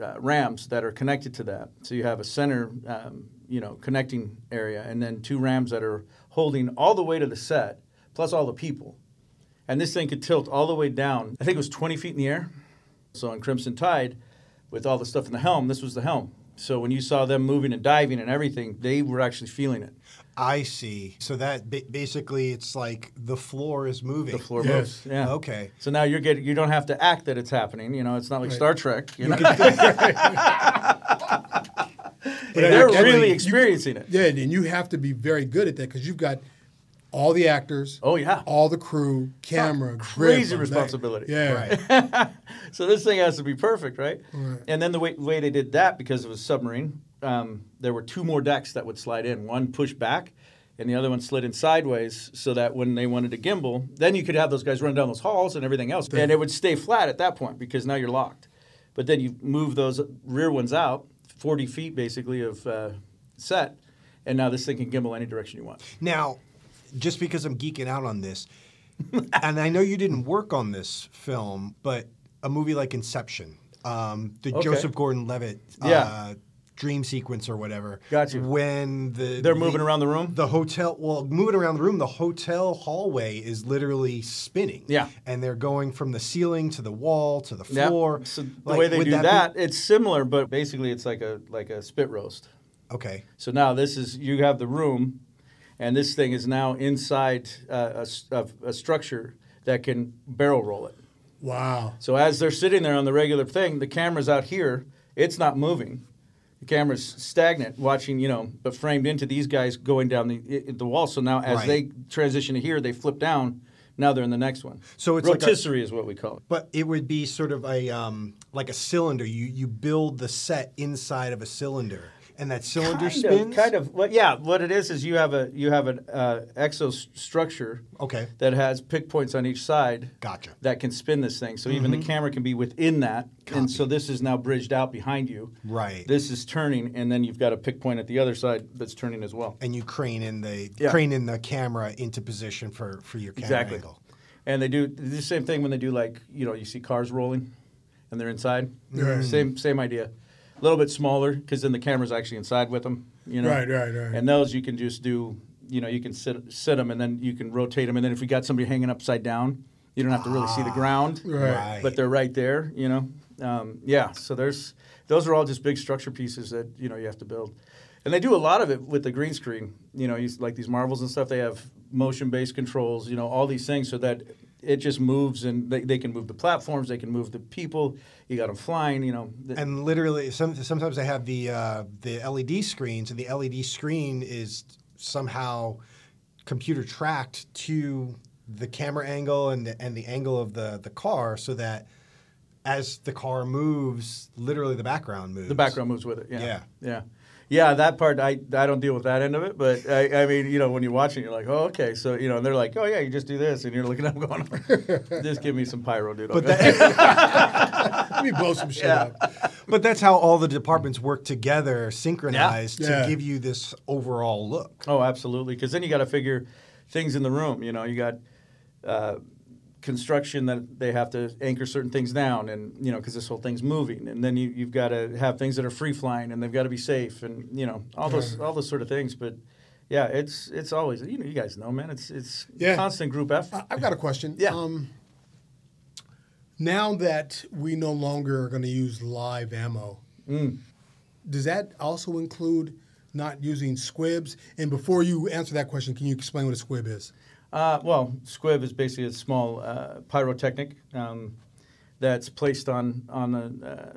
uh, 0.00 0.14
rams 0.18 0.68
that 0.68 0.84
are 0.84 0.92
connected 0.92 1.34
to 1.34 1.44
that. 1.44 1.70
So 1.82 1.94
you 1.94 2.02
have 2.02 2.20
a 2.20 2.24
center, 2.24 2.70
um, 2.86 3.24
you 3.48 3.60
know, 3.60 3.74
connecting 3.74 4.36
area, 4.50 4.82
and 4.82 5.02
then 5.02 5.22
two 5.22 5.38
rams 5.38 5.70
that 5.70 5.82
are 5.82 6.04
holding 6.30 6.70
all 6.70 6.94
the 6.94 7.04
way 7.04 7.18
to 7.18 7.26
the 7.26 7.36
set, 7.36 7.80
plus 8.14 8.32
all 8.32 8.46
the 8.46 8.52
people. 8.52 8.96
And 9.68 9.80
this 9.80 9.92
thing 9.94 10.08
could 10.08 10.22
tilt 10.22 10.48
all 10.48 10.66
the 10.66 10.74
way 10.74 10.88
down. 10.88 11.36
I 11.40 11.44
think 11.44 11.54
it 11.54 11.58
was 11.58 11.68
20 11.68 11.96
feet 11.96 12.10
in 12.12 12.16
the 12.16 12.28
air. 12.28 12.50
So 13.12 13.30
on 13.30 13.40
Crimson 13.40 13.74
Tide, 13.74 14.16
with 14.70 14.86
all 14.86 14.98
the 14.98 15.06
stuff 15.06 15.26
in 15.26 15.32
the 15.32 15.38
helm, 15.38 15.68
this 15.68 15.82
was 15.82 15.94
the 15.94 16.02
helm. 16.02 16.32
So 16.56 16.80
when 16.80 16.90
you 16.90 17.00
saw 17.00 17.26
them 17.26 17.42
moving 17.42 17.72
and 17.72 17.82
diving 17.82 18.18
and 18.20 18.28
everything, 18.30 18.76
they 18.80 19.02
were 19.02 19.20
actually 19.20 19.48
feeling 19.48 19.82
it. 19.82 19.92
I 20.38 20.64
see. 20.64 21.16
So 21.18 21.36
that 21.36 21.70
ba- 21.70 21.82
basically 21.90 22.50
it's 22.52 22.74
like 22.76 23.12
the 23.16 23.36
floor 23.36 23.86
is 23.86 24.02
moving. 24.02 24.36
The 24.36 24.42
floor 24.42 24.62
Yes. 24.64 24.74
moves. 24.74 25.06
Yeah. 25.06 25.30
Okay. 25.30 25.70
So 25.78 25.90
now 25.90 26.02
you're 26.02 26.20
getting 26.20 26.44
you 26.44 26.54
don't 26.54 26.70
have 26.70 26.86
to 26.86 27.02
act 27.02 27.24
that 27.26 27.38
it's 27.38 27.48
happening. 27.50 27.94
You 27.94 28.04
know, 28.04 28.16
it's 28.16 28.28
not 28.30 28.40
like 28.42 28.50
Right. 28.50 28.56
Star 28.56 28.74
Trek. 28.74 29.18
You 29.18 29.28
know, 29.28 29.36
But 32.54 32.60
they're 32.62 32.86
actually, 32.88 33.04
really 33.04 33.28
you- 33.28 33.34
experiencing 33.34 33.96
it. 33.96 34.06
Yeah, 34.08 34.24
and 34.24 34.38
you 34.52 34.62
have 34.64 34.88
to 34.90 34.98
be 34.98 35.12
very 35.12 35.44
good 35.44 35.68
at 35.68 35.76
that 35.76 35.88
because 35.88 36.06
you've 36.06 36.16
got 36.16 36.38
all 37.12 37.32
the 37.32 37.48
actors, 37.48 37.98
Oh 38.02 38.16
yeah. 38.16 38.42
all 38.46 38.68
the 38.68 38.76
crew, 38.78 39.32
camera, 39.42 39.96
crazy 39.96 40.50
grip, 40.56 40.60
responsibility. 40.60 41.26
Yeah, 41.32 41.52
Right. 41.88 42.28
So 42.72 42.86
this 42.86 43.04
thing 43.04 43.18
has 43.18 43.36
to 43.38 43.42
be 43.42 43.54
perfect, 43.54 43.96
right? 43.98 44.20
Right. 44.32 44.60
And 44.68 44.82
then 44.82 44.92
the 44.92 45.00
way, 45.00 45.14
way 45.14 45.40
they 45.40 45.50
did 45.50 45.72
that, 45.72 45.96
because 45.98 46.24
it 46.24 46.28
was 46.28 46.44
submarine, 46.44 47.00
um, 47.22 47.64
there 47.80 47.94
were 47.94 48.02
two 48.02 48.22
more 48.24 48.40
decks 48.42 48.72
that 48.74 48.84
would 48.84 48.98
slide 48.98 49.24
in. 49.24 49.46
One 49.46 49.72
pushed 49.72 49.98
back, 49.98 50.32
and 50.78 50.90
the 50.90 50.94
other 50.94 51.08
one 51.08 51.20
slid 51.20 51.42
in 51.44 51.52
sideways, 51.54 52.30
so 52.34 52.52
that 52.54 52.74
when 52.76 52.94
they 52.96 53.06
wanted 53.06 53.30
to 53.30 53.38
gimbal, 53.38 53.88
then 53.96 54.14
you 54.14 54.22
could 54.24 54.34
have 54.34 54.50
those 54.50 54.62
guys 54.62 54.82
run 54.82 54.94
down 54.94 55.08
those 55.08 55.20
halls 55.20 55.56
and 55.56 55.64
everything 55.64 55.90
else, 55.92 56.08
and 56.12 56.30
it 56.30 56.38
would 56.38 56.50
stay 56.50 56.74
flat 56.74 57.08
at 57.08 57.16
that 57.18 57.36
point 57.36 57.58
because 57.58 57.86
now 57.86 57.94
you're 57.94 58.10
locked. 58.10 58.48
But 58.94 59.06
then 59.06 59.20
you 59.20 59.36
move 59.40 59.74
those 59.74 60.00
rear 60.24 60.50
ones 60.50 60.72
out, 60.74 61.06
40 61.38 61.66
feet 61.66 61.94
basically 61.94 62.42
of 62.42 62.66
uh, 62.66 62.90
set, 63.38 63.76
and 64.26 64.36
now 64.36 64.50
this 64.50 64.66
thing 64.66 64.76
can 64.76 64.90
gimbal 64.90 65.16
any 65.16 65.24
direction 65.26 65.58
you 65.60 65.64
want. 65.64 65.82
Now, 66.00 66.38
just 66.98 67.20
because 67.20 67.44
I'm 67.44 67.56
geeking 67.58 67.86
out 67.88 68.04
on 68.04 68.20
this, 68.20 68.46
and 69.42 69.60
I 69.60 69.68
know 69.68 69.80
you 69.80 69.96
didn't 69.96 70.24
work 70.24 70.52
on 70.52 70.72
this 70.72 71.08
film, 71.12 71.74
but 71.82 72.06
a 72.42 72.48
movie 72.48 72.74
like 72.74 72.94
Inception, 72.94 73.58
um, 73.84 74.34
the 74.42 74.52
Okay. 74.54 74.62
Joseph 74.62 74.92
Gordon-Levitt 74.94 75.60
Yeah. 75.84 76.00
uh, 76.00 76.34
dream 76.76 77.02
sequence 77.04 77.48
or 77.48 77.56
whatever. 77.56 78.00
Got 78.10 78.34
you. 78.34 78.42
When 78.42 79.12
the 79.14 79.40
They're 79.40 79.54
the- 79.54 79.60
moving 79.60 79.80
around 79.80 80.00
the 80.00 80.06
room? 80.06 80.32
The 80.34 80.46
hotel, 80.48 80.94
well, 80.98 81.24
moving 81.24 81.54
around 81.54 81.76
the 81.76 81.82
room, 81.82 81.96
the 81.96 82.06
hotel 82.06 82.74
hallway 82.74 83.38
is 83.38 83.64
literally 83.64 84.20
spinning. 84.22 84.84
Yeah. 84.86 85.08
and 85.24 85.42
they're 85.42 85.54
going 85.54 85.92
from 85.92 86.12
the 86.12 86.20
ceiling 86.20 86.68
to 86.70 86.82
the 86.82 86.92
wall 86.92 87.40
to 87.42 87.54
the 87.56 87.64
floor. 87.64 88.20
So 88.24 88.42
the 88.42 88.50
Like, 88.66 88.78
way 88.78 88.88
they 88.88 88.98
do 88.98 89.04
be- 89.04 89.10
that, 89.22 89.54
it's 89.56 89.78
similar, 89.78 90.24
but 90.26 90.50
basically 90.50 90.90
it's 90.90 91.06
like 91.06 91.22
a 91.22 91.40
like 91.48 91.70
a 91.70 91.80
spit 91.82 92.10
roast. 92.10 92.48
okay. 92.90 93.24
So 93.38 93.50
now 93.52 93.72
this 93.72 93.96
is 93.96 94.18
you 94.18 94.42
have 94.44 94.58
the 94.58 94.66
room, 94.66 95.20
and 95.78 95.96
this 95.96 96.14
thing 96.14 96.32
is 96.32 96.46
now 96.46 96.74
inside 96.74 97.48
uh, 97.70 98.04
a, 98.04 98.34
of 98.34 98.54
a 98.64 98.72
structure 98.72 99.34
that 99.64 99.82
can 99.82 100.12
barrel 100.26 100.62
roll 100.62 100.86
it. 100.86 100.94
Wow. 101.40 101.94
So 101.98 102.16
as 102.16 102.38
they're 102.38 102.50
sitting 102.50 102.82
there 102.82 102.94
on 102.96 103.04
the 103.04 103.12
regular 103.12 103.44
thing, 103.44 103.78
the 103.78 103.86
camera's 103.86 104.28
out 104.28 104.44
here. 104.44 104.86
It's 105.14 105.38
not 105.38 105.56
moving. 105.56 106.06
The 106.60 106.66
camera's 106.66 107.04
stagnant, 107.04 107.78
watching, 107.78 108.18
you 108.18 108.28
know, 108.28 108.50
but 108.62 108.74
framed 108.74 109.06
into 109.06 109.26
these 109.26 109.46
guys 109.46 109.76
going 109.76 110.08
down 110.08 110.28
the 110.28 110.38
the 110.72 110.86
wall. 110.86 111.06
So 111.06 111.20
now, 111.20 111.40
as 111.42 111.58
Right. 111.58 111.66
they 111.66 111.88
transition 112.08 112.54
to 112.54 112.60
here, 112.60 112.80
they 112.80 112.92
flip 112.92 113.18
down. 113.18 113.60
Now 113.98 114.12
they're 114.12 114.24
in 114.24 114.30
the 114.30 114.36
next 114.38 114.62
one. 114.64 114.80
So 114.98 115.16
it's 115.16 115.26
like 115.28 115.42
a- 115.42 115.46
rotisserie 115.46 115.82
is 115.82 115.90
what 115.92 116.06
we 116.06 116.14
call 116.14 116.38
it. 116.38 116.42
But 116.48 116.68
it 116.72 116.86
would 116.86 117.06
be 117.08 117.24
sort 117.26 117.50
of 117.52 117.64
a 117.64 117.88
um, 117.90 118.34
like 118.52 118.68
a 118.70 118.74
cylinder. 118.74 119.24
You 119.24 119.44
you 119.46 119.66
build 119.66 120.18
the 120.18 120.28
set 120.28 120.72
inside 120.76 121.32
of 121.32 121.40
a 121.42 121.46
cylinder, 121.46 122.04
and 122.38 122.50
that 122.50 122.64
cylinder 122.64 123.08
kind 123.08 123.12
spins. 123.12 123.40
Of, 123.46 123.54
kind 123.62 123.74
of. 123.74 123.94
Well, 123.94 124.10
yeah. 124.12 124.34
What 124.36 124.62
it 124.62 124.70
is 124.70 124.90
is 124.90 125.04
you 125.04 125.16
have 125.16 125.34
a 125.34 125.50
you 125.52 125.70
have 125.70 125.86
an 125.88 126.00
uh, 126.12 126.40
exostructure 126.56 127.80
Okay. 128.00 128.28
that 128.38 128.52
has 128.52 128.80
pick 128.80 129.08
points 129.08 129.34
on 129.34 129.46
each 129.46 129.62
side. 129.62 130.10
Gotcha. 130.20 130.50
That 130.62 130.80
can 130.80 130.90
spin 130.90 131.20
this 131.20 131.38
thing. 131.40 131.56
So 131.56 131.70
even 131.70 131.90
the 131.90 131.98
camera 132.02 132.30
can 132.30 132.42
be 132.42 132.54
within 132.54 133.00
that, 133.00 133.28
and 133.52 133.70
so 133.70 133.84
this 133.84 134.08
is 134.08 134.22
now 134.22 134.36
bridged 134.36 134.72
out 134.72 134.92
behind 134.92 135.28
you. 135.30 135.52
Right. 135.64 136.06
This 136.06 136.30
is 136.30 136.44
turning, 136.44 136.94
and 136.96 137.10
then 137.10 137.24
you've 137.24 137.38
got 137.38 137.52
a 137.52 137.56
pick 137.56 137.80
point 137.80 137.98
at 137.98 138.06
the 138.06 138.18
other 138.18 138.34
side 138.34 138.66
that's 138.74 138.94
turning 138.94 139.22
as 139.22 139.34
well. 139.34 139.56
and 139.60 139.74
you 139.74 139.82
crane 139.82 140.22
in 140.22 140.40
the 140.40 140.70
Yeah. 140.78 140.90
crane 140.90 141.12
in 141.12 141.26
the 141.26 141.38
camera 141.38 141.94
into 141.98 142.20
position 142.20 142.70
for 142.70 143.00
for 143.02 143.18
your 143.18 143.32
camera 143.32 143.46
Exactly. 143.46 143.76
angle. 143.76 144.00
And 144.44 144.62
they 144.62 144.68
do 144.68 144.86
the 144.86 145.22
same 145.22 145.44
thing 145.44 145.62
when 145.62 145.70
they 145.70 145.78
do 145.78 145.90
like 145.90 146.20
you 146.32 146.44
know 146.44 146.52
you 146.54 146.64
see 146.64 146.80
cars 146.80 147.10
rolling, 147.10 147.52
and 148.10 148.20
they're 148.20 148.28
inside. 148.28 148.70
Right. 148.92 149.24
Same 149.24 149.56
same 149.56 149.80
idea. 149.80 150.10
A 150.58 150.62
little 150.62 150.78
bit 150.78 150.90
smaller 150.90 151.34
because 151.34 151.62
then 151.62 151.72
the 151.72 151.78
camera's 151.78 152.12
actually 152.12 152.38
inside 152.38 152.70
with 152.70 152.82
them. 152.82 153.06
You 153.26 153.42
know. 153.42 153.50
Right, 153.50 153.68
right, 153.68 153.90
right. 153.90 154.14
And 154.14 154.28
those 154.28 154.54
you 154.54 154.62
can 154.62 154.76
just 154.76 155.02
do. 155.02 155.36
You 155.68 155.80
know, 155.80 155.88
you 155.88 156.00
can 156.00 156.12
sit 156.12 156.52
sit 156.52 156.76
them, 156.76 156.90
and 156.90 157.00
then 157.00 157.18
you 157.20 157.34
can 157.34 157.50
rotate 157.50 157.88
them, 157.88 157.96
and 157.96 158.04
then 158.04 158.12
if 158.12 158.20
you 158.20 158.28
got 158.28 158.44
somebody 158.44 158.68
hanging 158.68 158.88
upside 158.88 159.24
down, 159.24 159.64
you 159.96 160.02
don't 160.04 160.12
have 160.12 160.22
to 160.24 160.30
really 160.30 160.46
see 160.48 160.62
the 160.62 160.70
ground. 160.70 161.22
Right. 161.24 161.80
But 161.82 161.96
they're 161.96 162.08
right 162.08 162.32
there. 162.32 162.72
You 162.74 162.88
know. 162.88 163.08
Um, 163.42 163.80
yeah. 163.84 164.12
So 164.12 164.34
there's 164.34 164.74
those 165.08 165.26
are 165.26 165.34
all 165.34 165.44
just 165.44 165.62
big 165.62 165.76
structure 165.76 166.10
pieces 166.10 166.50
that 166.50 166.68
you 166.78 166.88
know 166.88 166.96
you 166.96 167.06
have 167.06 167.18
to 167.18 167.24
build. 167.24 167.54
And 168.04 168.14
they 168.14 168.20
do 168.20 168.34
a 168.34 168.38
lot 168.38 168.60
of 168.60 168.70
it 168.70 168.80
with 168.80 169.02
the 169.02 169.10
green 169.10 169.34
screen. 169.34 169.74
You 169.92 170.06
know, 170.06 170.14
you, 170.14 170.28
like 170.38 170.54
these 170.54 170.68
marvels 170.68 171.00
and 171.00 171.10
stuff. 171.10 171.28
They 171.28 171.38
have 171.38 171.60
motion-based 171.90 172.54
controls. 172.54 173.08
You 173.10 173.16
know, 173.16 173.26
all 173.26 173.48
these 173.48 173.66
things 173.66 173.88
so 173.88 173.98
that 173.98 174.22
it 174.66 174.76
just 174.78 175.00
moves, 175.00 175.44
and 175.44 175.70
they, 175.70 175.80
they 175.80 175.98
can 175.98 176.12
move 176.12 176.26
the 176.26 176.34
platforms. 176.34 176.88
They 176.88 176.98
can 176.98 177.10
move 177.10 177.30
the 177.32 177.38
people. 177.38 177.96
You 178.28 178.36
got 178.36 178.48
them 178.48 178.56
flying. 178.56 179.02
You 179.02 179.12
know, 179.12 179.32
th- 179.46 179.58
And 179.58 179.84
literally, 179.84 180.30
some, 180.30 180.54
sometimes 180.54 180.96
they 180.96 181.04
have 181.04 181.24
the 181.24 181.50
uh, 181.50 181.84
the 182.00 182.18
LED 182.28 182.64
screens, 182.64 183.10
and 183.10 183.18
the 183.18 183.32
LED 183.32 183.64
screen 183.64 184.22
is 184.22 184.64
somehow 184.96 185.78
computer 186.44 186.84
tracked 186.84 187.52
to 187.54 188.14
the 188.48 188.66
camera 188.66 189.06
angle 189.06 189.50
and 189.50 189.66
the, 189.66 189.80
and 189.82 189.96
the 189.96 190.06
angle 190.06 190.40
of 190.40 190.52
the 190.52 190.78
the 190.82 190.90
car, 190.90 191.36
so 191.36 191.54
that 191.54 191.86
as 192.64 192.98
the 192.98 193.12
car 193.12 193.44
moves, 193.44 194.30
literally 194.36 194.74
the 194.74 194.82
background 194.82 195.34
moves. 195.34 195.48
the 195.48 195.54
background 195.54 195.88
moves 195.88 196.04
with 196.04 196.18
it. 196.18 196.26
Yeah. 196.30 196.40
Yeah. 196.40 196.60
Yeah. 196.80 197.00
Yeah, 197.48 197.74
that 197.74 197.96
part 197.96 198.18
I, 198.18 198.40
I 198.52 198.66
don't 198.66 198.80
deal 198.80 198.92
with 198.92 199.04
that 199.04 199.22
end 199.22 199.36
of 199.36 199.44
it, 199.44 199.56
but 199.56 199.88
I, 199.88 200.22
I 200.22 200.26
mean, 200.26 200.50
you 200.50 200.58
know, 200.58 200.68
when 200.72 200.82
you're 200.82 200.90
watching, 200.90 201.22
you're 201.22 201.30
like, 201.30 201.46
oh, 201.46 201.66
okay, 201.66 201.94
so 201.94 202.14
you 202.14 202.28
know, 202.28 202.38
and 202.38 202.44
they're 202.46 202.56
like, 202.56 202.76
oh 202.76 202.84
yeah, 202.84 202.98
you 202.98 203.08
just 203.08 203.28
do 203.28 203.38
this, 203.38 203.64
and 203.64 203.72
you're 203.72 203.84
looking 203.84 204.04
at 204.04 204.18
them 204.18 204.26
going, 204.26 204.48
just 205.22 205.42
give 205.42 205.54
me 205.54 205.64
some 205.64 205.82
pyro, 205.84 206.12
dude. 206.12 206.28
But 206.30 206.44
okay? 206.44 206.72
Let 208.10 208.24
me 208.24 208.32
blow 208.32 208.52
some 208.54 208.70
shit 208.70 208.84
Yeah. 208.86 209.10
up. 209.20 209.52
But 209.68 209.82
that's 209.82 210.00
how 210.00 210.16
all 210.16 210.38
the 210.38 210.48
departments 210.48 210.98
work 210.98 211.24
together, 211.24 211.90
synchronized 211.92 212.80
Yeah. 212.80 213.02
to 213.02 213.08
give 213.08 213.20
you 213.20 213.38
this 213.38 213.74
overall 213.86 214.48
look. 214.48 214.84
Oh, 214.88 215.00
absolutely. 215.02 215.54
Because 215.54 215.70
then 215.72 215.82
you 215.84 215.88
got 215.88 215.98
to 215.98 216.06
figure 216.06 216.46
things 216.88 217.14
in 217.14 217.22
the 217.22 217.30
room. 217.30 217.62
You 217.62 217.72
know, 217.72 217.84
you 217.84 217.96
got 217.96 218.14
uh, 218.84 219.16
construction 219.86 220.44
that 220.46 220.78
they 220.78 220.92
have 220.92 221.08
to 221.10 221.34
anchor 221.40 221.64
certain 221.64 221.90
things 221.90 222.12
down, 222.12 222.50
and 222.50 222.76
you 222.84 222.92
know, 222.92 222.98
because 222.98 223.14
this 223.14 223.26
whole 223.28 223.38
thing's 223.38 223.62
moving, 223.62 224.06
and 224.08 224.22
then 224.22 224.36
you, 224.36 224.50
you've 224.50 224.70
got 224.72 224.88
to 224.88 225.16
have 225.16 225.38
things 225.38 225.56
that 225.56 225.64
are 225.64 225.70
free 225.70 225.94
flying, 225.94 226.32
and 226.32 226.42
they've 226.42 226.52
got 226.52 226.64
to 226.64 226.68
be 226.68 226.76
safe, 226.76 227.22
and 227.22 227.48
you 227.58 227.64
know, 227.64 227.82
all 227.96 228.10
those 228.10 228.38
all 228.38 228.52
those 228.52 228.68
sort 228.68 228.82
of 228.82 228.88
things. 228.88 229.14
But 229.14 229.36
yeah, 229.88 230.06
it's 230.06 230.48
it's 230.48 230.72
always 230.72 231.00
you 231.02 231.16
know 231.16 231.24
you 231.24 231.32
guys 231.32 231.56
know, 231.56 231.72
man, 231.72 231.88
it's 231.88 232.10
it's 232.10 232.46
Yeah. 232.58 232.76
constant 232.76 233.10
group 233.12 233.30
effort. 233.30 233.64
I've 233.70 233.80
got 233.80 233.92
a 233.92 233.96
question. 233.96 234.34
Yeah. 234.38 234.54
Um, 234.54 234.88
now 236.58 236.94
that 236.96 237.44
we 237.52 237.76
no 237.76 237.92
longer 237.92 238.44
are 238.44 238.48
going 238.48 238.62
to 238.62 238.68
use 238.68 239.02
live 239.02 239.52
ammo, 239.52 239.98
Mm. 240.28 240.58
does 241.30 241.44
that 241.44 241.72
also 241.78 242.18
include 242.18 242.74
not 243.14 243.42
using 243.42 243.76
squibs? 243.76 244.36
And 244.58 244.68
before 244.70 245.02
you 245.04 245.28
answer 245.28 245.54
that 245.54 245.68
question, 245.68 245.94
can 245.94 246.06
you 246.06 246.14
explain 246.14 246.44
what 246.46 246.52
a 246.54 246.56
squib 246.56 246.86
is? 246.86 247.12
Uh, 247.52 247.80
well, 247.82 248.14
squib 248.24 248.62
is 248.62 248.72
basically 248.72 249.04
a 249.04 249.12
small 249.12 249.60
uh, 249.60 250.00
pyrotechnic 250.08 250.76
um, 250.94 251.36
that's 252.00 252.28
placed 252.28 252.68
on 252.68 253.02
on 253.08 253.34
a 253.34 253.66
uh, 253.66 253.96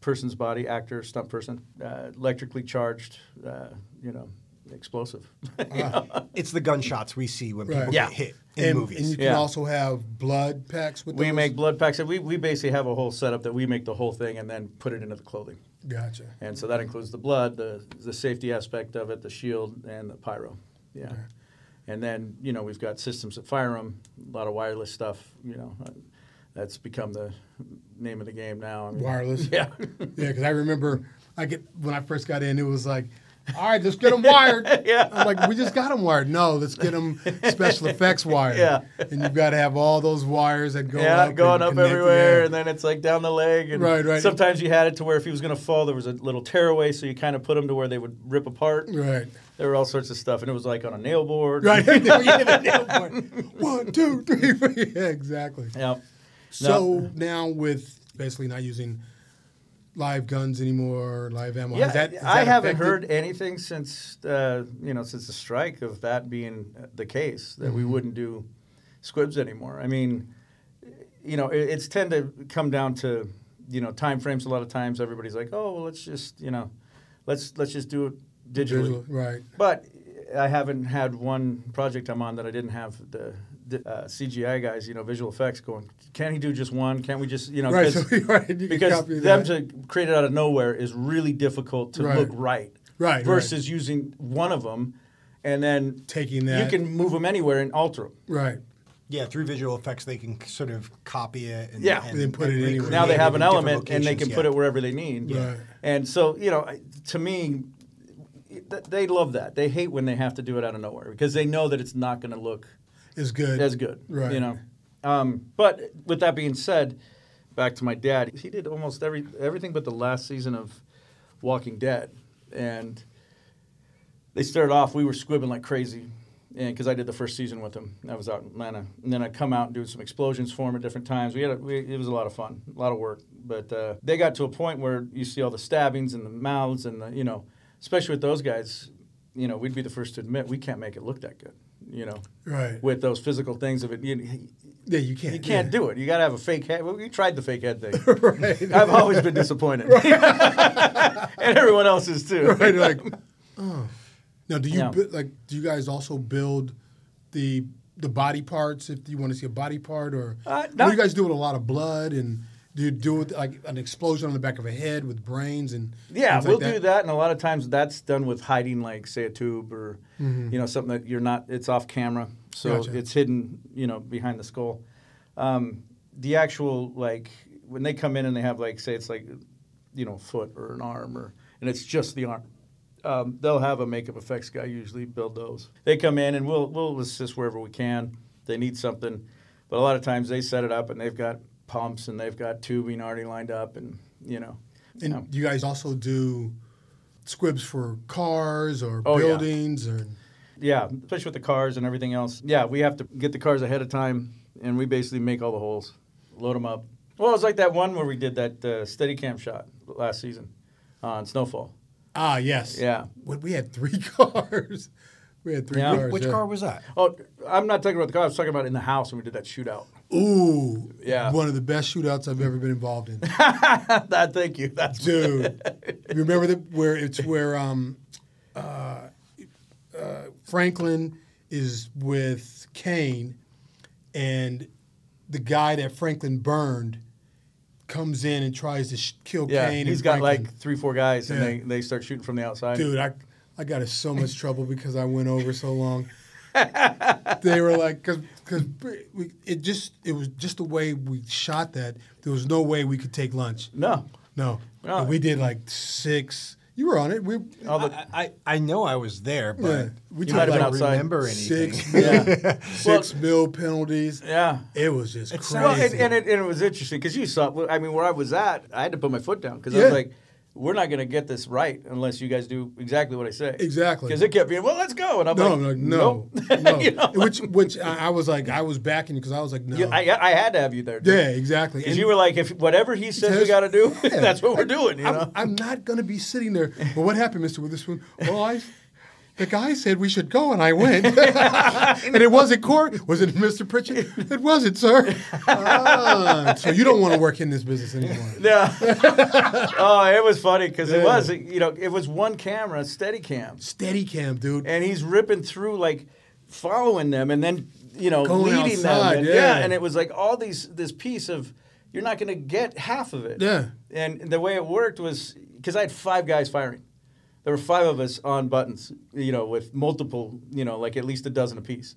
person's 0.00 0.34
body, 0.34 0.66
actor, 0.66 1.02
stunt 1.02 1.28
person, 1.28 1.60
uh, 1.84 2.10
electrically 2.16 2.62
charged, 2.62 3.18
uh, 3.46 3.68
you 4.02 4.12
know, 4.12 4.28
explosive. 4.72 5.28
You 5.58 5.64
know? 5.74 6.28
It's 6.34 6.52
the 6.52 6.60
gunshots 6.60 7.16
we 7.16 7.26
see 7.26 7.52
when 7.52 7.66
people 7.66 7.82
Right. 7.84 7.92
Yeah. 7.92 8.08
get 8.08 8.12
hit 8.16 8.34
in 8.56 8.64
and, 8.70 8.78
movies. 8.78 8.98
and 9.00 9.08
you 9.10 9.16
can 9.16 9.24
Yeah. 9.24 9.36
also 9.36 9.64
have 9.64 10.18
blood 10.18 10.68
packs 10.68 11.04
with 11.04 11.16
We 11.16 11.26
those? 11.26 11.34
make 11.34 11.56
blood 11.56 11.78
packs, 11.78 11.98
and 11.98 12.08
we, 12.08 12.18
we 12.18 12.36
basically 12.36 12.70
have 12.70 12.86
a 12.86 12.94
whole 12.94 13.10
setup 13.10 13.42
that 13.42 13.52
we 13.52 13.66
make 13.66 13.84
the 13.84 13.94
whole 13.94 14.12
thing 14.12 14.38
and 14.38 14.48
then 14.48 14.68
put 14.78 14.92
it 14.92 15.02
into 15.02 15.16
the 15.16 15.22
clothing. 15.22 15.58
Gotcha. 15.86 16.24
And 16.40 16.56
so 16.58 16.66
that 16.68 16.80
includes 16.80 17.10
the 17.10 17.18
blood, 17.18 17.56
the 17.56 17.84
the 18.00 18.12
safety 18.12 18.52
aspect 18.52 18.96
of 18.96 19.10
it, 19.10 19.22
the 19.22 19.30
shield, 19.30 19.84
and 19.86 20.08
the 20.10 20.14
pyro. 20.14 20.56
Yeah. 20.94 21.12
And 21.88 22.02
then 22.02 22.36
you 22.42 22.52
know 22.52 22.62
we've 22.62 22.78
got 22.80 22.98
systems 22.98 23.36
that 23.36 23.46
fire 23.46 23.72
them, 23.74 24.00
a 24.32 24.36
lot 24.36 24.46
of 24.48 24.54
wireless 24.54 24.92
stuff. 24.92 25.30
You 25.44 25.56
know, 25.56 25.76
uh, 25.84 25.90
that's 26.54 26.78
become 26.78 27.12
the 27.12 27.32
name 27.98 28.20
of 28.20 28.26
the 28.26 28.32
game 28.32 28.58
now. 28.60 28.88
I 28.88 28.90
mean, 28.90 29.02
Wireless? 29.02 29.48
Yeah. 29.52 29.68
Yeah, 30.00 30.06
because 30.28 30.42
I 30.42 30.48
remember 30.50 31.08
I 31.36 31.46
get 31.46 31.62
when 31.80 31.94
I 31.94 32.00
first 32.00 32.26
got 32.26 32.42
in, 32.42 32.58
it 32.58 32.62
was 32.62 32.86
like, 32.86 33.04
all 33.56 33.68
right, 33.68 33.82
let's 33.82 33.96
get 33.96 34.10
them 34.10 34.22
wired. 34.22 34.66
Yeah. 34.86 35.08
I'm 35.12 35.26
like, 35.26 35.48
we 35.48 35.54
just 35.54 35.74
got 35.74 35.90
them 35.90 36.02
wired. 36.02 36.28
No, 36.28 36.54
let's 36.54 36.74
get 36.74 36.92
them 36.92 37.20
special 37.48 37.86
effects 37.88 38.24
wired. 38.26 38.56
Yeah. 38.58 38.80
And 38.98 39.22
you've 39.22 39.34
got 39.34 39.50
to 39.50 39.56
have 39.56 39.76
all 39.76 40.00
those 40.00 40.24
wires 40.24 40.72
that 40.74 40.84
go 40.84 41.00
yeah, 41.00 41.22
up. 41.24 41.34
going 41.34 41.62
up 41.62 41.70
connect- 41.70 41.90
everywhere, 41.90 42.38
yeah. 42.40 42.44
and 42.46 42.54
then 42.54 42.66
it's 42.68 42.82
like 42.84 43.00
down 43.02 43.22
the 43.22 43.30
leg. 43.30 43.70
And 43.70 43.82
Right, 43.82 44.04
right. 44.04 44.22
Sometimes 44.22 44.60
you 44.60 44.68
had 44.70 44.86
it 44.88 44.96
to 44.96 45.04
where 45.04 45.16
if 45.16 45.24
he 45.24 45.30
was 45.30 45.40
going 45.40 45.54
to 45.54 45.60
fall, 45.60 45.86
there 45.86 45.94
was 45.94 46.06
a 46.06 46.12
little 46.12 46.42
tearaway, 46.42 46.92
so 46.92 47.06
you 47.06 47.14
kind 47.14 47.36
of 47.36 47.42
put 47.42 47.54
them 47.54 47.68
to 47.68 47.74
where 47.74 47.88
they 47.88 47.98
would 47.98 48.16
rip 48.30 48.46
apart. 48.46 48.88
Right. 48.92 49.26
There 49.56 49.68
were 49.68 49.74
all 49.74 49.84
sorts 49.86 50.10
of 50.10 50.16
stuff, 50.16 50.42
and 50.42 50.50
it 50.50 50.52
was 50.52 50.66
like 50.66 50.84
on 50.84 50.92
a 50.94 50.98
nail 50.98 51.24
board. 51.24 51.64
Right. 51.64 51.86
A 51.88 51.98
nail 52.60 52.84
point. 52.88 53.60
One, 53.60 53.92
two, 53.92 54.22
three, 54.22 54.52
four. 54.54 54.70
Yeah, 54.76 55.08
exactly. 55.08 55.68
Yeah. 55.76 55.96
So 56.50 57.10
now 57.14 57.48
with 57.48 57.98
basically 58.16 58.48
not 58.48 58.62
using 58.62 59.00
live 59.94 60.26
guns 60.26 60.60
anymore, 60.60 61.30
live 61.32 61.56
ammo. 61.56 61.76
Yeah, 61.76 61.88
that, 61.88 62.22
I 62.22 62.44
haven't 62.44 62.72
affected- 62.76 62.86
heard 62.86 63.10
anything 63.10 63.56
since 63.58 64.22
uh, 64.24 64.64
you 64.82 64.92
know 64.94 65.02
since 65.02 65.26
the 65.26 65.32
strike 65.32 65.80
of 65.82 66.00
that 66.02 66.28
being 66.28 66.74
the 66.94 67.06
case 67.06 67.54
that 67.56 67.66
Mm-hmm. 67.68 67.76
we 67.76 67.84
wouldn't 67.84 68.14
do 68.14 68.44
squibs 69.00 69.38
anymore. 69.38 69.80
I 69.82 69.86
mean, 69.86 70.34
you 71.24 71.36
know, 71.36 71.48
it, 71.48 71.60
it's 71.70 71.88
tend 71.88 72.10
to 72.10 72.32
come 72.50 72.70
down 72.70 72.94
to 72.96 73.28
you 73.68 73.80
know 73.80 73.92
time 73.92 74.20
frames. 74.20 74.44
A 74.44 74.48
lot 74.50 74.60
of 74.62 74.68
times, 74.68 75.00
everybody's 75.00 75.34
like, 75.34 75.48
oh, 75.52 75.72
well, 75.74 75.84
let's 75.84 76.04
just 76.04 76.40
you 76.40 76.50
know, 76.50 76.70
let's 77.26 77.56
let's 77.56 77.72
just 77.72 77.88
do 77.88 78.06
it 78.06 78.12
digitally. 78.52 78.82
Visual- 78.82 79.04
Right. 79.08 79.42
But 79.58 79.84
I 80.36 80.48
haven't 80.48 80.84
had 80.84 81.14
one 81.14 81.62
project 81.72 82.08
I'm 82.08 82.20
on 82.22 82.36
that 82.36 82.46
I 82.46 82.50
didn't 82.50 82.70
have 82.70 82.98
the, 83.10 83.34
the 83.68 83.88
uh, 83.88 84.04
CGI 84.06 84.60
guys, 84.62 84.86
you 84.88 84.94
know, 84.94 85.02
visual 85.02 85.30
effects 85.30 85.60
going. 85.60 85.90
Can 86.12 86.32
he 86.32 86.38
do 86.38 86.52
just 86.52 86.72
one? 86.72 87.02
Can't 87.02 87.20
we 87.20 87.26
just, 87.26 87.52
you 87.52 87.62
know, 87.62 87.70
Right, 87.70 87.92
'cause- 87.92 88.08
so- 88.10 88.16
right, 88.26 88.48
you 88.48 88.68
because 88.68 89.04
them 89.06 89.20
that. 89.22 89.46
to 89.46 89.68
create 89.88 90.08
it 90.08 90.14
out 90.14 90.24
of 90.24 90.32
nowhere 90.32 90.74
is 90.74 90.92
really 90.92 91.32
difficult 91.32 91.92
to 91.94 92.02
Right. 92.04 92.18
look 92.18 92.28
right. 92.32 92.72
Right, 92.98 93.16
right. 93.16 93.24
Versus 93.24 93.68
using 93.68 94.14
one 94.18 94.52
of 94.52 94.62
them, 94.62 94.94
and 95.44 95.62
then 95.62 96.02
Taking 96.06 96.46
that. 96.46 96.64
you 96.64 96.70
can 96.78 96.88
move 96.88 97.12
them 97.12 97.24
anywhere 97.24 97.60
and 97.60 97.70
alter 97.72 98.04
them. 98.04 98.12
Right. 98.26 98.58
Yeah, 99.08 99.26
through 99.26 99.44
visual 99.46 99.76
effects, 99.76 100.04
they 100.04 100.16
can 100.16 100.40
sort 100.46 100.70
of 100.70 100.90
copy 101.04 101.46
it. 101.46 101.72
And, 101.72 101.84
Yeah. 101.84 102.04
and, 102.04 102.18
Then 102.18 102.32
put 102.32 102.48
it 102.48 102.54
and 102.54 102.64
anywhere. 102.64 102.90
now 102.90 103.06
they 103.06 103.16
have 103.16 103.34
an 103.36 103.42
element 103.42 103.88
and 103.90 104.02
they 104.02 104.16
can 104.16 104.28
locations, 104.28 104.34
put 104.34 104.46
it 104.46 104.54
wherever 104.54 104.80
they 104.80 104.90
need. 104.92 105.30
Yeah. 105.30 105.46
Right. 105.50 105.56
And 105.84 106.08
so, 106.08 106.36
you 106.38 106.50
know, 106.50 106.66
to 107.08 107.18
me, 107.20 107.48
th- 107.50 107.64
they 108.60 109.06
love 109.06 109.32
that. 109.32 109.54
They 109.54 109.68
hate 109.68 109.88
when 109.88 110.04
they 110.04 110.16
have 110.16 110.34
to 110.34 110.42
do 110.42 110.58
it 110.58 110.64
out 110.64 110.74
of 110.74 110.80
nowhere 110.80 111.10
because 111.10 111.34
they 111.34 111.46
know 111.46 111.68
that 111.68 111.80
it's 111.80 111.94
not 111.94 112.20
going 112.20 112.32
to 112.32 112.40
look 112.40 112.66
as 113.16 113.32
good. 113.32 113.60
as 113.60 113.76
good. 113.76 114.04
Right. 114.08 114.32
You 114.32 114.40
know. 114.40 114.58
Um, 115.04 115.46
but 115.56 115.80
with 116.04 116.20
that 116.20 116.34
being 116.34 116.54
said, 116.54 116.98
back 117.54 117.74
to 117.76 117.84
my 117.84 117.94
dad, 117.94 118.36
he 118.36 118.50
did 118.50 118.66
almost 118.66 119.02
every 119.02 119.26
everything 119.38 119.72
but 119.72 119.84
the 119.84 119.90
last 119.90 120.26
season 120.26 120.54
of 120.54 120.82
Walking 121.40 121.78
Dead, 121.78 122.10
and 122.52 123.02
they 124.34 124.42
started 124.42 124.72
off. 124.72 124.94
We 124.94 125.04
were 125.04 125.12
squibbing 125.12 125.48
like 125.48 125.62
crazy, 125.62 126.10
and 126.56 126.74
because 126.74 126.86
I 126.86 126.94
did 126.94 127.06
the 127.06 127.12
first 127.12 127.36
season 127.36 127.60
with 127.60 127.74
him, 127.74 127.96
I 128.08 128.14
was 128.14 128.28
out 128.28 128.42
in 128.42 128.48
Atlanta, 128.48 128.86
and 129.02 129.12
then 129.12 129.22
I 129.22 129.28
come 129.28 129.52
out 129.52 129.66
and 129.66 129.74
do 129.74 129.84
some 129.86 130.00
explosions 130.00 130.52
for 130.52 130.68
him 130.68 130.76
at 130.76 130.82
different 130.82 131.06
times. 131.06 131.34
We 131.34 131.42
had 131.42 131.52
a, 131.52 131.56
we, 131.56 131.78
it 131.78 131.98
was 131.98 132.06
a 132.08 132.12
lot 132.12 132.26
of 132.26 132.34
fun, 132.34 132.62
a 132.74 132.78
lot 132.78 132.92
of 132.92 132.98
work, 132.98 133.20
but 133.44 133.72
uh, 133.72 133.94
they 134.02 134.16
got 134.16 134.34
to 134.36 134.44
a 134.44 134.48
point 134.48 134.78
where 134.78 135.06
you 135.12 135.24
see 135.24 135.42
all 135.42 135.50
the 135.50 135.58
stabbings 135.58 136.14
and 136.14 136.24
the 136.24 136.30
mouths 136.30 136.86
and 136.86 137.00
the 137.00 137.10
you 137.10 137.24
know, 137.24 137.44
especially 137.80 138.12
with 138.14 138.20
those 138.20 138.42
guys, 138.42 138.90
you 139.34 139.48
know, 139.48 139.56
we'd 139.56 139.74
be 139.74 139.82
the 139.82 139.90
first 139.90 140.14
to 140.16 140.20
admit 140.20 140.48
we 140.48 140.58
can't 140.58 140.78
make 140.78 140.96
it 140.96 141.02
look 141.02 141.20
that 141.20 141.38
good, 141.38 141.52
you 141.90 142.06
know 142.06 142.20
Right. 142.44 142.82
with 142.82 143.00
those 143.00 143.18
physical 143.18 143.54
things 143.56 143.82
of 143.84 143.92
it. 143.92 144.02
You, 144.02 144.48
yeah, 144.86 144.98
you 145.00 145.16
can't. 145.16 145.34
you 145.34 145.40
can't 145.40 145.70
do 145.70 145.88
it. 145.88 145.98
You 145.98 146.06
got 146.06 146.18
to 146.18 146.22
have 146.22 146.32
a 146.32 146.38
fake 146.38 146.66
head. 146.66 146.82
Well, 146.84 146.94
we 146.96 147.08
tried 147.08 147.34
the 147.36 147.42
fake 147.42 147.62
head 147.62 147.80
thing. 147.80 147.92
right. 148.22 148.62
I've 148.72 148.90
always 148.90 149.20
been 149.20 149.34
disappointed, 149.34 149.90
and 150.04 151.58
everyone 151.58 151.86
else 151.86 152.08
is 152.08 152.28
too. 152.28 152.46
right. 152.52 152.74
Like, 152.74 153.00
oh. 153.58 153.88
Now, 154.48 154.58
do 154.58 154.68
you 154.68 154.78
Yeah. 154.78 154.90
like? 155.10 155.30
Do 155.48 155.56
you 155.56 155.62
guys 155.62 155.88
also 155.88 156.18
build 156.18 156.72
the 157.32 157.64
the 157.96 158.08
body 158.08 158.42
parts 158.42 158.90
if 158.90 159.08
you 159.08 159.16
want 159.18 159.32
to 159.32 159.38
see 159.38 159.46
a 159.46 159.50
body 159.50 159.78
part, 159.78 160.14
or 160.14 160.36
Uh, 160.46 160.66
not- 160.74 160.90
you 160.92 160.96
guys 160.96 161.14
do 161.14 161.22
it 161.24 161.28
with 161.28 161.36
a 161.36 161.40
lot 161.40 161.54
of 161.54 161.66
blood 161.66 162.12
and. 162.12 162.40
Do 162.76 162.82
you 162.82 162.90
do 162.90 163.22
it 163.22 163.30
like 163.30 163.58
an 163.64 163.78
explosion 163.78 164.26
on 164.28 164.34
the 164.34 164.38
back 164.38 164.58
of 164.58 164.66
a 164.66 164.70
head 164.70 165.04
with 165.06 165.24
brains 165.24 165.72
and 165.72 165.94
Yeah, 166.12 166.40
we'll 166.44 166.58
like 166.58 166.74
do 166.74 166.78
that, 166.80 167.00
and 167.00 167.10
a 167.10 167.14
lot 167.14 167.30
of 167.30 167.38
times 167.38 167.68
that's 167.70 168.02
done 168.02 168.26
with 168.26 168.42
hiding, 168.42 168.82
like 168.82 169.06
say 169.06 169.24
a 169.24 169.30
tube 169.30 169.72
or 169.72 169.98
you 170.18 170.58
know 170.58 170.66
something 170.66 170.92
that 170.92 171.06
you're 171.08 171.20
not. 171.20 171.46
It's 171.48 171.70
off 171.70 171.88
camera, 171.88 172.28
so 172.54 172.68
Mm-hmm. 172.68 172.78
Gotcha. 172.82 172.98
it's 172.98 173.12
hidden, 173.12 173.60
you 173.74 173.86
know, 173.86 173.98
behind 173.98 174.38
the 174.38 174.44
skull. 174.44 174.82
Um, 175.38 175.84
the 176.18 176.36
actual 176.36 176.92
like 176.94 177.30
when 177.66 177.82
they 177.82 177.94
come 177.94 178.14
in 178.16 178.26
and 178.26 178.36
they 178.36 178.42
have 178.42 178.60
like 178.60 178.78
say 178.78 178.94
it's 178.94 179.08
like 179.08 179.26
you 179.94 180.04
know 180.04 180.14
a 180.14 180.18
foot 180.18 180.52
or 180.54 180.74
an 180.74 180.82
arm 180.82 181.16
or 181.16 181.32
and 181.62 181.70
it's 181.70 181.82
just 181.84 182.14
the 182.14 182.26
arm. 182.26 182.42
Um, 183.04 183.38
they'll 183.40 183.58
have 183.58 183.80
a 183.80 183.86
makeup 183.86 184.16
effects 184.18 184.50
guy 184.50 184.64
usually 184.64 185.06
build 185.06 185.34
those. 185.34 185.70
They 185.84 185.96
come 185.96 186.18
in 186.18 186.34
and 186.34 186.46
we'll 186.46 186.66
we'll 186.66 187.00
assist 187.00 187.38
wherever 187.38 187.58
we 187.58 187.70
can. 187.70 188.18
They 188.44 188.58
need 188.58 188.76
something, 188.76 189.26
but 189.70 189.78
a 189.78 189.80
lot 189.80 189.96
of 189.96 190.02
times 190.02 190.28
they 190.28 190.42
set 190.42 190.62
it 190.64 190.72
up 190.72 190.90
and 190.90 191.00
they've 191.00 191.16
got 191.16 191.38
pumps 191.66 192.08
and 192.08 192.18
they've 192.18 192.36
got 192.36 192.62
tubing 192.62 193.00
already 193.00 193.24
lined 193.24 193.50
up 193.50 193.76
and 193.76 193.98
you 194.24 194.40
know. 194.40 194.56
And 195.02 195.12
yeah. 195.12 195.20
you 195.30 195.42
guys 195.42 195.62
also 195.64 195.94
do 195.94 196.52
squibs 197.24 197.62
for 197.62 197.98
cars 198.08 198.82
or 198.82 199.02
Oh, 199.04 199.18
yeah. 199.18 199.26
buildings 199.26 199.86
or 199.86 200.06
Yeah, 200.58 200.88
especially 201.04 201.26
with 201.26 201.34
the 201.34 201.40
cars 201.40 201.76
and 201.76 201.84
everything 201.84 202.14
else. 202.14 202.40
Yeah, 202.44 202.64
we 202.64 202.80
have 202.80 202.96
to 202.98 203.04
get 203.04 203.32
the 203.32 203.38
cars 203.38 203.62
ahead 203.62 203.82
of 203.82 203.88
time, 203.90 204.32
and 204.62 204.78
we 204.78 204.86
basically 204.86 205.18
make 205.20 205.42
all 205.42 205.52
the 205.52 205.58
holes, 205.58 205.92
load 206.34 206.54
them 206.56 206.64
up. 206.64 206.84
Well, 207.18 207.34
it's 207.34 207.42
like 207.44 207.56
that 207.56 207.72
one 207.72 207.94
where 207.94 208.04
we 208.06 208.16
did 208.16 208.34
that 208.36 208.64
uh, 208.64 208.84
steady 208.86 209.16
cam 209.16 209.36
shot 209.38 209.66
last 209.86 210.20
season 210.20 210.48
on 211.02 211.26
Snowfall. 211.26 211.74
ah 212.14 212.36
yes 212.38 212.78
Yeah. 212.80 213.04
We 213.24 213.52
had 213.52 213.72
three 213.72 213.98
cars. 214.16 214.88
We 215.46 215.54
had 215.54 215.68
three 215.68 215.80
Yeah. 215.80 215.94
cars. 215.94 216.12
Which 216.12 216.24
yeah. 216.24 216.30
car 216.32 216.44
was 216.44 216.60
that? 216.62 216.82
Oh, 216.96 217.16
I'm 217.46 217.68
not 217.68 217.80
talking 217.80 217.96
about 217.96 218.08
the 218.08 218.12
car. 218.12 218.22
I 218.22 218.26
was 218.26 218.36
talking 218.36 218.50
about 218.50 218.66
in 218.66 218.72
the 218.72 218.80
house 218.80 219.12
when 219.12 219.18
we 219.18 219.24
did 219.24 219.34
that 219.34 219.44
shootout. 219.44 219.86
Ooh, 220.12 220.92
Yeah. 221.00 221.30
one 221.30 221.46
of 221.46 221.54
the 221.54 221.60
best 221.60 221.94
shootouts 221.94 222.26
I've 222.26 222.40
ever 222.40 222.56
been 222.56 222.72
involved 222.72 223.08
in. 223.08 223.20
that, 223.20 224.30
thank 224.32 224.58
you. 224.58 224.68
That's 224.68 224.98
dude. 224.98 225.62
you 226.10 226.16
remember 226.16 226.48
the, 226.48 226.54
where 226.56 226.96
it's 226.96 227.24
where 227.24 227.56
um, 227.56 227.96
uh, 228.56 229.02
uh, 229.96 230.22
Franklin 230.42 231.16
is 231.48 231.90
with 231.96 232.66
Kane, 232.74 233.36
and 234.16 234.66
the 235.30 235.38
guy 235.38 235.76
that 235.76 235.92
Franklin 235.92 236.38
burned 236.38 236.98
comes 237.86 238.24
in 238.24 238.42
and 238.42 238.52
tries 238.52 238.90
to 238.90 238.96
sh- 238.96 239.12
kill 239.22 239.48
yeah. 239.48 239.70
Kane. 239.70 239.86
He's 239.86 239.98
and 239.98 240.04
got 240.04 240.18
Franklin. 240.18 240.44
like 240.46 240.54
three, 240.58 240.74
four 240.74 240.92
guys, 240.92 241.30
and 241.30 241.40
they, 241.40 241.58
they 241.60 241.82
start 241.82 242.02
shooting 242.02 242.24
from 242.24 242.34
the 242.34 242.44
outside. 242.44 242.78
dude, 242.78 242.98
I 242.98 243.12
I 243.58 243.64
got 243.64 243.80
in 243.80 243.86
so 243.86 244.14
much 244.14 244.36
trouble 244.36 244.64
because 244.64 244.96
I 244.96 245.04
went 245.04 245.28
over 245.28 245.52
so 245.52 245.72
long. 245.72 246.08
they 247.42 247.60
were 247.60 247.76
like, 247.76 248.02
because 248.02 248.18
because 248.44 248.64
it 249.44 249.60
just 249.62 249.92
it 250.04 250.12
was 250.12 250.28
just 250.28 250.56
the 250.58 250.64
way 250.64 250.94
we 250.94 251.22
shot 251.28 251.72
that. 251.74 251.96
There 252.22 252.32
was 252.32 252.46
no 252.46 252.62
way 252.62 252.84
we 252.84 252.98
could 252.98 253.12
take 253.12 253.34
lunch. 253.34 253.70
No. 253.72 254.06
No, 254.36 254.60
No. 254.84 255.04
We 255.04 255.18
did 255.18 255.38
like 255.38 255.60
six. 255.70 256.56
You 256.74 256.88
were 256.88 256.98
on 256.98 257.10
it. 257.10 257.24
We 257.24 257.36
oh, 257.36 257.40
All 257.68 257.78
the, 257.78 257.94
I, 258.14 258.24
I 258.24 258.32
I 258.46 258.58
know 258.58 258.84
I 258.84 258.96
was 258.96 259.22
there, 259.22 259.54
but 259.54 259.68
yeah, 259.68 259.88
we 260.10 260.20
You 260.20 260.26
took 260.26 260.36
might 260.36 260.40
have 260.48 260.48
been 260.48 260.58
like 260.60 260.66
outside. 260.74 260.90
remember 260.92 261.26
anything. 261.26 261.72
six 261.72 261.94
Yeah. 261.94 262.22
mil, 262.42 262.60
six 262.74 263.14
mil 263.14 263.48
penalties. 263.48 264.22
yeah. 264.22 264.58
It 264.74 264.90
was 264.90 265.14
just 265.14 265.32
It 265.32 265.38
crazy. 265.38 265.52
sounds- 265.54 265.78
Well, 265.78 265.82
and, 265.90 265.94
and, 266.00 266.12
it, 266.14 266.24
and 266.28 266.40
it 266.42 266.44
was 266.44 266.60
interesting 266.60 266.98
because 267.00 267.16
you 267.16 267.24
saw. 267.24 267.66
I 267.68 267.78
mean, 267.78 267.94
where 267.94 268.04
I 268.04 268.10
was 268.10 268.34
at, 268.34 268.66
I 268.74 268.82
had 268.82 268.92
to 268.92 268.98
put 268.98 269.10
my 269.10 269.20
foot 269.20 269.40
down 269.40 269.56
because 269.56 269.74
I 269.74 269.84
was 269.84 269.92
like, 269.92 270.12
"We're 270.56 270.72
not 270.72 270.86
going 270.86 270.98
to 270.98 271.04
get 271.04 271.26
this 271.26 271.46
right 271.48 271.80
unless 271.88 272.20
you 272.20 272.28
guys 272.28 272.46
do 272.46 272.72
exactly 272.78 273.16
what 273.16 273.26
I 273.26 273.30
say." 273.30 273.54
Exactly. 273.58 274.08
Because 274.08 274.22
it 274.22 274.30
kept 274.30 274.48
being, 274.48 274.62
"Well, 274.62 274.76
let's 274.76 274.94
go," 274.94 275.20
and 275.20 275.28
I'm 275.28 275.36
no, 275.36 275.44
like, 275.44 275.52
I'm 275.52 275.64
like, 275.64 275.76
no, 275.76 276.28
nope. 276.32 276.60
no. 276.62 276.78
You 276.80 276.90
know? 276.92 277.10
Which, 277.14 277.38
which 277.40 277.78
I, 277.78 278.06
I 278.06 278.08
was 278.10 278.26
like, 278.28 278.48
I 278.48 278.62
was 278.62 278.78
backing 278.78 279.16
you 279.16 279.20
because 279.20 279.32
I 279.32 279.40
was 279.40 279.52
like, 279.52 279.64
no. 279.64 279.76
You- 279.76 279.88
I, 279.88 280.16
I 280.20 280.30
had 280.30 280.52
to 280.54 280.60
have 280.60 280.74
you 280.74 280.82
there. 280.82 281.00
dude. 281.00 281.14
yeah, 281.14 281.28
exactly. 281.28 281.80
Because 281.80 281.92
And 281.92 281.98
you 282.00 282.06
were 282.06 282.14
like, 282.14 282.36
if 282.36 282.50
whatever 282.52 282.94
he 282.94 283.12
says 283.12 283.38
we 283.38 283.46
got 283.46 283.60
to 283.60 283.68
do, 283.68 283.94
Yeah. 284.02 284.20
that's 284.20 284.42
what 284.42 284.56
we're 284.56 284.64
doing. 284.64 284.98
You 284.98 285.06
I'm, 285.06 285.14
know. 285.14 285.32
I'm 285.34 285.54
not 285.54 285.84
going 285.84 285.98
to 285.98 286.02
be 286.04 286.18
sitting 286.18 286.52
there. 286.52 286.72
Well, 286.96 287.04
what 287.04 287.16
happened, 287.16 287.44
Mr. 287.44 287.58
Witherspoon? 287.58 288.02
Well, 288.20 288.42
I, 288.42 288.60
the 289.36 289.46
guy 289.46 289.74
said 289.74 289.98
we 289.98 290.08
should 290.08 290.30
go, 290.30 290.52
and 290.52 290.62
I 290.62 290.72
went. 290.72 291.04
and 291.06 292.16
it 292.16 292.30
wasn't 292.30 292.62
Court. 292.62 293.06
Was 293.06 293.20
it 293.20 293.30
Mr. 293.34 293.68
Pritchett? 293.68 294.06
It 294.16 294.40
wasn't, 294.40 294.78
sir. 294.78 295.14
Ah, 295.46 296.54
so 296.58 296.70
you 296.70 296.84
don't 296.84 297.00
want 297.00 297.14
to 297.14 297.20
work 297.20 297.40
in 297.40 297.50
this 297.50 297.62
business 297.62 297.94
anymore. 297.94 298.32
Yeah. 298.40 298.74
oh, 299.78 300.04
it 300.14 300.24
was 300.24 300.40
funny 300.40 300.68
because 300.68 300.90
it 300.90 301.04
was, 301.04 301.28
you 301.28 301.60
know, 301.60 301.74
it 301.78 301.88
was 301.88 302.08
one 302.08 302.36
camera, 302.36 302.84
steady 302.84 303.20
cam, 303.20 303.60
Steady 303.60 304.04
cam, 304.04 304.36
dude. 304.36 304.66
and 304.66 304.82
he's 304.82 305.02
ripping 305.02 305.42
through 305.42 305.78
like 305.78 306.06
following 306.48 307.10
them 307.10 307.30
and 307.30 307.42
then 307.42 307.68
you 307.94 308.08
know 308.08 308.24
Going 308.24 308.54
leading 308.56 308.78
outside, 308.86 309.16
them. 309.16 309.18
And, 309.18 309.26
yeah. 309.26 309.56
and 309.58 309.72
it 309.72 309.82
was 309.82 309.96
like 309.96 310.10
all 310.14 310.36
these 310.36 310.68
this 310.68 310.92
piece 310.92 311.28
of 311.28 311.52
you're 311.92 312.02
not 312.02 312.18
going 312.18 312.28
to 312.28 312.34
get 312.34 312.78
half 312.78 313.12
of 313.12 313.24
it. 313.24 313.40
Yeah. 313.40 313.66
And 313.90 314.20
the 314.20 314.40
way 314.40 314.54
it 314.54 314.66
worked 314.66 315.00
was 315.00 315.32
because 315.56 315.76
I 315.76 315.80
had 315.80 315.92
five 315.92 316.26
guys 316.26 316.48
firing. 316.48 316.82
There 317.46 317.52
were 317.52 317.58
five 317.58 317.86
of 317.86 318.00
us 318.00 318.18
on 318.24 318.48
buttons, 318.48 318.90
you 319.14 319.30
know, 319.30 319.46
with 319.46 319.72
multiple, 319.72 320.40
you 320.50 320.64
know, 320.64 320.80
like 320.80 320.96
at 320.96 321.04
least 321.04 321.26
a 321.26 321.30
dozen 321.30 321.58
apiece. 321.58 321.94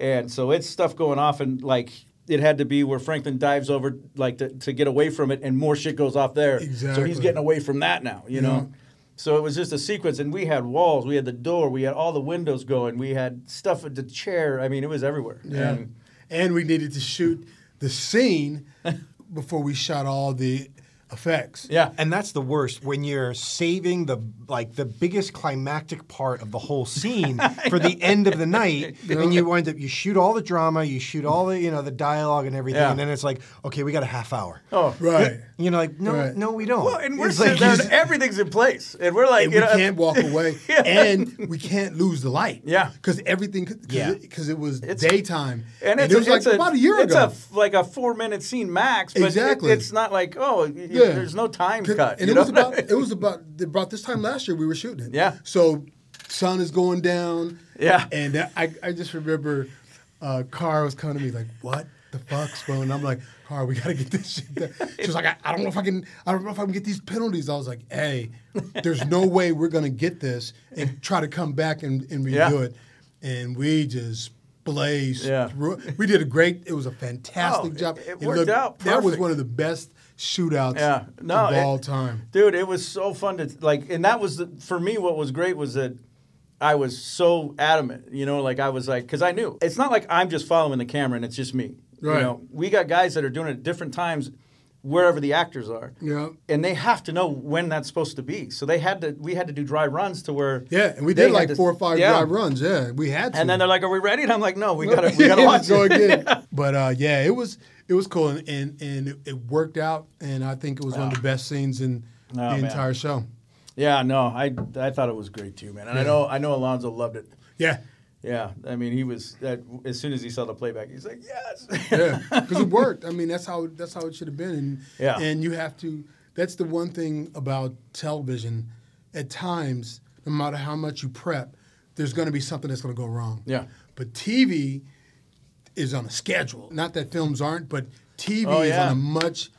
And 0.00 0.28
so 0.28 0.50
it's 0.50 0.68
stuff 0.68 0.96
going 0.96 1.20
off, 1.20 1.38
and 1.38 1.62
like 1.62 1.92
it 2.26 2.40
had 2.40 2.58
to 2.58 2.64
be 2.64 2.82
where 2.82 2.98
Franklin 2.98 3.38
dives 3.38 3.70
over, 3.70 4.00
like 4.16 4.38
to, 4.38 4.48
to 4.48 4.72
get 4.72 4.88
away 4.88 5.10
from 5.10 5.30
it, 5.30 5.42
and 5.44 5.56
more 5.56 5.76
shit 5.76 5.94
goes 5.94 6.16
off 6.16 6.34
there. 6.34 6.56
Exactly. 6.56 7.04
So 7.04 7.06
he's 7.06 7.20
getting 7.20 7.38
away 7.38 7.60
from 7.60 7.78
that 7.80 8.02
now, 8.02 8.24
you 8.26 8.40
know. 8.40 8.72
So 9.14 9.36
it 9.36 9.42
was 9.44 9.54
just 9.54 9.72
a 9.72 9.78
sequence, 9.78 10.18
and 10.18 10.32
we 10.32 10.46
had 10.46 10.64
walls, 10.64 11.06
we 11.06 11.14
had 11.14 11.24
the 11.24 11.30
door, 11.32 11.70
we 11.70 11.82
had 11.82 11.94
all 11.94 12.12
the 12.12 12.20
windows 12.20 12.64
going, 12.64 12.98
we 12.98 13.10
had 13.10 13.48
stuff 13.48 13.84
at 13.84 13.94
the 13.94 14.02
chair. 14.02 14.60
I 14.60 14.68
mean, 14.68 14.82
it 14.82 14.88
was 14.88 15.04
everywhere. 15.04 15.40
Yeah. 15.44 15.68
And 15.68 15.94
And 16.30 16.52
we 16.52 16.64
needed 16.64 16.94
to 16.94 17.00
shoot 17.00 17.46
the 17.78 17.90
scene 17.90 18.66
before 19.32 19.62
we 19.62 19.74
shot 19.74 20.04
all 20.04 20.34
the 20.34 20.68
effects. 21.12 21.66
yeah. 21.70 21.90
And 21.98 22.12
that's 22.12 22.32
the 22.32 22.40
worst 22.40 22.84
when 22.84 23.04
you're 23.04 23.34
saving 23.34 24.06
the 24.06 24.18
like 24.48 24.74
the 24.74 24.84
biggest 24.84 25.32
climactic 25.32 26.08
part 26.08 26.42
of 26.42 26.50
the 26.50 26.58
whole 26.58 26.84
scene 26.86 27.38
for 27.68 27.78
the 27.78 28.00
end 28.02 28.26
of 28.26 28.38
the 28.38 28.46
night, 28.46 28.96
and 29.10 29.32
you 29.34 29.44
wind 29.44 29.68
up 29.68 29.78
you 29.78 29.88
shoot 29.88 30.16
all 30.16 30.34
the 30.34 30.42
drama, 30.42 30.84
you 30.84 31.00
shoot 31.00 31.24
all 31.24 31.46
the 31.46 31.58
you 31.60 31.70
know 31.70 31.82
the 31.82 31.90
dialogue 31.90 32.46
and 32.46 32.56
everything, 32.56 32.80
Yeah. 32.82 32.90
and 32.90 32.98
then 32.98 33.08
it's 33.08 33.24
like 33.24 33.40
okay, 33.64 33.82
we 33.82 33.92
got 33.92 34.02
a 34.02 34.06
half 34.06 34.32
hour. 34.32 34.60
Oh. 34.72 34.94
Right. 35.00 35.40
You 35.58 35.70
know, 35.70 35.78
like 35.78 36.00
no, 36.00 36.12
Right. 36.14 36.36
no, 36.36 36.52
we 36.52 36.64
don't. 36.64 36.84
Well, 36.84 36.96
and 36.98 37.18
we're 37.18 37.30
sitting 37.32 37.52
like 37.60 37.60
there, 37.78 37.82
and 37.86 37.92
everything's 37.92 38.38
in 38.38 38.48
place, 38.50 38.94
and 38.98 39.14
we're 39.14 39.26
like, 39.26 39.44
and 39.44 39.52
you 39.54 39.60
we 39.60 39.66
know, 39.66 39.72
can't 39.76 39.96
walk 39.96 40.16
away, 40.22 40.56
Yeah. 40.68 40.82
and 40.84 41.46
we 41.48 41.58
can't 41.58 41.96
lose 41.96 42.22
the 42.22 42.30
light. 42.30 42.62
Yeah. 42.64 42.90
because 42.94 43.20
everything, 43.26 43.66
cause 43.66 43.76
Yeah. 43.88 44.12
it, 44.12 44.30
'cause 44.30 44.48
it 44.48 44.58
was 44.58 44.78
It's- 44.82 45.00
daytime, 45.00 45.64
And 45.82 46.00
it's, 46.00 46.12
it 46.14 46.16
was 46.18 46.26
a, 46.28 46.30
like 46.30 46.46
a, 46.46 46.50
about 46.52 46.72
a 46.74 46.78
year 46.78 46.98
it's 47.00 47.12
ago. 47.12 47.24
a 47.24 47.26
f- 47.26 47.48
like 47.52 47.74
a 47.74 47.84
four 47.84 48.14
minute 48.14 48.42
scene 48.42 48.72
max, 48.72 49.12
but 49.12 49.22
it- 49.22 49.26
Exactly. 49.26 49.70
it's 49.72 49.92
not 49.92 50.12
like 50.12 50.36
oh, 50.38 50.66
y- 50.66 50.72
y- 50.76 50.86
Yeah. 51.08 51.12
there's 51.14 51.34
no 51.34 51.48
time 51.48 51.84
cut. 51.84 52.20
and 52.20 52.30
it 52.30 52.36
was 52.36 52.48
about 52.48 52.78
it 52.78 52.94
was 52.96 53.10
about 53.12 53.42
about 53.60 53.90
this 53.90 54.02
time 54.02 54.22
last 54.22 54.46
year 54.48 54.56
we 54.56 54.66
were 54.66 54.74
shooting 54.74 55.06
it. 55.06 55.14
Yeah. 55.14 55.36
So 55.44 55.84
sun 56.28 56.60
is 56.60 56.70
going 56.70 57.00
down. 57.00 57.58
Yeah. 57.78 58.06
And 58.12 58.36
I 58.56 58.70
I 58.82 58.92
just 58.92 59.14
remember, 59.14 59.68
uh, 60.20 60.42
Car 60.50 60.84
was 60.84 60.94
coming 60.94 61.18
to 61.18 61.24
me 61.24 61.30
like, 61.30 61.46
"What 61.62 61.86
the 62.12 62.18
fuck's 62.18 62.62
going?" 62.64 62.82
And 62.82 62.92
I'm 62.92 63.02
like, 63.02 63.20
"Car, 63.48 63.64
we 63.66 63.74
gotta 63.74 63.94
get 63.94 64.10
this 64.10 64.28
shit." 64.34 64.54
Done. 64.54 64.88
She 65.00 65.06
was 65.06 65.14
like, 65.14 65.24
I, 65.26 65.36
"I 65.44 65.52
don't 65.52 65.62
know 65.62 65.68
if 65.68 65.76
I 65.76 65.82
can. 65.82 66.04
I 66.26 66.32
don't 66.32 66.44
know 66.44 66.50
if 66.50 66.58
I 66.58 66.64
can 66.64 66.72
get 66.72 66.84
these 66.84 67.00
penalties." 67.00 67.48
I 67.48 67.56
was 67.56 67.66
like, 67.68 67.80
"Hey, 67.90 68.30
there's 68.82 69.04
no 69.06 69.26
way 69.26 69.52
we're 69.52 69.68
gonna 69.68 69.88
get 69.88 70.20
this 70.20 70.52
and 70.76 71.00
try 71.02 71.20
to 71.20 71.28
come 71.28 71.52
back 71.54 71.82
and, 71.82 72.02
and 72.12 72.24
redo 72.24 72.32
Yeah. 72.34 72.58
it." 72.58 72.76
And 73.22 73.56
we 73.56 73.86
just 73.86 74.30
blazed 74.64 75.24
Yeah. 75.24 75.48
through. 75.48 75.80
We 75.96 76.06
did 76.06 76.20
a 76.20 76.24
great. 76.26 76.64
It 76.66 76.74
was 76.74 76.84
a 76.86 76.90
fantastic 76.92 77.72
Oh, 77.72 77.76
job. 77.76 77.98
it- 77.98 78.08
it 78.08 78.20
worked 78.20 78.50
out 78.50 78.78
That 78.80 79.02
was 79.02 79.16
one 79.16 79.30
of 79.30 79.36
the 79.38 79.44
best 79.44 79.90
shootouts 80.20 80.76
Yeah. 80.76 81.04
No, 81.22 81.34
of 81.46 81.54
it- 81.54 81.58
all 81.58 81.78
time. 81.78 82.28
dude 82.30 82.54
it 82.54 82.66
was 82.68 82.86
so 82.86 83.14
fun 83.14 83.38
to 83.38 83.50
like 83.60 83.88
and 83.90 84.04
that 84.04 84.20
was 84.20 84.36
the, 84.36 84.46
for 84.60 84.78
me 84.78 84.98
what 84.98 85.16
was 85.16 85.30
great 85.30 85.56
was 85.56 85.74
that 85.74 85.94
i 86.60 86.74
was 86.74 87.02
so 87.02 87.54
adamant 87.58 88.12
you 88.12 88.26
know 88.26 88.42
like 88.42 88.60
i 88.60 88.68
was 88.68 88.86
like 88.86 89.04
because 89.04 89.22
i 89.22 89.32
knew 89.32 89.56
it's 89.62 89.78
not 89.78 89.90
like 89.90 90.04
i'm 90.10 90.28
just 90.28 90.46
following 90.46 90.78
the 90.78 90.84
camera 90.84 91.16
and 91.16 91.24
it's 91.24 91.36
just 91.36 91.54
me 91.54 91.74
Right. 92.02 92.16
you 92.18 92.22
know 92.22 92.42
we 92.50 92.68
got 92.70 92.86
guys 92.86 93.14
that 93.14 93.24
are 93.24 93.30
doing 93.30 93.46
it 93.48 93.52
at 93.52 93.62
different 93.62 93.94
times 93.94 94.30
wherever 94.82 95.20
the 95.20 95.32
actors 95.34 95.68
are 95.68 95.92
Yeah. 96.00 96.28
and 96.48 96.64
they 96.64 96.72
have 96.74 97.02
to 97.04 97.12
know 97.12 97.28
when 97.28 97.68
that's 97.68 97.86
supposed 97.86 98.16
to 98.16 98.22
be 98.22 98.48
so 98.50 98.64
they 98.64 98.78
had 98.78 99.00
to 99.02 99.14
we 99.18 99.34
had 99.34 99.46
to 99.48 99.52
do 99.52 99.62
dry 99.62 99.86
runs 99.86 100.22
to 100.22 100.32
where 100.32 100.64
Yeah, 100.70 100.94
and 100.96 101.04
we 101.04 101.12
did 101.14 101.32
like 101.32 101.48
to- 101.48 101.54
four 101.56 101.70
or 101.70 101.74
five 101.74 101.98
yeah. 101.98 102.12
dry 102.12 102.22
runs. 102.22 102.60
Yeah, 102.62 102.90
we 102.92 103.10
had 103.10 103.34
to. 103.34 103.38
and 103.40 103.48
then 103.50 103.58
they're 103.58 103.68
like 103.68 103.82
are 103.82 103.90
we 103.90 103.98
ready 103.98 104.22
and 104.22 104.32
i'm 104.32 104.40
like 104.40 104.56
no 104.56 104.72
we 104.74 104.86
gotta 104.86 105.12
we 105.18 105.26
gotta 105.28 105.44
watch 105.44 105.68
go 105.68 105.82
it 105.84 105.92
again. 105.92 106.24
But 106.52 106.74
uh, 106.74 106.94
yeah, 106.96 107.22
it 107.22 107.34
was 107.36 107.58
it 107.88 107.94
was 107.94 108.06
cool, 108.06 108.28
and 108.28 108.48
and, 108.48 108.80
and 108.82 109.08
it, 109.08 109.16
it 109.26 109.36
worked 109.46 109.76
out, 109.76 110.06
and 110.20 110.42
I 110.44 110.54
think 110.54 110.78
it 110.80 110.84
was 110.84 110.96
one 110.96 111.08
of 111.08 111.14
the 111.14 111.20
best 111.20 111.46
scenes 111.48 111.80
in 111.80 112.04
Oh, 112.32 112.36
the 112.36 112.40
man. 112.62 112.64
entire 112.66 112.94
show. 112.94 113.24
yeah 113.76 114.02
no 114.02 114.26
i 114.26 114.54
i 114.76 114.90
thought 114.90 115.08
it 115.08 115.16
was 115.16 115.28
great 115.30 115.56
too 115.56 115.72
man 115.72 115.88
and 115.88 115.98
i 115.98 116.02
know 116.04 116.26
i 116.28 116.38
know 116.38 116.54
alonzo 116.54 116.90
loved 116.90 117.16
it 117.16 117.26
Yeah, 117.58 117.78
Yeah, 118.22 118.50
I 118.66 118.76
mean, 118.76 118.92
he 118.92 119.02
was 119.04 119.36
that 119.40 119.60
as 119.84 119.98
soon 119.98 120.12
as 120.12 120.20
he 120.20 120.28
saw 120.28 120.44
the 120.44 120.54
playback, 120.54 120.90
he's 120.90 121.06
like, 121.06 121.20
"Yes." 121.22 121.66
yeah, 121.90 122.20
because 122.40 122.60
it 122.60 122.68
worked. 122.82 123.04
I 123.06 123.10
mean, 123.10 123.28
that's 123.28 123.46
how 123.46 123.66
that's 123.68 123.94
how 123.94 124.02
it 124.02 124.14
should 124.14 124.28
have 124.28 124.36
been, 124.36 124.50
and 124.50 124.78
Yeah. 124.98 125.18
and 125.18 125.42
you 125.42 125.52
have 125.52 125.76
to. 125.78 126.04
That's 126.34 126.54
the 126.54 126.64
one 126.64 126.90
thing 126.90 127.30
about 127.34 127.74
television. 127.92 128.68
At 129.14 129.30
times, 129.30 130.00
no 130.26 130.32
matter 130.32 130.56
how 130.58 130.76
much 130.76 131.02
you 131.02 131.08
prep, 131.08 131.56
there's 131.96 132.12
going 132.12 132.26
to 132.26 132.32
be 132.32 132.40
something 132.40 132.68
that's 132.68 132.82
going 132.82 132.94
to 132.94 133.00
go 133.00 133.06
wrong. 133.08 133.42
Yeah. 133.46 133.64
But 133.96 134.12
TV 134.12 134.82
is 135.74 135.94
on 135.94 136.04
a 136.06 136.10
schedule. 136.10 136.68
Not 136.70 136.94
that 136.94 137.10
films 137.10 137.40
aren't, 137.40 137.68
but 137.68 137.86
TV 138.16 138.44
Oh, 138.46 138.60
is 138.62 138.76
on 138.76 138.92
a 138.92 138.94
much 138.94 139.50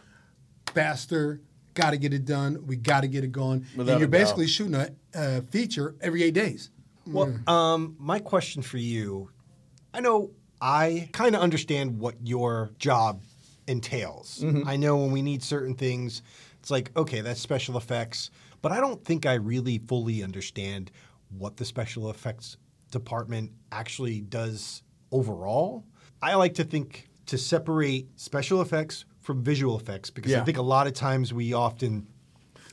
faster. 0.73 1.41
Got 1.73 1.91
to 1.91 1.97
get 1.97 2.13
it 2.13 2.25
done. 2.25 2.65
We 2.67 2.75
got 2.75 3.01
to 3.01 3.07
get 3.07 3.23
it 3.23 3.31
going. 3.31 3.65
Without 3.75 3.93
and 3.93 3.99
you're 4.01 4.07
doubt. 4.07 4.11
basically 4.19 4.47
shooting 4.47 4.75
a, 4.75 4.89
a 5.13 5.41
feature 5.43 5.95
every 6.01 6.23
eight 6.23 6.33
days. 6.33 6.69
Well, 7.07 7.33
um, 7.47 7.95
my 7.99 8.19
question 8.19 8.61
for 8.61 8.77
you, 8.77 9.29
I 9.93 10.01
know 10.01 10.31
I 10.61 11.09
kind 11.11 11.35
of 11.35 11.41
understand 11.41 11.99
what 11.99 12.15
your 12.23 12.71
job 12.77 13.23
entails. 13.67 14.43
I 14.65 14.75
know 14.77 14.97
when 14.97 15.11
we 15.11 15.21
need 15.21 15.41
certain 15.43 15.75
things, 15.75 16.21
it's 16.59 16.69
like, 16.69 16.91
okay, 16.95 17.21
that's 17.21 17.39
special 17.39 17.77
effects, 17.77 18.29
but 18.61 18.71
I 18.71 18.79
don't 18.79 19.03
think 19.03 19.25
I 19.25 19.35
really 19.35 19.79
fully 19.79 20.23
understand 20.23 20.91
what 21.37 21.57
the 21.57 21.65
special 21.65 22.09
effects 22.09 22.57
department 22.91 23.51
actually 23.71 24.21
does 24.21 24.83
overall. 25.11 25.85
I 26.21 26.35
like 26.35 26.53
to 26.55 26.63
think 26.63 27.09
to 27.27 27.37
separate 27.37 28.07
special 28.19 28.61
effects 28.61 29.05
from 29.21 29.43
visual 29.43 29.77
effects 29.79 30.09
because 30.09 30.33
I 30.33 30.43
think 30.43 30.57
a 30.57 30.61
lot 30.63 30.87
of 30.87 30.93
times 30.93 31.33
we 31.33 31.53
often 31.53 32.07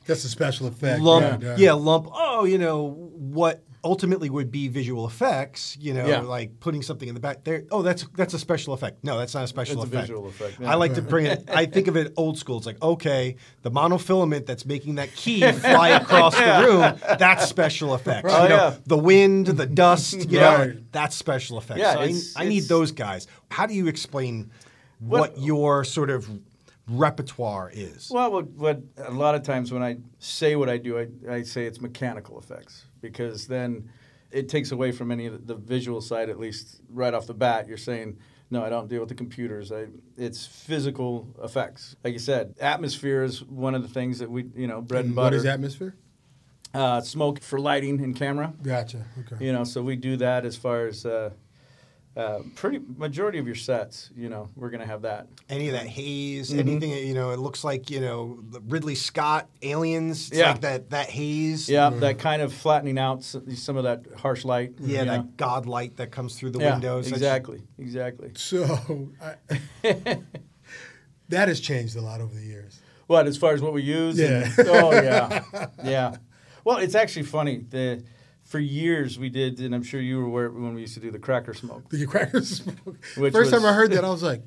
That's 0.06 0.24
a 0.24 0.28
special 0.28 0.66
effect. 0.66 1.00
lump, 1.00 1.42
yeah. 1.42 1.56
yeah, 1.56 1.72
lump. 1.72 2.08
Oh, 2.12 2.44
you 2.44 2.58
know 2.58 2.90
what 3.14 3.62
ultimately 3.84 4.28
would 4.30 4.50
be 4.50 4.68
visual 4.68 5.06
effects. 5.06 5.76
You 5.80 5.94
know, 5.94 6.06
Yeah. 6.06 6.20
like 6.20 6.60
putting 6.60 6.82
something 6.82 7.08
in 7.08 7.14
the 7.14 7.20
back 7.20 7.44
there. 7.44 7.64
Oh, 7.70 7.82
that's 7.82 8.04
that's 8.16 8.34
a 8.34 8.38
special 8.38 8.74
effect. 8.74 9.04
No, 9.04 9.18
that's 9.18 9.34
not 9.34 9.44
a 9.44 9.46
special 9.46 9.82
It's 9.82 9.84
a 9.84 9.94
effect. 9.94 10.08
visual 10.08 10.28
effect, 10.28 10.60
yeah. 10.60 10.70
I 10.70 10.74
like 10.74 10.94
to 10.94 11.02
bring 11.02 11.26
it. 11.26 11.44
I 11.48 11.66
think 11.66 11.86
of 11.88 11.96
it 11.96 12.12
old 12.16 12.38
school. 12.38 12.58
It's 12.58 12.66
like 12.66 12.82
okay, 12.82 13.36
the 13.62 13.70
monofilament 13.70 14.46
that's 14.46 14.66
making 14.66 14.96
that 14.96 15.14
key 15.14 15.40
fly 15.52 15.90
across 15.90 16.34
the 16.36 16.66
room. 16.66 17.16
That's 17.18 17.46
special 17.48 17.94
effects. 17.94 18.30
Oh, 18.32 18.42
you 18.44 18.48
know, 18.48 18.54
yeah. 18.56 18.74
the 18.86 18.98
wind, 18.98 19.46
the 19.46 19.66
dust. 19.66 20.30
You 20.30 20.40
know, 20.40 20.74
that's 20.92 21.14
special 21.16 21.58
effects. 21.58 21.80
Yeah, 21.80 21.94
So 21.94 22.00
I, 22.40 22.44
I 22.44 22.48
need 22.48 22.64
those 22.64 22.92
guys. 22.92 23.26
How 23.50 23.66
do 23.66 23.74
you 23.74 23.86
explain 23.86 24.50
what 25.00 25.36
Well- 25.36 25.44
your 25.46 25.84
sort 25.84 26.10
of 26.10 26.28
repertoire 26.88 27.70
is? 27.72 28.10
Well, 28.10 28.30
what, 28.32 28.48
what 28.50 28.82
a 28.98 29.10
lot 29.10 29.34
of 29.34 29.42
times 29.42 29.72
when 29.72 29.82
I 29.82 29.98
say 30.18 30.56
what 30.56 30.68
I 30.68 30.78
do, 30.78 30.98
I, 30.98 31.06
I 31.30 31.42
say 31.42 31.66
it's 31.66 31.80
mechanical 31.80 32.38
effects 32.38 32.84
because 33.00 33.46
then 33.46 33.90
it 34.30 34.48
takes 34.48 34.72
away 34.72 34.92
from 34.92 35.10
any 35.10 35.26
of 35.26 35.32
the, 35.46 35.54
the 35.54 35.60
visual 35.60 36.00
side. 36.00 36.28
At 36.30 36.38
least 36.38 36.80
right 36.90 37.12
off 37.14 37.26
the 37.26 37.34
bat, 37.34 37.68
you're 37.68 37.76
saying. 37.76 38.18
No, 38.50 38.64
I 38.64 38.70
don't 38.70 38.88
deal 38.88 39.00
with 39.00 39.10
the 39.10 39.14
computers. 39.14 39.70
I, 39.70 39.88
it's 40.16 40.46
physical 40.46 41.28
effects. 41.44 41.96
Like 42.02 42.14
you 42.14 42.18
said, 42.18 42.54
atmosphere 42.58 43.22
is 43.22 43.44
one 43.44 43.74
of 43.74 43.82
the 43.82 43.88
things 43.90 44.20
that 44.20 44.30
we, 44.30 44.46
you 44.56 44.66
know, 44.66 44.80
bread 44.80 45.00
and, 45.00 45.08
And 45.08 45.16
butter. 45.16 45.36
what 45.36 45.40
is 45.40 45.44
atmosphere? 45.44 45.94
Uh, 46.72 47.02
smoke 47.02 47.42
for 47.42 47.60
lighting 47.60 48.00
and 48.02 48.16
camera. 48.16 48.54
Gotcha. 48.62 49.04
Okay. 49.20 49.44
You 49.44 49.52
know, 49.52 49.64
so 49.64 49.82
we 49.82 49.96
do 49.96 50.16
that 50.16 50.46
as 50.46 50.56
far 50.56 50.86
as 50.86 51.04
uh, 51.04 51.28
uh, 52.18 52.40
pretty 52.56 52.80
majority 52.96 53.38
of 53.38 53.46
your 53.46 53.54
sets. 53.54 54.10
You 54.16 54.28
know, 54.28 54.48
we're 54.56 54.70
gonna 54.70 54.84
have 54.86 55.02
that. 55.02 55.28
any 55.48 55.68
of 55.68 55.74
that 55.74 55.86
haze, 55.86 56.50
Mm-hmm. 56.50 56.58
anything 56.58 56.90
you 56.90 57.14
know, 57.14 57.30
it 57.30 57.38
looks 57.38 57.62
like 57.64 57.88
you 57.90 58.00
know 58.00 58.40
the 58.50 58.60
Ridley 58.60 58.96
Scott 58.96 59.48
aliens. 59.62 60.28
It's 60.28 60.38
Yeah. 60.38 60.50
like 60.50 60.60
that 60.62 60.90
that 60.90 61.08
haze. 61.10 61.68
Yeah, 61.68 61.90
that 61.90 62.18
kind 62.18 62.42
of 62.42 62.52
flattening 62.52 62.98
out 62.98 63.22
some 63.22 63.76
of 63.76 63.84
that 63.84 64.04
harsh 64.16 64.44
light. 64.44 64.72
yeah, 64.80 65.00
you 65.00 65.04
know? 65.06 65.12
that 65.18 65.36
god 65.36 65.66
light 65.66 65.96
that 65.98 66.10
comes 66.10 66.34
through 66.36 66.50
the 66.50 66.58
yeah, 66.58 66.72
windows. 66.72 67.04
That's- 67.04 67.18
Exactly, 67.22 67.62
exactly. 67.78 68.32
So 68.34 69.10
I, 69.22 69.36
that 71.28 71.48
has 71.48 71.60
changed 71.60 71.96
a 71.96 72.00
lot 72.00 72.20
over 72.20 72.34
the 72.34 72.44
years. 72.44 72.80
What 73.06 73.26
as 73.26 73.36
far 73.36 73.52
as 73.52 73.62
what 73.62 73.72
we 73.72 73.82
use? 73.82 74.18
and- 74.18 74.46
Yeah. 74.58 74.64
oh 74.66 74.92
yeah, 75.02 75.42
yeah. 75.84 76.16
Well, 76.64 76.78
it's 76.78 76.94
actually 76.94 77.22
funny. 77.22 77.64
The 77.70 78.02
for 78.48 78.58
years 78.58 79.18
we 79.18 79.28
did, 79.28 79.60
and 79.60 79.74
I'm 79.74 79.82
sure 79.82 80.00
you 80.00 80.16
were 80.18 80.24
aware 80.24 80.50
when 80.50 80.72
we 80.74 80.80
used 80.80 80.94
to 80.94 81.00
do 81.00 81.10
the 81.10 81.18
cracker 81.18 81.52
smoke. 81.54 81.88
The 81.90 82.06
cracker 82.06 82.40
smoke. 82.42 82.96
Which 83.16 83.32
First 83.32 83.50
time 83.52 83.64
I 83.66 83.72
heard 83.74 83.90
that, 83.92 84.04
I 84.04 84.10
was 84.10 84.22
like, 84.22 84.42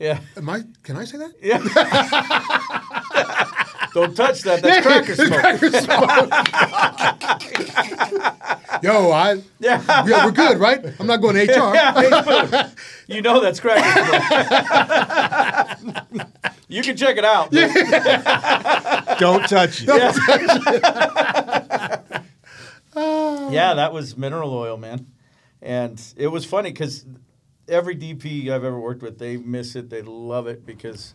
Yeah, 0.00 0.18
"Am 0.36 0.48
I? 0.50 0.62
Can 0.82 0.96
I 0.96 1.04
say 1.04 1.18
that?" 1.18 1.32
yeah. 1.40 1.58
Don't 3.94 4.16
touch 4.16 4.40
that. 4.42 4.62
That's 4.62 4.86
cracker 4.90 5.14
smoke. 5.14 5.28
Yo, 8.82 9.12
I 9.12 9.34
Yeah. 9.60 9.82
yeah, 10.06 10.24
we're 10.24 10.32
good, 10.32 10.58
right? 10.58 10.84
I'm 10.98 11.06
not 11.06 11.18
going 11.20 11.36
to 11.36 11.42
HR. 11.44 11.74
Yeah, 11.74 12.70
you 13.06 13.20
know 13.22 13.38
that's 13.40 13.60
cracker 13.60 13.92
smoke. 15.92 16.26
you 16.68 16.82
can 16.82 16.96
check 16.96 17.16
it 17.18 17.24
out. 17.24 17.50
but- 17.52 19.18
Don't 19.18 19.46
touch 19.48 19.84
it. 19.86 21.68
Yeah, 22.94 23.74
that 23.74 23.92
was 23.92 24.16
mineral 24.16 24.52
oil, 24.54 24.76
man. 24.76 25.06
And 25.60 26.00
it 26.16 26.28
was 26.28 26.44
funny 26.44 26.70
because 26.70 27.04
every 27.68 27.96
DP 27.96 28.48
I've 28.50 28.64
ever 28.64 28.78
worked 28.78 29.02
with, 29.02 29.18
they 29.18 29.36
miss 29.36 29.76
it, 29.76 29.90
they 29.90 30.02
love 30.02 30.46
it 30.46 30.66
because 30.66 31.14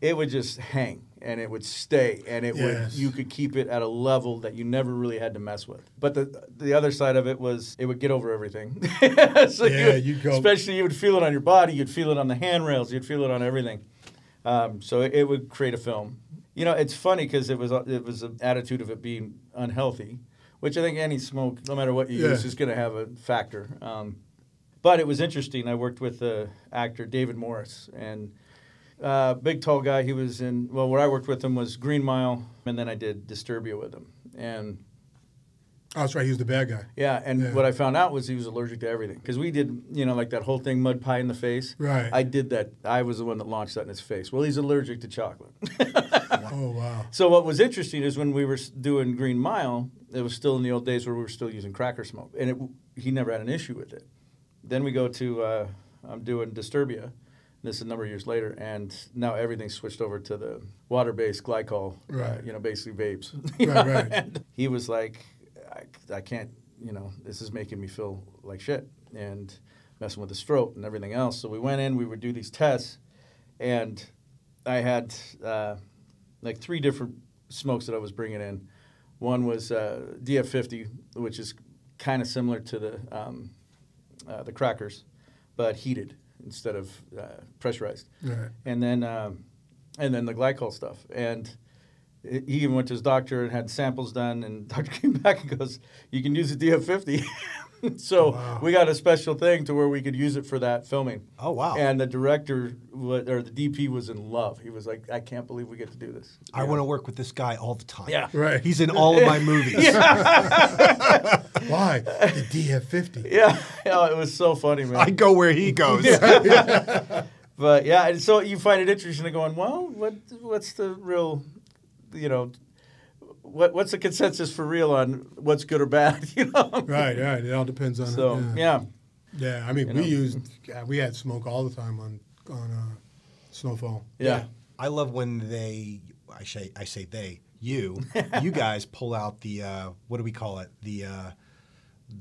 it 0.00 0.16
would 0.16 0.28
just 0.28 0.58
hang 0.58 1.02
and 1.22 1.40
it 1.40 1.48
would 1.48 1.64
stay 1.64 2.22
and 2.26 2.44
it 2.44 2.54
would 2.56 2.92
you 2.92 3.10
could 3.10 3.30
keep 3.30 3.56
it 3.56 3.68
at 3.68 3.80
a 3.80 3.86
level 3.88 4.40
that 4.40 4.54
you 4.54 4.62
never 4.64 4.92
really 4.92 5.18
had 5.18 5.32
to 5.34 5.40
mess 5.40 5.66
with. 5.68 5.88
But 5.98 6.12
the 6.14 6.44
the 6.58 6.74
other 6.74 6.90
side 6.90 7.16
of 7.16 7.26
it 7.26 7.38
was 7.40 7.76
it 7.78 7.86
would 7.86 8.00
get 8.00 8.10
over 8.10 8.32
everything. 8.32 8.82
so 9.48 9.64
Yeah, 9.66 9.92
would- 9.94 10.04
you 10.04 10.16
go- 10.16 10.32
Especially 10.32 10.76
you 10.76 10.82
would 10.82 10.94
feel 10.96 11.16
it 11.16 11.22
on 11.22 11.32
your 11.32 11.40
body, 11.40 11.72
you'd 11.74 11.88
feel 11.88 12.10
it 12.10 12.18
on 12.18 12.28
the 12.28 12.34
handrails, 12.34 12.92
you'd 12.92 13.06
feel 13.06 13.22
it 13.24 13.30
on 13.30 13.42
everything. 13.42 13.84
Um, 14.44 14.82
so 14.82 15.00
it, 15.00 15.14
it 15.14 15.24
would 15.28 15.48
create 15.48 15.72
a 15.72 15.78
film. 15.78 16.18
You 16.54 16.64
know, 16.66 16.72
it's 16.72 16.94
funny 16.94 17.24
because 17.24 17.48
it 17.48 17.58
was 17.58 17.70
it 17.72 18.04
was 18.04 18.22
an 18.22 18.38
attitude 18.42 18.80
of 18.82 18.90
it 18.90 19.00
being 19.00 19.38
unhealthy, 19.54 20.18
which 20.64 20.78
I 20.78 20.80
think 20.80 20.96
any 20.96 21.18
smoke, 21.18 21.58
no 21.68 21.76
matter 21.76 21.92
what 21.92 22.08
you 22.08 22.22
Yeah. 22.22 22.28
use, 22.30 22.46
is 22.46 22.54
going 22.54 22.70
to 22.70 22.74
have 22.74 22.94
a 22.94 23.04
factor. 23.04 23.68
Um, 23.82 24.16
but 24.80 24.98
it 24.98 25.06
was 25.06 25.20
interesting. 25.20 25.68
I 25.68 25.74
worked 25.74 26.00
with 26.00 26.20
the 26.20 26.48
actor 26.72 27.04
David 27.04 27.36
Morse 27.36 27.90
and 27.94 28.32
uh, 29.02 29.34
big 29.34 29.60
tall 29.60 29.82
guy. 29.82 30.04
He 30.04 30.14
was 30.14 30.40
in 30.40 30.70
well, 30.72 30.88
where 30.88 31.02
I 31.02 31.06
worked 31.06 31.28
with 31.28 31.44
him 31.44 31.54
was 31.54 31.76
Green 31.76 32.02
Mile, 32.02 32.48
and 32.64 32.78
then 32.78 32.88
I 32.88 32.94
did 32.94 33.26
Disturbia 33.26 33.78
with 33.78 33.92
him. 33.92 34.06
And 34.38 34.78
Oh, 35.96 36.00
that's 36.00 36.14
right. 36.14 36.24
He 36.24 36.30
was 36.30 36.38
the 36.38 36.44
bad 36.44 36.68
guy. 36.68 36.82
yeah, 36.96 37.22
and 37.24 37.40
Yeah. 37.40 37.52
what 37.52 37.64
I 37.64 37.70
found 37.72 37.96
out 37.96 38.10
was 38.12 38.26
he 38.26 38.34
was 38.34 38.46
allergic 38.46 38.80
to 38.80 38.88
everything 38.88 39.16
because 39.18 39.38
we 39.38 39.50
did, 39.50 39.82
you 39.92 40.04
know, 40.04 40.14
like 40.14 40.30
that 40.30 40.42
whole 40.42 40.58
thing, 40.58 40.80
mud 40.80 41.00
pie 41.00 41.18
in 41.18 41.28
the 41.28 41.34
face. 41.34 41.76
Right. 41.78 42.10
I 42.12 42.22
did 42.24 42.50
that. 42.50 42.72
I 42.84 43.02
was 43.02 43.18
the 43.18 43.24
one 43.24 43.38
that 43.38 43.46
launched 43.46 43.76
that 43.76 43.82
in 43.82 43.88
his 43.88 44.00
face. 44.00 44.32
Well, 44.32 44.42
he's 44.42 44.56
allergic 44.56 45.00
to 45.02 45.08
chocolate. 45.08 45.52
Oh 46.56 46.70
wow. 46.70 47.06
So 47.10 47.28
what 47.28 47.44
was 47.44 47.58
interesting 47.58 48.02
is 48.02 48.18
when 48.18 48.32
we 48.32 48.44
were 48.44 48.58
doing 48.80 49.16
Green 49.16 49.38
Mile, 49.38 49.90
it 50.12 50.20
was 50.20 50.34
still 50.34 50.56
in 50.56 50.62
the 50.62 50.70
old 50.72 50.84
days 50.84 51.06
where 51.06 51.14
we 51.14 51.22
were 51.22 51.28
still 51.28 51.50
using 51.52 51.72
cracker 51.72 52.04
smoke, 52.04 52.32
and 52.38 52.50
it, 52.50 52.56
he 53.00 53.10
never 53.10 53.32
had 53.32 53.40
an 53.40 53.48
issue 53.48 53.74
with 53.74 53.92
it. 53.92 54.06
Then 54.62 54.84
we 54.84 54.92
go 54.92 55.08
to 55.08 55.42
uh, 55.42 55.66
I'm 56.08 56.22
doing 56.22 56.50
Disturbia. 56.50 57.10
This 57.62 57.76
is 57.76 57.82
a 57.82 57.86
number 57.86 58.04
of 58.04 58.10
years 58.10 58.26
later, 58.26 58.54
and 58.58 58.94
now 59.14 59.34
everything's 59.34 59.74
switched 59.74 60.00
over 60.02 60.18
to 60.20 60.36
the 60.36 60.60
water-based 60.90 61.42
glycol. 61.42 61.96
Uh, 62.12 62.36
you 62.44 62.52
know, 62.52 62.58
basically 62.60 62.92
vapes. 62.92 63.32
Right, 63.58 63.86
right. 63.86 64.08
And 64.12 64.44
he 64.52 64.68
was 64.68 64.88
like, 64.88 65.24
I, 65.74 66.14
I 66.14 66.20
can't. 66.20 66.50
You 66.82 66.92
know, 66.92 67.12
this 67.24 67.40
is 67.40 67.52
making 67.52 67.80
me 67.80 67.86
feel 67.86 68.22
like 68.42 68.60
shit, 68.60 68.86
and 69.14 69.56
messing 70.00 70.20
with 70.20 70.30
his 70.30 70.42
throat 70.42 70.74
and 70.76 70.84
everything 70.84 71.12
else. 71.12 71.40
So 71.40 71.48
we 71.48 71.58
went 71.58 71.80
in. 71.80 71.96
We 71.96 72.04
would 72.04 72.20
do 72.20 72.32
these 72.32 72.50
tests, 72.50 72.98
and 73.58 74.04
I 74.66 74.76
had. 74.76 75.14
Uh, 75.42 75.76
like 76.44 76.58
three 76.58 76.78
different 76.78 77.16
smokes 77.48 77.86
that 77.86 77.94
I 77.94 77.98
was 77.98 78.12
bringing 78.12 78.40
in. 78.40 78.68
One 79.18 79.46
was 79.46 79.72
uh, 79.72 80.02
DF50, 80.22 80.88
which 81.16 81.38
is 81.38 81.54
kind 81.98 82.22
of 82.22 82.28
similar 82.28 82.60
to 82.60 82.78
the 82.78 83.00
um, 83.10 83.50
uh, 84.28 84.42
the 84.42 84.52
crackers, 84.52 85.04
but 85.56 85.74
heated 85.76 86.16
instead 86.44 86.76
of 86.76 86.90
uh, 87.18 87.40
pressurized. 87.58 88.08
Right. 88.22 88.50
And 88.64 88.82
then 88.82 89.02
um, 89.02 89.44
and 89.98 90.14
then 90.14 90.26
the 90.26 90.34
glycol 90.34 90.72
stuff. 90.72 90.98
And 91.12 91.56
he 92.28 92.42
even 92.62 92.74
went 92.74 92.88
to 92.88 92.94
his 92.94 93.02
doctor 93.02 93.42
and 93.42 93.52
had 93.52 93.70
samples 93.70 94.12
done. 94.12 94.42
And 94.44 94.66
doctor 94.74 94.90
came 94.90 95.12
back 95.12 95.40
and 95.42 95.58
goes, 95.58 95.78
"You 96.10 96.22
can 96.22 96.34
use 96.34 96.50
a 96.52 96.56
DF50." 96.56 97.24
so 97.98 98.30
Wow. 98.30 98.60
we 98.62 98.72
got 98.72 98.88
a 98.88 98.94
special 98.94 99.34
thing 99.34 99.64
to 99.66 99.74
where 99.74 99.88
we 99.90 100.00
could 100.00 100.16
use 100.16 100.36
it 100.36 100.46
for 100.46 100.58
that 100.60 100.86
filming. 100.86 101.26
Oh, 101.38 101.50
wow. 101.50 101.76
And 101.76 102.00
the 102.00 102.06
director 102.06 102.72
wa- 102.90 103.16
or 103.26 103.42
the 103.42 103.50
DP 103.50 103.88
was 103.88 104.08
in 104.08 104.30
love. 104.30 104.58
He 104.60 104.70
was 104.70 104.86
like, 104.86 105.10
"I 105.12 105.20
can't 105.20 105.46
believe 105.46 105.68
we 105.68 105.76
get 105.76 105.90
to 105.92 105.98
do 105.98 106.10
this." 106.12 106.38
I 106.54 106.62
Yeah. 106.62 106.68
want 106.68 106.78
to 106.80 106.84
work 106.84 107.06
with 107.06 107.16
this 107.16 107.30
guy 107.32 107.56
all 107.56 107.74
the 107.74 107.84
time. 107.84 108.08
Yeah. 108.08 108.28
Right. 108.32 108.60
He's 108.62 108.80
in 108.80 108.88
all 108.90 109.18
of 109.18 109.26
my 109.26 109.38
movies. 109.50 109.74
Why 111.68 112.00
the 112.00 112.44
DF50? 112.50 113.30
Yeah, 113.30 113.56
yeah, 113.86 114.06
it 114.10 114.16
was 114.16 114.34
so 114.34 114.54
funny, 114.54 114.84
man. 114.84 114.96
I 114.96 115.10
go 115.10 115.32
where 115.32 115.52
he 115.52 115.72
goes. 115.72 116.04
yeah. 116.04 117.24
But 117.56 117.84
yeah, 117.86 118.08
and 118.08 118.20
so 118.20 118.40
you 118.40 118.58
find 118.58 118.80
it 118.82 118.88
interesting, 118.88 119.32
going, 119.32 119.54
well, 119.54 119.86
what 119.88 120.14
what's 120.40 120.72
the 120.72 120.90
real, 120.90 121.42
you 122.14 122.28
know, 122.28 122.52
what 123.42 123.74
what's 123.74 123.90
the 123.90 123.98
consensus 123.98 124.52
for 124.54 124.64
real 124.64 124.92
on 124.92 125.26
what's 125.36 125.64
good 125.64 125.80
or 125.80 125.86
bad, 125.86 126.28
you 126.36 126.46
know? 126.46 126.70
Right, 126.86 127.18
right. 127.18 127.44
It 127.44 127.52
all 127.52 127.64
depends 127.64 128.00
on. 128.00 128.06
So 128.06 128.38
yeah. 128.38 128.54
yeah, 128.56 128.80
Yeah, 129.58 129.66
I 129.68 129.72
mean, 129.72 129.88
You 129.88 129.94
we 129.94 130.00
know? 130.00 130.06
used, 130.06 130.38
yeah, 130.66 130.84
we 130.84 130.98
had 130.98 131.14
smoke 131.16 131.46
all 131.46 131.64
the 131.68 131.74
time 131.74 132.00
on 132.00 132.20
on 132.50 132.70
uh, 132.70 132.94
Snowfall. 133.50 134.04
yeah, 134.18 134.44
I 134.78 134.88
love 134.88 135.12
when 135.12 135.48
they, 135.48 136.00
I 136.34 136.44
say, 136.44 136.72
I 136.76 136.84
say 136.84 137.04
they, 137.04 137.40
you, 137.60 138.00
you 138.42 138.50
guys 138.50 138.84
pull 138.84 139.14
out 139.14 139.40
the, 139.40 139.62
uh, 139.62 139.90
what 140.08 140.18
do 140.18 140.24
we 140.24 140.32
call 140.32 140.58
it? 140.58 140.70
The, 140.82 141.04
uh, 141.06 141.30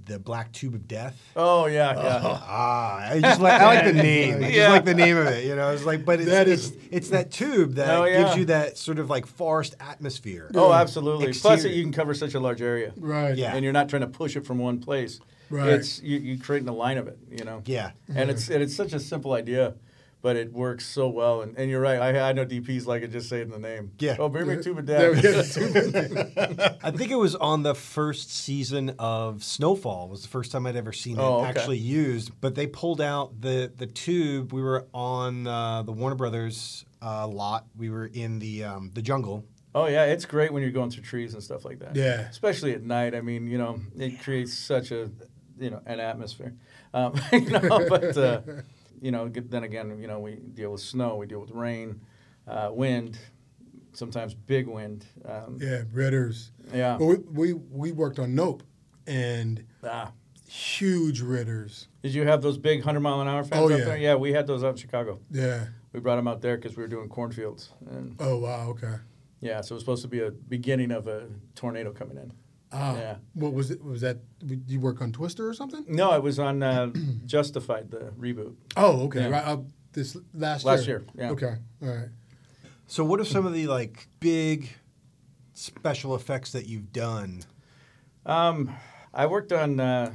the 0.06 0.18
black 0.20 0.52
tube 0.52 0.74
of 0.74 0.88
death. 0.88 1.20
Oh 1.36 1.66
yeah, 1.68 1.94
yeah. 1.96 2.22
Ah, 2.46 3.12
I 3.12 3.20
just 3.22 3.40
like 3.42 3.62
I 3.62 3.66
like 3.76 3.86
the 3.86 3.94
name. 4.04 4.38
I 4.38 4.42
just 4.42 4.54
Yeah. 4.54 4.70
like 4.70 4.86
the 4.86 4.94
name 4.94 5.18
of 5.18 5.28
it. 5.28 5.46
You 5.46 5.56
know, 5.56 5.72
it's 5.72 5.86
like, 5.86 6.04
but 6.06 6.20
it's 6.20 6.30
That 6.30 6.48
it's, 6.48 6.66
is- 6.68 6.78
it's 6.92 7.10
that 7.10 7.32
tube 7.32 7.76
that 7.76 7.90
Oh, 7.90 8.06
yeah. 8.06 8.24
gives 8.24 8.38
you 8.38 8.46
that 8.46 8.78
sort 8.78 9.00
of 9.00 9.10
like 9.10 9.26
forest 9.26 9.76
atmosphere. 9.80 10.50
Oh, 10.56 10.74
absolutely. 10.74 11.34
Plus, 11.34 11.64
you 11.66 11.84
can 11.84 11.92
cover 11.94 12.14
such 12.14 12.34
a 12.34 12.40
large 12.40 12.62
area, 12.62 12.94
Right. 12.98 13.36
Yeah. 13.38 13.54
and 13.56 13.64
you're 13.64 13.74
not 13.74 13.90
trying 13.90 14.02
to 14.02 14.08
push 14.08 14.36
it 14.36 14.46
from 14.46 14.58
one 14.60 14.80
place. 14.80 15.20
Right. 15.50 15.70
It's 15.70 16.02
you, 16.02 16.18
you 16.18 16.40
creating 16.40 16.68
a 16.70 16.74
line 16.74 16.98
of 16.98 17.08
it, 17.08 17.18
you 17.30 17.44
know. 17.44 17.62
Yeah. 17.66 17.92
And 18.14 18.30
it's 18.32 18.50
and 18.50 18.64
it's 18.64 18.76
such 18.76 18.94
a 18.94 19.00
simple 19.00 19.34
idea, 19.34 19.76
but 20.24 20.38
it 20.38 20.52
works 20.54 20.86
so 20.88 21.08
well. 21.10 21.42
And, 21.42 21.56
and 21.58 21.70
you're 21.70 21.82
right. 21.82 22.00
I, 22.00 22.30
I 22.30 22.34
know 22.34 22.46
DPs 22.46 22.88
like 22.88 23.04
it 23.04 23.12
just 23.12 23.28
saying 23.30 23.50
the 23.50 23.60
name. 23.60 23.92
Yeah. 24.00 24.16
Oh, 24.18 24.30
bring 24.30 24.48
me 24.48 24.54
a 24.54 24.64
tube 24.64 24.80
of 24.80 24.86
There 24.86 25.12
we 25.12 25.22
go. 25.22 25.40
I 26.82 26.92
think 26.92 27.12
it 27.12 27.18
was 27.18 27.36
on 27.36 27.62
the 27.64 27.76
first 27.76 28.32
season 28.34 28.96
of 28.98 29.44
Snowfall 29.44 30.08
was 30.08 30.22
the 30.22 30.30
first 30.30 30.52
time 30.52 30.66
I'd 30.66 30.78
ever 30.78 30.94
seen 30.94 31.18
it 31.18 31.22
Oh, 31.22 31.42
okay. 31.42 31.50
actually 31.50 31.78
used. 31.78 32.32
But 32.40 32.56
they 32.56 32.66
pulled 32.68 33.02
out 33.02 33.40
the 33.42 33.72
the 33.76 33.86
tube. 33.86 34.54
We 34.54 34.62
were 34.64 34.88
on 34.94 35.46
uh, 35.46 35.84
the 35.84 35.92
Warner 35.92 36.16
Brothers 36.16 36.86
uh, 37.02 37.28
lot. 37.28 37.66
We 37.78 37.90
were 37.90 38.06
in 38.08 38.40
the 38.40 38.64
um, 38.64 38.92
the 38.94 39.02
jungle. 39.02 39.46
Oh 39.76 39.88
yeah, 39.88 40.06
it's 40.06 40.26
great 40.26 40.54
when 40.54 40.62
you're 40.62 40.72
going 40.72 40.90
through 40.90 41.04
trees 41.04 41.34
and 41.34 41.44
stuff 41.44 41.66
like 41.66 41.80
that. 41.80 41.96
Yeah. 41.98 42.22
especially 42.30 42.74
at 42.74 42.84
night. 42.84 43.14
I 43.14 43.20
mean, 43.22 43.48
you 43.48 43.58
know, 43.58 43.82
it 43.98 44.22
creates 44.22 44.54
such 44.54 44.92
a, 44.92 45.12
you 45.60 45.70
know, 45.72 45.82
an 45.86 46.00
atmosphere. 46.00 46.56
Um, 46.94 47.14
you 47.34 47.42
know, 47.50 47.86
but 47.90 48.16
uh, 48.18 48.42
you 49.04 49.12
know, 49.12 49.28
then 49.28 49.64
again, 49.64 50.00
you 50.00 50.08
know, 50.08 50.20
we 50.20 50.36
deal 50.38 50.72
with 50.72 50.82
snow, 50.82 51.18
we 51.18 51.26
deal 51.26 51.40
with 51.42 51.52
rain, 51.52 52.00
uh, 52.48 52.70
wind, 52.72 53.18
sometimes 53.92 54.34
big 54.34 54.66
wind. 54.66 55.06
Um, 55.26 55.58
yeah, 55.60 55.82
Ritters. 55.92 56.52
Yeah. 56.74 56.96
Well, 56.98 57.10
we, 57.10 57.52
we 57.52 57.54
we 57.54 57.92
worked 57.92 58.18
on 58.18 58.34
Nope, 58.34 58.64
and 59.06 59.66
Ah. 59.84 60.14
huge 60.48 61.20
Ritters. 61.22 61.90
Did 62.02 62.14
you 62.14 62.26
have 62.26 62.42
those 62.42 62.58
big 62.58 62.82
hundred 62.82 63.02
mile 63.02 63.20
an 63.20 63.28
hour 63.28 63.44
fans 63.44 63.62
Oh, 63.62 63.66
out 63.74 63.78
yeah. 63.80 63.86
there? 63.86 63.98
Yeah, 63.98 64.16
we 64.16 64.32
had 64.32 64.48
those 64.48 64.64
out 64.64 64.70
in 64.72 64.76
Chicago. 64.78 65.20
Yeah. 65.30 65.66
We 65.92 66.00
brought 66.00 66.16
them 66.16 66.28
out 66.30 66.42
there 66.42 66.56
because 66.56 66.78
we 66.78 66.82
were 66.82 66.88
doing 66.90 67.10
cornfields, 67.10 67.72
and 67.92 68.16
Oh 68.20 68.38
wow. 68.40 68.70
Okay. 68.70 68.96
yeah, 69.42 69.60
so 69.60 69.74
it 69.74 69.76
was 69.76 69.82
supposed 69.84 70.02
to 70.04 70.08
be 70.08 70.22
a 70.22 70.32
beginning 70.32 70.92
of 70.92 71.08
a 71.08 71.28
tornado 71.56 71.92
coming 71.92 72.16
in. 72.18 72.32
Ah. 72.74 72.96
Yeah. 72.98 73.16
What 73.34 73.54
was 73.54 73.72
it? 73.72 73.84
Was 73.84 74.02
that? 74.02 74.18
Did 74.46 74.64
you 74.68 74.80
work 74.80 75.02
on 75.02 75.12
Twister 75.12 75.48
or 75.48 75.54
something? 75.54 75.86
No, 75.88 76.14
it 76.14 76.24
was 76.24 76.40
on 76.40 76.64
uh, 76.64 76.92
Justified, 77.26 77.92
the 77.92 78.12
reboot. 78.20 78.56
Oh, 78.76 79.04
okay. 79.06 79.22
Yeah. 79.22 79.28
Right. 79.30 79.46
Uh, 79.46 79.58
this 79.94 80.18
last 80.34 80.66
Last 80.66 80.88
year. 80.88 81.04
year, 81.16 81.26
yeah. 81.28 81.32
Okay. 81.32 81.56
All 81.84 81.88
right. 81.90 82.10
So, 82.88 83.04
what 83.06 83.20
are 83.20 83.26
some 83.26 83.46
of 83.46 83.54
the 83.54 83.68
like 83.68 84.08
big 84.20 84.70
special 85.54 86.16
effects 86.16 86.52
that 86.54 86.66
you've 86.68 86.92
done? 86.92 87.44
Um, 88.26 88.76
I 89.14 89.26
worked 89.28 89.52
on 89.52 89.80
uh, 89.80 90.12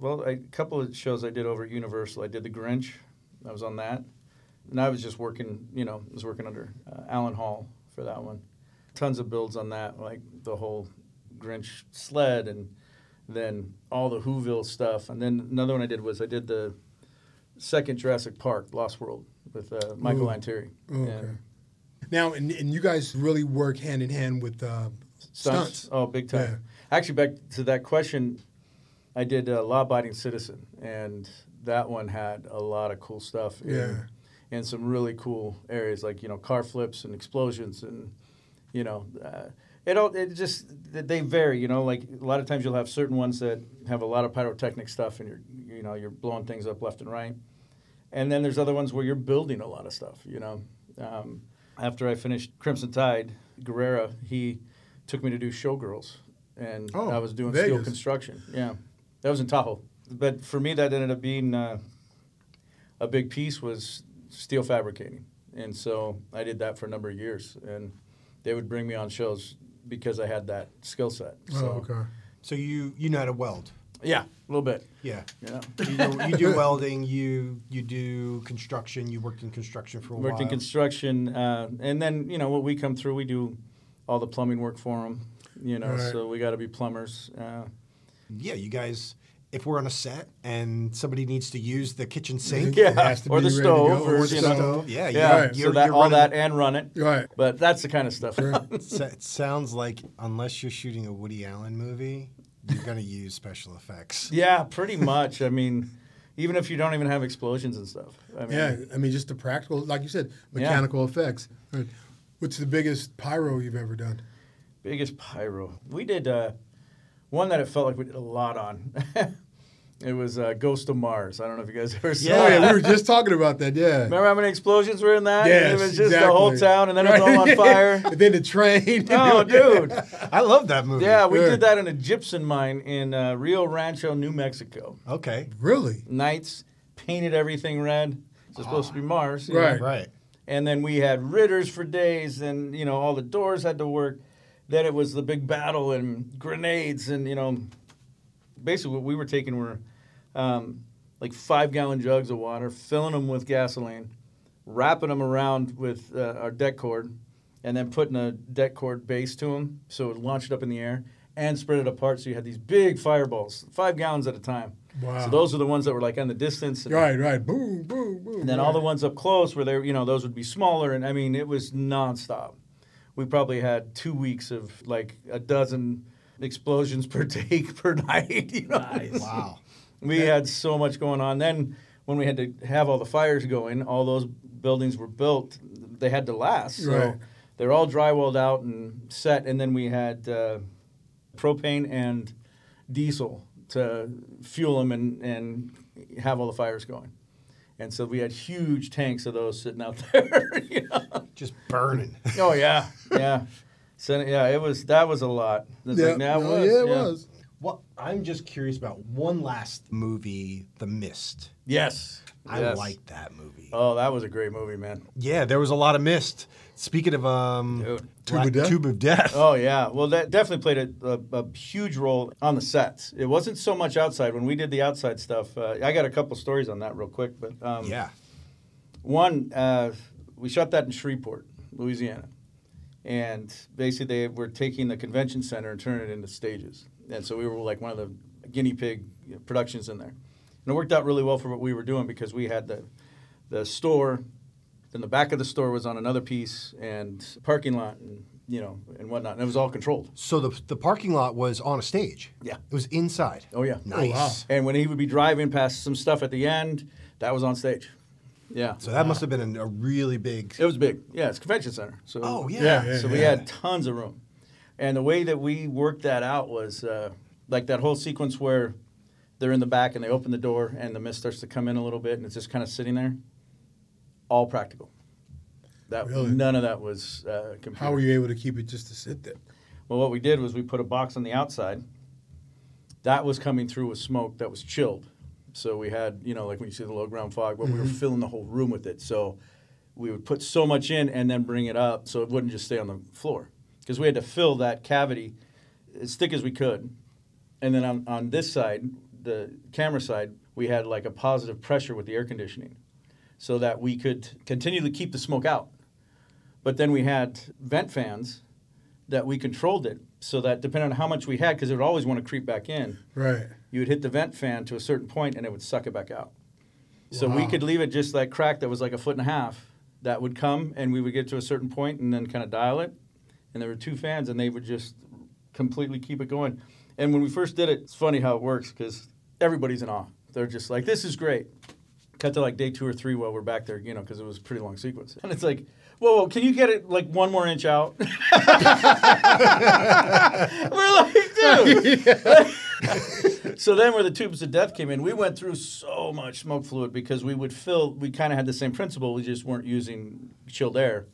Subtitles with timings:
[0.00, 2.24] well a couple of shows I did over at Universal.
[2.24, 2.92] I did The Grinch.
[3.48, 4.02] I was on that,
[4.70, 5.68] and I was just working.
[5.74, 8.40] You know, I was working under uh, Alan Hall for that one.
[8.94, 10.88] Tons of builds on that, like the whole
[11.44, 12.74] Grinch sled, and
[13.28, 15.08] then all the Whoville stuff.
[15.08, 16.74] And then another one I did was I did the
[17.58, 20.32] second Jurassic Park, Lost World, with uh, Michael Ooh.
[20.32, 20.70] Lantieri.
[20.92, 21.28] Oh, okay.
[22.10, 25.40] Now, and, and you guys really work hand in hand with uh, Stunts.
[25.78, 25.88] stunts.
[25.90, 26.40] Oh, big time.
[26.40, 26.96] Yeah.
[26.96, 28.42] Actually, back to that question,
[29.16, 31.28] I did uh, Law Abiding Citizen, and
[31.64, 33.62] that one had a lot of cool stuff.
[33.62, 33.96] In, Yeah.
[34.50, 38.12] In some really cool areas, like you know, car flips and explosions, and
[38.72, 39.46] you know, uh,
[39.86, 41.58] it all it just they vary.
[41.58, 44.24] You know, like a lot of times you'll have certain ones that have a lot
[44.24, 45.40] of pyrotechnic stuff, and you're
[45.76, 47.34] you know you're blowing things up left and right.
[48.12, 50.20] And then there's other ones where you're building a lot of stuff.
[50.24, 50.62] You know,
[50.98, 51.42] um,
[51.78, 53.32] after I finished Crimson Tide,
[53.62, 54.60] Guerrera he
[55.06, 56.16] took me to do Showgirls,
[56.56, 58.42] and Oh, I was doing steel construction.
[58.52, 58.74] Yeah,
[59.22, 59.82] that was in Tahoe.
[60.10, 61.78] But for me, that ended up being uh,
[63.00, 67.18] a big piece was steel fabricating, and so I did that for a number of
[67.18, 67.92] years, and
[68.44, 69.56] they would bring me on shows
[69.88, 71.36] because I had that skill set.
[71.50, 72.08] So, Oh, okay.
[72.42, 73.72] So you you know how to weld.
[74.02, 74.86] Yeah, a little bit.
[75.02, 75.22] Yeah.
[75.40, 75.60] You know.
[75.78, 77.04] You do, you do welding.
[77.04, 79.10] You you do construction.
[79.10, 80.32] You worked in construction for a worked while.
[80.32, 83.56] Worked in construction, uh, and then you know what we come through, we do
[84.06, 85.20] all the plumbing work for them.
[85.62, 86.12] You know, Right.
[86.12, 87.30] so we got to be plumbers.
[87.38, 87.64] Uh,
[88.36, 89.14] yeah, you guys.
[89.54, 93.20] If we're on a set and somebody needs to use the kitchen sink, yeah, has
[93.22, 94.88] to or be the ready to stove, go, or, or you the know, stove.
[94.88, 95.40] yeah, yeah.
[95.40, 95.54] Right.
[95.54, 96.90] So You're- that you're all running- that and run it.
[96.96, 97.26] Right.
[97.36, 98.36] But that's the kind of stuff.
[98.80, 102.30] So- it sounds like unless you're shooting a Woody Allen movie,
[102.68, 104.30] you're going to use special effects.
[104.32, 105.40] yeah, pretty much.
[105.42, 105.90] I mean,
[106.36, 108.14] even if you don't even have explosions and stuff.
[108.36, 111.48] I mean, Yeah, I mean, just the practical, like you said, mechanical effects.
[111.72, 111.86] Right.
[112.40, 114.20] What's the biggest pyro you've ever done?
[114.82, 115.78] biggest pyro.
[115.88, 116.50] We did uh,
[117.30, 118.92] one that it felt like we did a lot on.
[120.00, 121.40] it was uh, Ghost of Mars.
[121.40, 122.30] I don't know if you guys ever saw.
[122.32, 122.50] Oh it.
[122.50, 123.74] yeah, we were just talking about that.
[123.76, 124.04] Yeah.
[124.04, 125.46] Remember how many explosions were in that?
[125.46, 127.92] Yes, it was just the whole town, and then it was all on fire.
[128.04, 129.06] and then the train.
[129.10, 129.92] oh, dude.
[130.32, 131.04] I love that movie.
[131.04, 131.50] Yeah, we Yeah.
[131.50, 134.98] did that in a gypsum mine in uh, Rio Rancho, New Mexico.
[135.08, 135.48] Okay.
[135.60, 136.02] Really?
[136.06, 136.64] Nights,
[136.96, 138.20] painted everything red.
[138.50, 139.48] It's supposed to be Mars.
[139.48, 139.60] you know.
[139.60, 139.80] Right.
[139.80, 140.08] Right.
[140.46, 143.86] And then we had ritters for days, and you know all the doors had to
[143.86, 144.20] work.
[144.68, 147.58] Then it was the big battle and grenades, and you know,
[148.64, 149.78] basically what we were taking were
[150.34, 150.84] um,
[151.20, 154.10] like five gallon jugs of water, filling them with gasoline,
[154.66, 157.16] wrapping them around with uh, our det cord,
[157.62, 160.62] and then putting a det cord base to them so it would launch it up
[160.62, 161.04] in the air
[161.36, 162.20] and spread it apart.
[162.20, 164.72] So you had these big fireballs, five gallons at a time.
[165.00, 165.24] Wow.
[165.24, 166.86] So those are the ones that were like on the distance.
[166.86, 167.44] Right, right.
[167.44, 168.40] Boom, boom, boom.
[168.40, 170.92] and then all the ones up close where they, you know, those would be smaller.
[170.92, 172.54] And I mean, it was nonstop.
[173.16, 176.04] We probably had two weeks of like a dozen
[176.40, 178.52] explosions per take per night.
[178.52, 179.58] You know, Wow.
[180.00, 181.38] we had so much going on.
[181.38, 185.58] Then when we had to have all the fires going, all those buildings were built.
[185.98, 187.14] They had to last, so Right.
[187.56, 189.46] they're all drywalled out and set.
[189.46, 190.58] And then we had uh,
[191.36, 192.32] propane and
[192.90, 194.08] diesel to
[194.42, 195.70] fuel them and, and
[196.20, 197.12] have all the fires going.
[197.78, 200.50] And so we had huge tanks of those sitting out there.
[200.70, 201.26] you know?
[201.34, 202.16] Just burning.
[202.38, 203.46] Oh yeah, yeah.
[203.96, 205.66] So yeah, it was that was a lot.
[205.86, 207.02] It's yeah, like, nah, it no, was, yeah, it yeah.
[207.02, 207.28] was.
[207.60, 211.50] Well, I'm just curious about one last movie, The Mist.
[211.64, 212.76] Yes, I yes.
[212.76, 213.70] like that movie.
[213.72, 215.06] Oh, that was a great movie, man.
[215.16, 216.46] Yeah, there was a lot of mist.
[216.74, 217.98] Speaking of um, Dude.
[218.26, 218.68] Tube of Black- Death?
[218.68, 219.32] Tube of Death.
[219.34, 223.14] Oh yeah, well that definitely played a, a, a huge role on the sets.
[223.16, 225.56] It wasn't so much outside when we did the outside stuff.
[225.56, 228.10] Uh, I got a couple stories on that real quick, but um, yeah.
[229.02, 229.92] One, uh,
[230.36, 232.28] we shot that in Shreveport, Louisiana,
[233.04, 237.36] and basically they were taking the convention center and turning it into stages, and so
[237.36, 238.10] we were like one of the
[238.50, 239.04] guinea pig
[239.46, 242.32] productions in there, and it worked out really well for what we were doing because
[242.34, 242.84] we had the
[243.50, 244.22] the store,
[244.92, 248.60] then the back of the store was on another piece, and parking lot, and you
[248.60, 250.10] know, and whatnot, and it was all controlled.
[250.14, 252.32] So the the parking lot was on a stage.
[252.42, 252.54] Yeah.
[252.70, 253.46] It was inside.
[253.54, 254.10] Oh yeah, Nice.
[254.12, 254.30] wow.
[254.48, 256.90] And when he would be driving past some stuff at the end,
[257.20, 257.90] that was on stage.
[258.50, 258.74] Yeah.
[258.78, 260.54] So that must have been a, a really big.
[260.58, 261.00] It was big.
[261.12, 262.00] Yeah, it's a convention center.
[262.04, 262.62] So Oh, yeah.
[262.62, 264.20] Yeah, yeah, so we had tons of room,
[264.78, 267.10] and the way that we worked that out was uh,
[267.48, 268.74] like that whole sequence where
[269.38, 271.68] they're in the back and they open the door and the mist starts to come
[271.68, 273.16] in a little bit and it's just kind of sitting there.
[274.28, 274.90] All practical.
[275.90, 276.30] That Really?
[276.30, 277.84] none of that was uh, computer.
[277.84, 279.34] How were you able to keep it just to sit there?
[279.88, 281.84] Well, what we did was we put a box on the outside.
[283.02, 285.04] That was coming through with smoke that was chilled.
[285.56, 287.78] So we had, you know, like when you see the low ground fog, but we
[287.78, 287.94] were mm-hmm.
[287.94, 289.00] filling the whole room with it.
[289.00, 289.38] So
[289.94, 292.64] we would put so much in and then bring it up so it wouldn't just
[292.64, 293.50] stay on the floor.
[293.80, 295.34] Because we had to fill that cavity
[296.00, 296.90] as thick as we could.
[297.62, 298.90] And then on, on this side,
[299.22, 302.76] the camera side, we had like a positive pressure with the air conditioning
[303.38, 305.68] so that we could continually keep the smoke out.
[306.64, 308.42] But then we had vent fans
[309.08, 311.84] that we controlled it so that depending on how much we had, because it would
[311.84, 313.46] always want to creep back in, Right.
[313.74, 315.92] You would hit the vent fan to a certain point and it would suck it
[315.92, 316.30] back out.
[317.10, 319.30] So we could leave it just like crack that was like a foot and a
[319.30, 319.66] half
[320.02, 322.50] that would come and we would get to a certain point and then kind of
[322.50, 322.94] dial it.
[323.52, 324.94] And there were two fans and they would just
[325.54, 326.62] completely keep it going.
[326.98, 329.08] And when we first did it, it's funny how it works because
[329.40, 330.06] everybody's in awe.
[330.32, 331.48] They're just like, this is great.
[332.20, 334.24] Cut to like day two or three while we're back there, you know, because it
[334.24, 335.18] was a pretty long sequence.
[335.24, 335.66] And it's like,
[335.98, 337.96] whoa, whoa, can you get it like one more inch out?
[337.98, 338.06] we're
[340.94, 342.54] like, dude.
[343.56, 346.64] so then where the tubes of death came in, we went through so much smoke
[346.64, 349.14] fluid because we would fill, we kind of had the same principle.
[349.14, 351.06] We just weren't using chilled air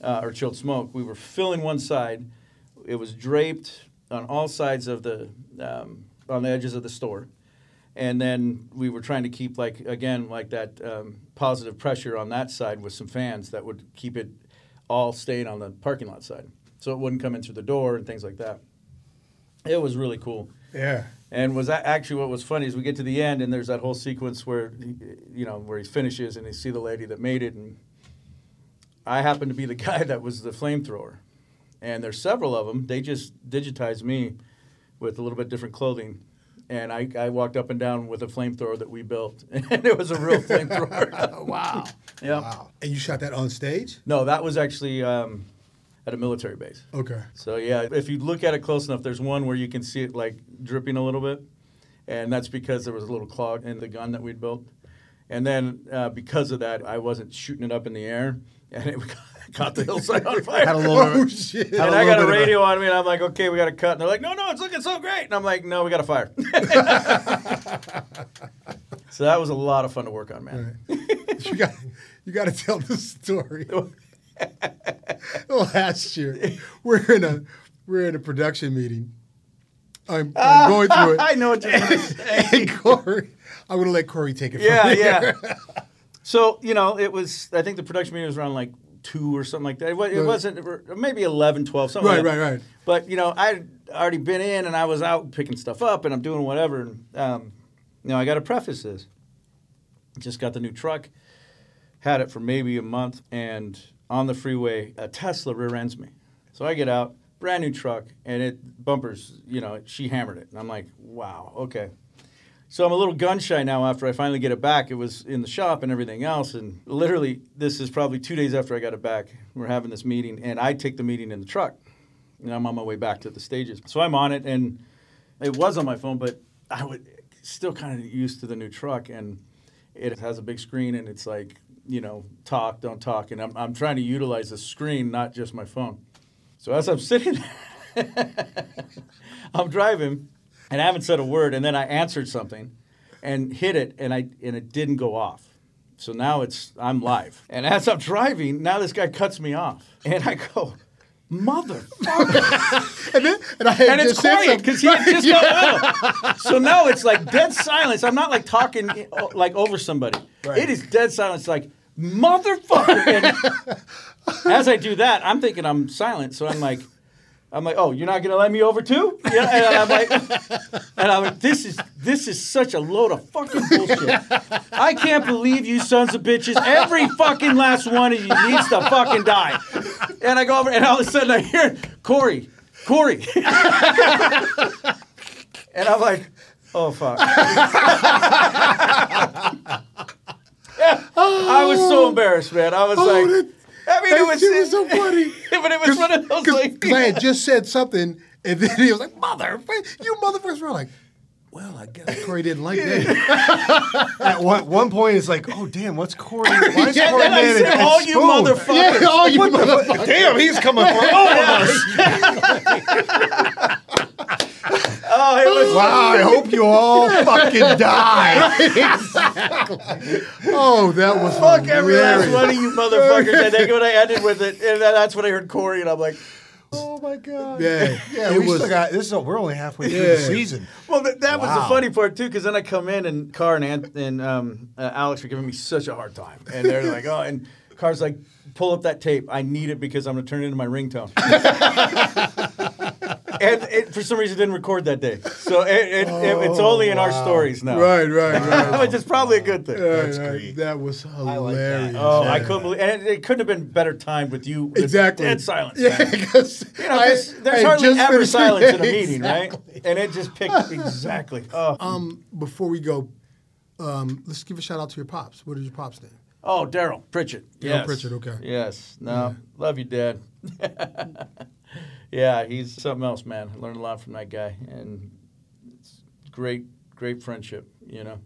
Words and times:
uh, 0.00 0.20
or 0.22 0.32
chilled 0.32 0.56
smoke. 0.56 0.90
We 0.92 1.02
were 1.02 1.14
filling 1.14 1.62
one 1.62 1.78
side. 1.78 2.30
It 2.84 2.96
was 2.96 3.12
draped 3.12 3.84
on 4.10 4.24
all 4.24 4.48
sides 4.48 4.86
of 4.86 5.02
the, 5.02 5.28
um, 5.58 6.04
on 6.28 6.42
the 6.42 6.48
edges 6.48 6.74
of 6.74 6.82
the 6.82 6.88
store. 6.88 7.28
And 7.96 8.20
then 8.20 8.68
we 8.74 8.88
were 8.88 9.00
trying 9.00 9.24
to 9.24 9.28
keep 9.28 9.58
like, 9.58 9.80
again, 9.80 10.28
like 10.28 10.50
that 10.50 10.80
um, 10.84 11.16
positive 11.34 11.76
pressure 11.76 12.16
on 12.16 12.28
that 12.28 12.50
side 12.50 12.80
with 12.80 12.92
some 12.92 13.08
fans 13.08 13.50
that 13.50 13.64
would 13.64 13.82
keep 13.96 14.16
it 14.16 14.28
all 14.88 15.12
staying 15.12 15.46
on 15.46 15.58
the 15.58 15.70
parking 15.70 16.08
lot 16.08 16.22
side. 16.22 16.50
So 16.78 16.92
it 16.92 16.98
wouldn't 16.98 17.20
come 17.20 17.34
in 17.34 17.42
through 17.42 17.54
the 17.54 17.62
door 17.62 17.96
and 17.96 18.06
things 18.06 18.24
like 18.24 18.38
that. 18.38 18.60
It 19.66 19.80
was 19.80 19.96
really 19.96 20.18
cool. 20.18 20.50
Yeah. 20.74 21.04
And 21.32 21.54
was 21.54 21.68
that 21.68 21.84
actually 21.86 22.20
what 22.20 22.28
was 22.28 22.42
funny 22.42 22.66
is 22.66 22.74
we 22.76 22.82
get 22.82 22.96
to 22.96 23.02
the 23.04 23.22
end 23.22 23.40
and 23.40 23.52
there's 23.52 23.68
that 23.68 23.80
whole 23.80 23.94
sequence 23.94 24.46
where 24.46 24.70
he- 24.82 24.96
you 25.40 25.46
know 25.46 25.58
where 25.58 25.78
he 25.78 25.84
finishes 25.84 26.36
and 26.36 26.46
you 26.46 26.52
see 26.52 26.70
the 26.70 26.80
lady 26.80 27.04
that 27.06 27.20
made 27.20 27.42
it 27.42 27.54
and 27.54 27.76
I 29.06 29.22
happen 29.22 29.48
to 29.48 29.54
be 29.54 29.64
the 29.66 29.74
guy 29.88 30.04
that 30.04 30.22
was 30.22 30.42
the 30.42 30.50
flamethrower. 30.50 31.16
And 31.82 32.04
there's 32.04 32.20
several 32.20 32.54
of 32.54 32.66
them. 32.66 32.86
They 32.86 33.00
just 33.00 33.32
digitized 33.48 34.02
me 34.02 34.34
with 34.98 35.18
a 35.18 35.22
little 35.22 35.36
bit 35.38 35.48
different 35.48 35.72
clothing. 35.74 36.20
And 36.68 36.92
I, 36.92 37.08
I 37.18 37.30
walked 37.30 37.56
up 37.56 37.70
and 37.70 37.80
down 37.80 38.06
with 38.06 38.22
a 38.22 38.26
flamethrower 38.26 38.78
that 38.78 38.90
we 38.90 39.02
built. 39.02 39.44
And 39.50 39.84
it 39.86 39.96
was 39.96 40.10
a 40.10 40.20
real 40.20 40.40
flamethrower. 40.48 41.46
wow. 41.46 41.84
yeah. 42.22 42.40
Wow. 42.40 42.70
And 42.82 42.90
you 42.90 42.98
shot 42.98 43.20
that 43.20 43.32
on 43.32 43.48
stage? 43.50 43.98
No, 44.04 44.24
that 44.26 44.44
was 44.44 44.56
actually 44.58 45.02
um, 45.02 45.46
at 46.06 46.14
a 46.14 46.16
military 46.16 46.56
base. 46.56 46.84
Okay. 46.94 47.20
So 47.34 47.56
yeah, 47.56 47.86
if 47.90 48.08
you 48.08 48.18
look 48.18 48.42
at 48.44 48.54
it 48.54 48.60
close 48.60 48.88
enough, 48.88 49.02
there's 49.02 49.20
one 49.20 49.46
where 49.46 49.56
you 49.56 49.68
can 49.68 49.82
see 49.82 50.02
it 50.02 50.14
like 50.14 50.38
dripping 50.62 50.96
a 50.96 51.04
little 51.04 51.20
bit, 51.20 51.42
and 52.08 52.32
that's 52.32 52.48
because 52.48 52.84
there 52.84 52.94
was 52.94 53.04
a 53.04 53.12
little 53.12 53.26
clog 53.26 53.64
in 53.64 53.78
the 53.78 53.88
gun 53.88 54.12
that 54.12 54.22
we'd 54.22 54.40
built. 54.40 54.64
And 55.28 55.46
then 55.46 55.80
uh, 55.92 56.08
because 56.08 56.50
of 56.50 56.60
that, 56.60 56.84
I 56.86 56.98
wasn't 56.98 57.32
shooting 57.32 57.64
it 57.64 57.70
up 57.72 57.86
in 57.86 57.92
the 57.92 58.04
air, 58.04 58.40
and 58.72 58.86
it 58.86 58.98
caught 59.52 59.74
the 59.74 59.84
hillside 59.84 60.26
on 60.26 60.42
fire. 60.42 60.66
Had 60.66 60.76
a 60.76 60.78
little 60.78 60.96
Oh, 61.22 61.26
shit. 61.28 61.72
and 61.72 61.82
I 61.94 62.04
got 62.04 62.18
a 62.20 62.26
bit 62.26 62.34
a- 62.36 62.38
radio 62.40 62.62
on 62.62 62.80
me, 62.80 62.86
and 62.86 62.94
I'm 62.94 63.04
like, 63.04 63.20
okay, 63.20 63.48
we 63.48 63.56
got 63.56 63.66
to 63.66 63.72
cut. 63.72 63.92
And 63.92 64.00
they're 64.00 64.08
like, 64.08 64.20
no, 64.20 64.32
no, 64.34 64.50
it's 64.50 64.60
looking 64.60 64.80
so 64.80 64.98
great. 65.00 65.24
And 65.24 65.34
I'm 65.34 65.44
like, 65.44 65.64
no, 65.64 65.84
we 65.84 65.90
got 65.90 66.00
a 66.00 66.04
fire. 66.04 66.30
so 69.10 69.24
that 69.24 69.38
was 69.40 69.50
a 69.50 69.54
lot 69.54 69.84
of 69.84 69.92
fun 69.92 70.04
to 70.06 70.10
work 70.10 70.30
on, 70.34 70.44
man. 70.44 70.78
Right. 70.88 71.46
you 71.46 71.56
got 71.56 71.72
you 72.24 72.32
got 72.32 72.44
to 72.46 72.52
tell 72.52 72.78
the 72.78 72.96
story. 72.96 73.66
Last 75.48 76.16
year, 76.16 76.38
we're 76.82 77.12
in 77.12 77.24
a 77.24 77.42
we're 77.86 78.06
in 78.08 78.14
a 78.14 78.18
production 78.18 78.74
meeting. 78.74 79.12
I'm, 80.08 80.32
I'm 80.36 80.68
going 80.70 80.88
through 80.88 81.12
it. 81.14 81.20
I 81.20 81.34
know 81.34 81.50
what 81.50 81.62
you're 81.62 81.72
going 81.78 81.86
to 81.88 81.98
say. 81.98 82.46
and 82.52 82.70
Corey, 82.78 83.30
I'm 83.68 83.76
going 83.76 83.86
to 83.86 83.92
let 83.92 84.06
Corey 84.08 84.34
take 84.34 84.54
it. 84.54 84.60
Yeah, 84.60 84.82
from 85.32 85.42
yeah. 85.44 85.54
So 86.22 86.58
you 86.62 86.74
know, 86.74 86.98
it 86.98 87.12
was. 87.12 87.48
I 87.52 87.62
think 87.62 87.76
the 87.76 87.82
production 87.82 88.14
meeting 88.14 88.26
was 88.26 88.38
around 88.38 88.54
like 88.54 88.72
two 89.02 89.36
or 89.36 89.44
something 89.44 89.64
like 89.64 89.78
that. 89.78 89.90
It, 89.90 89.96
wa- 89.96 90.04
it 90.04 90.16
Right. 90.18 90.26
wasn't 90.26 90.96
maybe 90.98 91.22
11, 91.22 91.64
12, 91.64 91.90
something. 91.90 92.06
Right, 92.10 92.18
like 92.18 92.26
right, 92.26 92.52
right. 92.52 92.60
But 92.84 93.08
you 93.08 93.16
know, 93.16 93.32
I'd 93.36 93.66
already 93.90 94.18
been 94.18 94.40
in 94.40 94.66
and 94.66 94.76
I 94.76 94.84
was 94.84 95.00
out 95.02 95.30
picking 95.30 95.56
stuff 95.56 95.80
up 95.82 96.04
and 96.04 96.12
I'm 96.12 96.20
doing 96.22 96.42
whatever. 96.42 96.82
And, 96.82 97.04
um, 97.14 97.52
you 98.04 98.10
know, 98.10 98.16
I 98.18 98.24
got 98.24 98.34
to 98.34 98.40
preface 98.42 98.82
this. 98.82 99.06
Just 100.18 100.38
got 100.38 100.52
the 100.52 100.60
new 100.60 100.70
truck, 100.72 101.08
had 102.00 102.20
it 102.20 102.30
for 102.30 102.40
maybe 102.40 102.76
a 102.76 102.82
month, 102.82 103.22
and 103.30 103.80
on 104.10 104.26
the 104.26 104.34
freeway, 104.34 104.92
a 104.98 105.08
Tesla 105.08 105.54
rear 105.54 105.74
ends 105.74 105.96
me. 105.96 106.08
So 106.52 106.66
I 106.66 106.74
get 106.74 106.88
out, 106.88 107.14
brand 107.38 107.62
new 107.62 107.72
truck, 107.72 108.04
and 108.26 108.42
it 108.42 108.84
bumpers, 108.84 109.40
you 109.46 109.60
know, 109.60 109.80
she 109.86 110.08
hammered 110.08 110.36
it. 110.36 110.48
And 110.50 110.58
I'm 110.58 110.68
like, 110.68 110.88
wow, 110.98 111.52
okay. 111.56 111.90
So 112.68 112.84
I'm 112.84 112.92
a 112.92 112.96
little 112.96 113.14
gun 113.14 113.38
shy 113.38 113.62
now 113.62 113.86
after 113.86 114.06
I 114.06 114.12
finally 114.12 114.40
get 114.40 114.52
it 114.52 114.60
back. 114.60 114.90
It 114.90 114.94
was 114.94 115.22
in 115.22 115.42
the 115.42 115.48
shop 115.48 115.82
and 115.82 115.90
everything 115.90 116.24
else. 116.24 116.54
And 116.54 116.80
literally, 116.86 117.40
this 117.56 117.80
is 117.80 117.88
probably 117.88 118.18
two 118.18 118.36
days 118.36 118.52
after 118.52 118.74
I 118.76 118.80
got 118.80 118.94
it 118.94 119.02
back. 119.02 119.28
We're 119.54 119.66
having 119.68 119.90
this 119.90 120.04
meeting, 120.04 120.42
and 120.42 120.58
I 120.58 120.74
take 120.74 120.96
the 120.96 121.02
meeting 121.02 121.30
in 121.30 121.40
the 121.40 121.46
truck. 121.46 121.76
And 122.42 122.52
I'm 122.52 122.66
on 122.66 122.74
my 122.74 122.82
way 122.82 122.96
back 122.96 123.20
to 123.20 123.30
the 123.30 123.40
stages. 123.40 123.80
So 123.86 124.00
I'm 124.00 124.14
on 124.14 124.32
it, 124.32 124.44
and 124.44 124.84
it 125.40 125.56
was 125.56 125.78
on 125.78 125.84
my 125.84 125.96
phone, 125.96 126.18
but 126.18 126.40
I 126.70 126.84
would 126.84 127.06
still 127.42 127.72
kind 127.72 127.98
of 127.98 128.04
used 128.04 128.40
to 128.40 128.46
the 128.46 128.56
new 128.56 128.68
truck. 128.68 129.08
And 129.08 129.38
it 129.94 130.18
has 130.18 130.38
a 130.38 130.42
big 130.42 130.58
screen, 130.58 130.94
and 130.94 131.08
it's 131.08 131.26
like, 131.26 131.60
you 131.90 132.00
know, 132.00 132.24
talk, 132.44 132.80
don't 132.80 133.00
talk. 133.00 133.32
And 133.32 133.42
I'm, 133.42 133.56
I'm 133.56 133.74
trying 133.74 133.96
to 133.96 134.02
utilize 134.02 134.50
the 134.50 134.58
screen, 134.58 135.10
not 135.10 135.34
just 135.34 135.52
my 135.52 135.64
phone. 135.64 135.98
So 136.58 136.72
as 136.72 136.88
I'm 136.88 136.98
sitting 137.12 137.42
there, 137.94 138.34
I'm 139.54 139.68
driving 139.68 140.28
and 140.70 140.80
I 140.80 140.84
haven't 140.84 141.02
said 141.02 141.18
a 141.18 141.24
word, 141.24 141.52
and 141.52 141.64
then 141.64 141.74
I 141.74 141.84
answered 141.84 142.28
something 142.28 142.76
and 143.22 143.52
hit 143.52 143.74
it, 143.74 143.96
and 143.98 144.14
I 144.14 144.28
and 144.42 144.54
it 144.54 144.72
didn't 144.72 144.96
go 144.96 145.16
off. 145.16 145.58
So 145.96 146.12
now 146.12 146.42
it's 146.42 146.72
I'm 146.78 147.02
live, 147.02 147.44
and 147.50 147.66
as 147.66 147.88
I'm 147.88 147.98
driving, 147.98 148.62
now 148.62 148.78
this 148.78 148.92
guy 148.92 149.08
cuts 149.08 149.40
me 149.40 149.52
off, 149.52 149.84
and 150.04 150.22
I 150.22 150.34
go, 150.36 150.74
motherfucker, 151.30 153.14
and, 153.14 153.24
then, 153.24 153.38
and, 153.58 153.68
I 153.68 153.74
and 153.74 154.00
it's 154.00 154.20
quiet 154.20 154.58
because 154.58 154.80
he 154.80 154.86
just 154.86 155.26
got 155.26 156.04
off. 156.24 156.40
So 156.40 156.58
now 156.58 156.86
it's 156.86 157.04
like 157.04 157.28
dead 157.30 157.52
silence. 157.52 158.04
I'm 158.04 158.14
not 158.14 158.30
like 158.30 158.46
talking 158.46 158.88
like 159.34 159.54
over 159.56 159.76
somebody. 159.76 160.20
Right. 160.44 160.58
It 160.58 160.70
is 160.70 160.86
dead 160.86 161.12
silence, 161.12 161.48
like 161.48 161.68
motherfucker. 161.98 163.80
As 164.46 164.68
I 164.68 164.76
do 164.76 164.94
that, 164.96 165.24
I'm 165.24 165.40
thinking 165.40 165.64
I'm 165.64 165.88
silent, 165.88 166.34
so 166.34 166.46
I'm 166.46 166.60
like. 166.60 166.80
I'm 167.52 167.64
like, 167.64 167.74
oh, 167.76 167.90
you're 167.90 168.06
not 168.06 168.22
gonna 168.22 168.36
let 168.36 168.52
me 168.52 168.62
over 168.62 168.80
too? 168.80 169.18
Yeah, 169.24 169.50
and 169.52 169.74
I'm 169.74 169.88
like, 169.88 170.08
and 170.96 171.10
I'm 171.10 171.24
like, 171.24 171.40
this 171.40 171.64
is 171.64 171.80
this 171.96 172.28
is 172.28 172.40
such 172.40 172.74
a 172.74 172.78
load 172.78 173.10
of 173.10 173.28
fucking 173.30 173.62
bullshit. 173.68 174.20
I 174.72 174.94
can't 174.94 175.26
believe 175.26 175.66
you 175.66 175.80
sons 175.80 176.14
of 176.14 176.22
bitches. 176.22 176.54
Every 176.64 177.08
fucking 177.08 177.56
last 177.56 177.90
one 177.90 178.12
of 178.12 178.20
you 178.20 178.28
needs 178.48 178.68
to 178.68 178.80
fucking 178.82 179.24
die. 179.24 179.58
And 180.22 180.38
I 180.38 180.44
go 180.44 180.60
over, 180.60 180.70
and 180.70 180.84
all 180.84 181.00
of 181.00 181.08
a 181.08 181.10
sudden 181.10 181.32
I 181.32 181.40
hear 181.40 181.76
Corey, 182.04 182.48
Corey, 182.86 183.26
and 185.74 185.88
I'm 185.88 186.00
like, 186.00 186.30
oh 186.72 186.92
fuck. 186.92 187.18
I 191.16 191.64
was 191.66 191.78
so 191.78 192.08
embarrassed, 192.08 192.52
man. 192.52 192.72
I 192.74 192.84
was 192.84 192.98
Oh, 192.98 193.04
like, 193.06 193.26
that- 193.26 193.48
I 193.88 194.00
mean, 194.02 194.14
it 194.14 194.26
was, 194.26 194.40
shit 194.40 194.60
was 194.60 194.70
so 194.70 194.88
funny. 194.88 195.32
but 195.50 195.72
it 195.72 195.80
was 195.80 195.96
one 195.98 196.12
of 196.12 196.28
those 196.28 196.46
like, 196.46 196.74
Because 196.74 196.92
I 196.92 197.00
had 197.00 197.20
just 197.28 197.44
said 197.44 197.66
something, 197.66 198.20
and 198.44 198.60
then 198.60 198.76
he 198.76 198.90
was 198.92 199.00
like, 199.00 199.16
"Mother, 199.16 199.60
you 200.02 200.14
motherfuckers!" 200.22 200.60
We're 200.60 200.70
like, 200.70 200.88
"Well, 201.50 201.76
I 201.76 201.86
guess 201.86 202.24
Corey 202.24 202.42
didn't 202.42 202.62
like 202.62 202.78
that." 202.78 204.16
At 204.20 204.40
one, 204.44 204.66
one 204.66 204.90
point, 204.90 205.16
it's 205.16 205.28
like, 205.28 205.46
oh 205.56 205.66
damn, 205.66 205.96
what's 205.96 206.14
Corey? 206.14 206.48
Why 206.50 206.58
is 206.88 206.96
And 206.96 207.10
Corey 207.10 207.22
then 207.22 207.32
I 207.32 207.42
Man 207.42 207.56
said, 207.56 207.72
and 207.72 207.80
all 207.82 208.00
you 208.02 208.16
motherfuckers. 208.20 209.00
yeah, 209.00 209.06
all 209.08 209.28
you 209.28 209.40
motherfuckers. 209.40 210.06
Damn, 210.06 210.38
he's 210.38 210.58
coming 210.60 210.84
for 210.86 211.08
all 211.12 211.28
of 211.28 211.68
us. 211.68 211.84
Oh, 215.12 215.38
it 215.38 215.66
was 215.66 215.74
Wow, 215.74 216.08
I 216.10 216.22
hope 216.22 216.52
you 216.52 216.64
all 216.64 217.08
fucking 217.24 217.78
die. 217.78 218.56
Oh, 220.52 220.92
that 220.94 221.16
was 221.16 221.38
fuck 221.38 221.66
every 221.68 221.94
last 221.96 222.30
one 222.32 222.50
of 222.50 222.54
you 222.54 222.70
motherfuckers. 222.70 223.44
And 223.46 223.52
then 223.54 223.70
when 223.72 223.82
I 223.82 223.92
ended 223.92 224.22
with 224.22 224.40
it, 224.40 224.60
and 224.62 224.80
that's 224.80 225.16
when 225.16 225.24
I 225.24 225.30
heard 225.30 225.48
Corey, 225.48 225.80
and 225.80 225.90
I'm 225.90 225.98
like, 225.98 226.16
Oh 226.72 227.00
my 227.00 227.16
god. 227.16 227.60
Yeah, 227.60 227.98
Yeah, 228.12 228.32
it 228.34 228.38
we 228.38 228.46
was. 228.46 228.58
still 228.58 228.68
got 228.68 228.92
this. 228.92 229.06
Is, 229.06 229.14
we're 229.14 229.40
only 229.40 229.56
halfway 229.56 229.88
through 229.88 229.98
Yeah. 230.00 230.14
the 230.14 230.18
season. 230.18 230.68
well, 230.88 231.02
th- 231.02 231.16
that 231.18 231.40
was 231.40 231.52
the 231.52 231.62
funny 231.68 231.90
part 231.90 232.14
too, 232.16 232.28
because 232.28 232.44
then 232.44 232.54
I 232.54 232.62
come 232.62 232.88
in 232.88 233.06
and 233.06 233.32
Car 233.34 233.56
and 233.56 233.64
Ant- 233.64 233.94
and 233.96 234.20
um, 234.22 234.68
uh, 234.78 234.90
Alex 234.94 235.24
are 235.24 235.28
giving 235.28 235.44
me 235.46 235.52
such 235.52 235.88
a 235.88 235.94
hard 235.96 236.14
time, 236.14 236.38
and 236.54 236.64
they're 236.64 236.84
like, 236.92 237.06
oh, 237.06 237.22
and 237.22 237.48
Car's 237.76 238.00
like, 238.00 238.18
pull 238.54 238.72
up 238.72 238.82
that 238.82 239.00
tape. 239.00 239.26
I 239.28 239.42
need 239.42 239.70
it 239.70 239.80
because 239.80 240.06
I'm 240.06 240.14
gonna 240.14 240.26
turn 240.26 240.42
it 240.42 240.46
into 240.46 240.56
my 240.56 240.66
ringtone. 240.66 241.10
and 243.40 243.62
it, 243.64 243.94
for 243.94 244.02
some 244.02 244.18
reason, 244.18 244.36
didn't 244.38 244.54
record 244.54 244.84
that 244.84 245.00
day, 245.00 245.20
so 245.20 245.62
it, 245.62 245.70
it, 245.70 246.08
it, 246.08 246.50
it's 246.50 246.58
only 246.58 246.90
in 246.90 246.98
our 246.98 247.10
stories 247.12 247.64
now. 247.64 247.78
Right, 247.80 248.04
right, 248.04 248.40
right. 248.40 248.80
Which 248.86 248.94
is 248.94 249.04
probably 249.04 249.38
a 249.38 249.40
good 249.40 249.66
thing. 249.66 249.76
Right, 249.80 249.90
That's 249.90 250.18
right. 250.18 250.30
great. 250.30 250.56
That 250.56 250.78
was 250.80 251.04
like 251.04 251.34
hilarious. 251.34 251.92
that. 251.92 251.98
Oh, 252.00 252.22
I 252.22 252.40
couldn't 252.40 252.62
believe, 252.62 252.80
and 252.80 253.06
it, 253.06 253.22
couldn't 253.22 253.40
have 253.40 253.46
been 253.58 253.70
better 253.70 253.94
timed 253.94 254.30
with 254.32 254.46
you. 254.46 254.72
Exactly. 254.76 255.24
Dead 255.26 255.40
silence. 255.40 255.78
Yeah, 255.80 256.10
because 256.10 256.64
You 256.78 256.88
know, 256.88 256.98
'cause 256.98 257.34
there's 257.42 257.62
hardly 257.64 257.88
ever 257.98 258.24
silence 258.26 258.66
in 258.66 258.80
a 258.80 258.82
meeting, 258.92 259.22
right? 259.22 259.54
And 259.84 259.98
it 259.98 260.12
just 260.12 260.34
picked 260.34 260.70
exactly. 260.70 261.44
Oh, 261.52 261.76
Um, 261.80 262.24
before 262.38 262.68
we 262.68 262.80
go, 262.80 263.08
um, 263.78 264.22
let's 264.26 264.44
give 264.44 264.58
a 264.58 264.62
shout 264.62 264.78
out 264.80 264.90
to 264.90 264.96
your 264.96 265.06
pops. 265.06 265.46
What 265.46 265.56
is 265.58 265.64
your 265.64 265.72
pops 265.72 266.02
name? 266.02 266.12
oh 266.42 266.66
Daryl 266.66 267.02
Pritchett. 267.10 267.44
Daryl 267.60 267.64
Yes. 267.64 267.86
Pritchett, 267.86 268.12
okay. 268.12 268.36
Yes. 268.42 268.96
No, 269.00 269.36
love 269.58 269.76
you, 269.78 269.84
Dad. 269.84 270.20
Yeah, 272.12 272.44
he's 272.46 272.80
something 272.80 273.04
else, 273.04 273.24
man. 273.24 273.50
I 273.54 273.58
learned 273.58 273.76
a 273.76 273.80
lot 273.80 274.00
from 274.00 274.14
that 274.14 274.28
guy, 274.28 274.56
and 274.68 275.10
it's 275.78 276.00
great, 276.30 276.64
great 276.94 277.22
friendship. 277.22 277.68
You 277.86 278.04
know, 278.04 278.18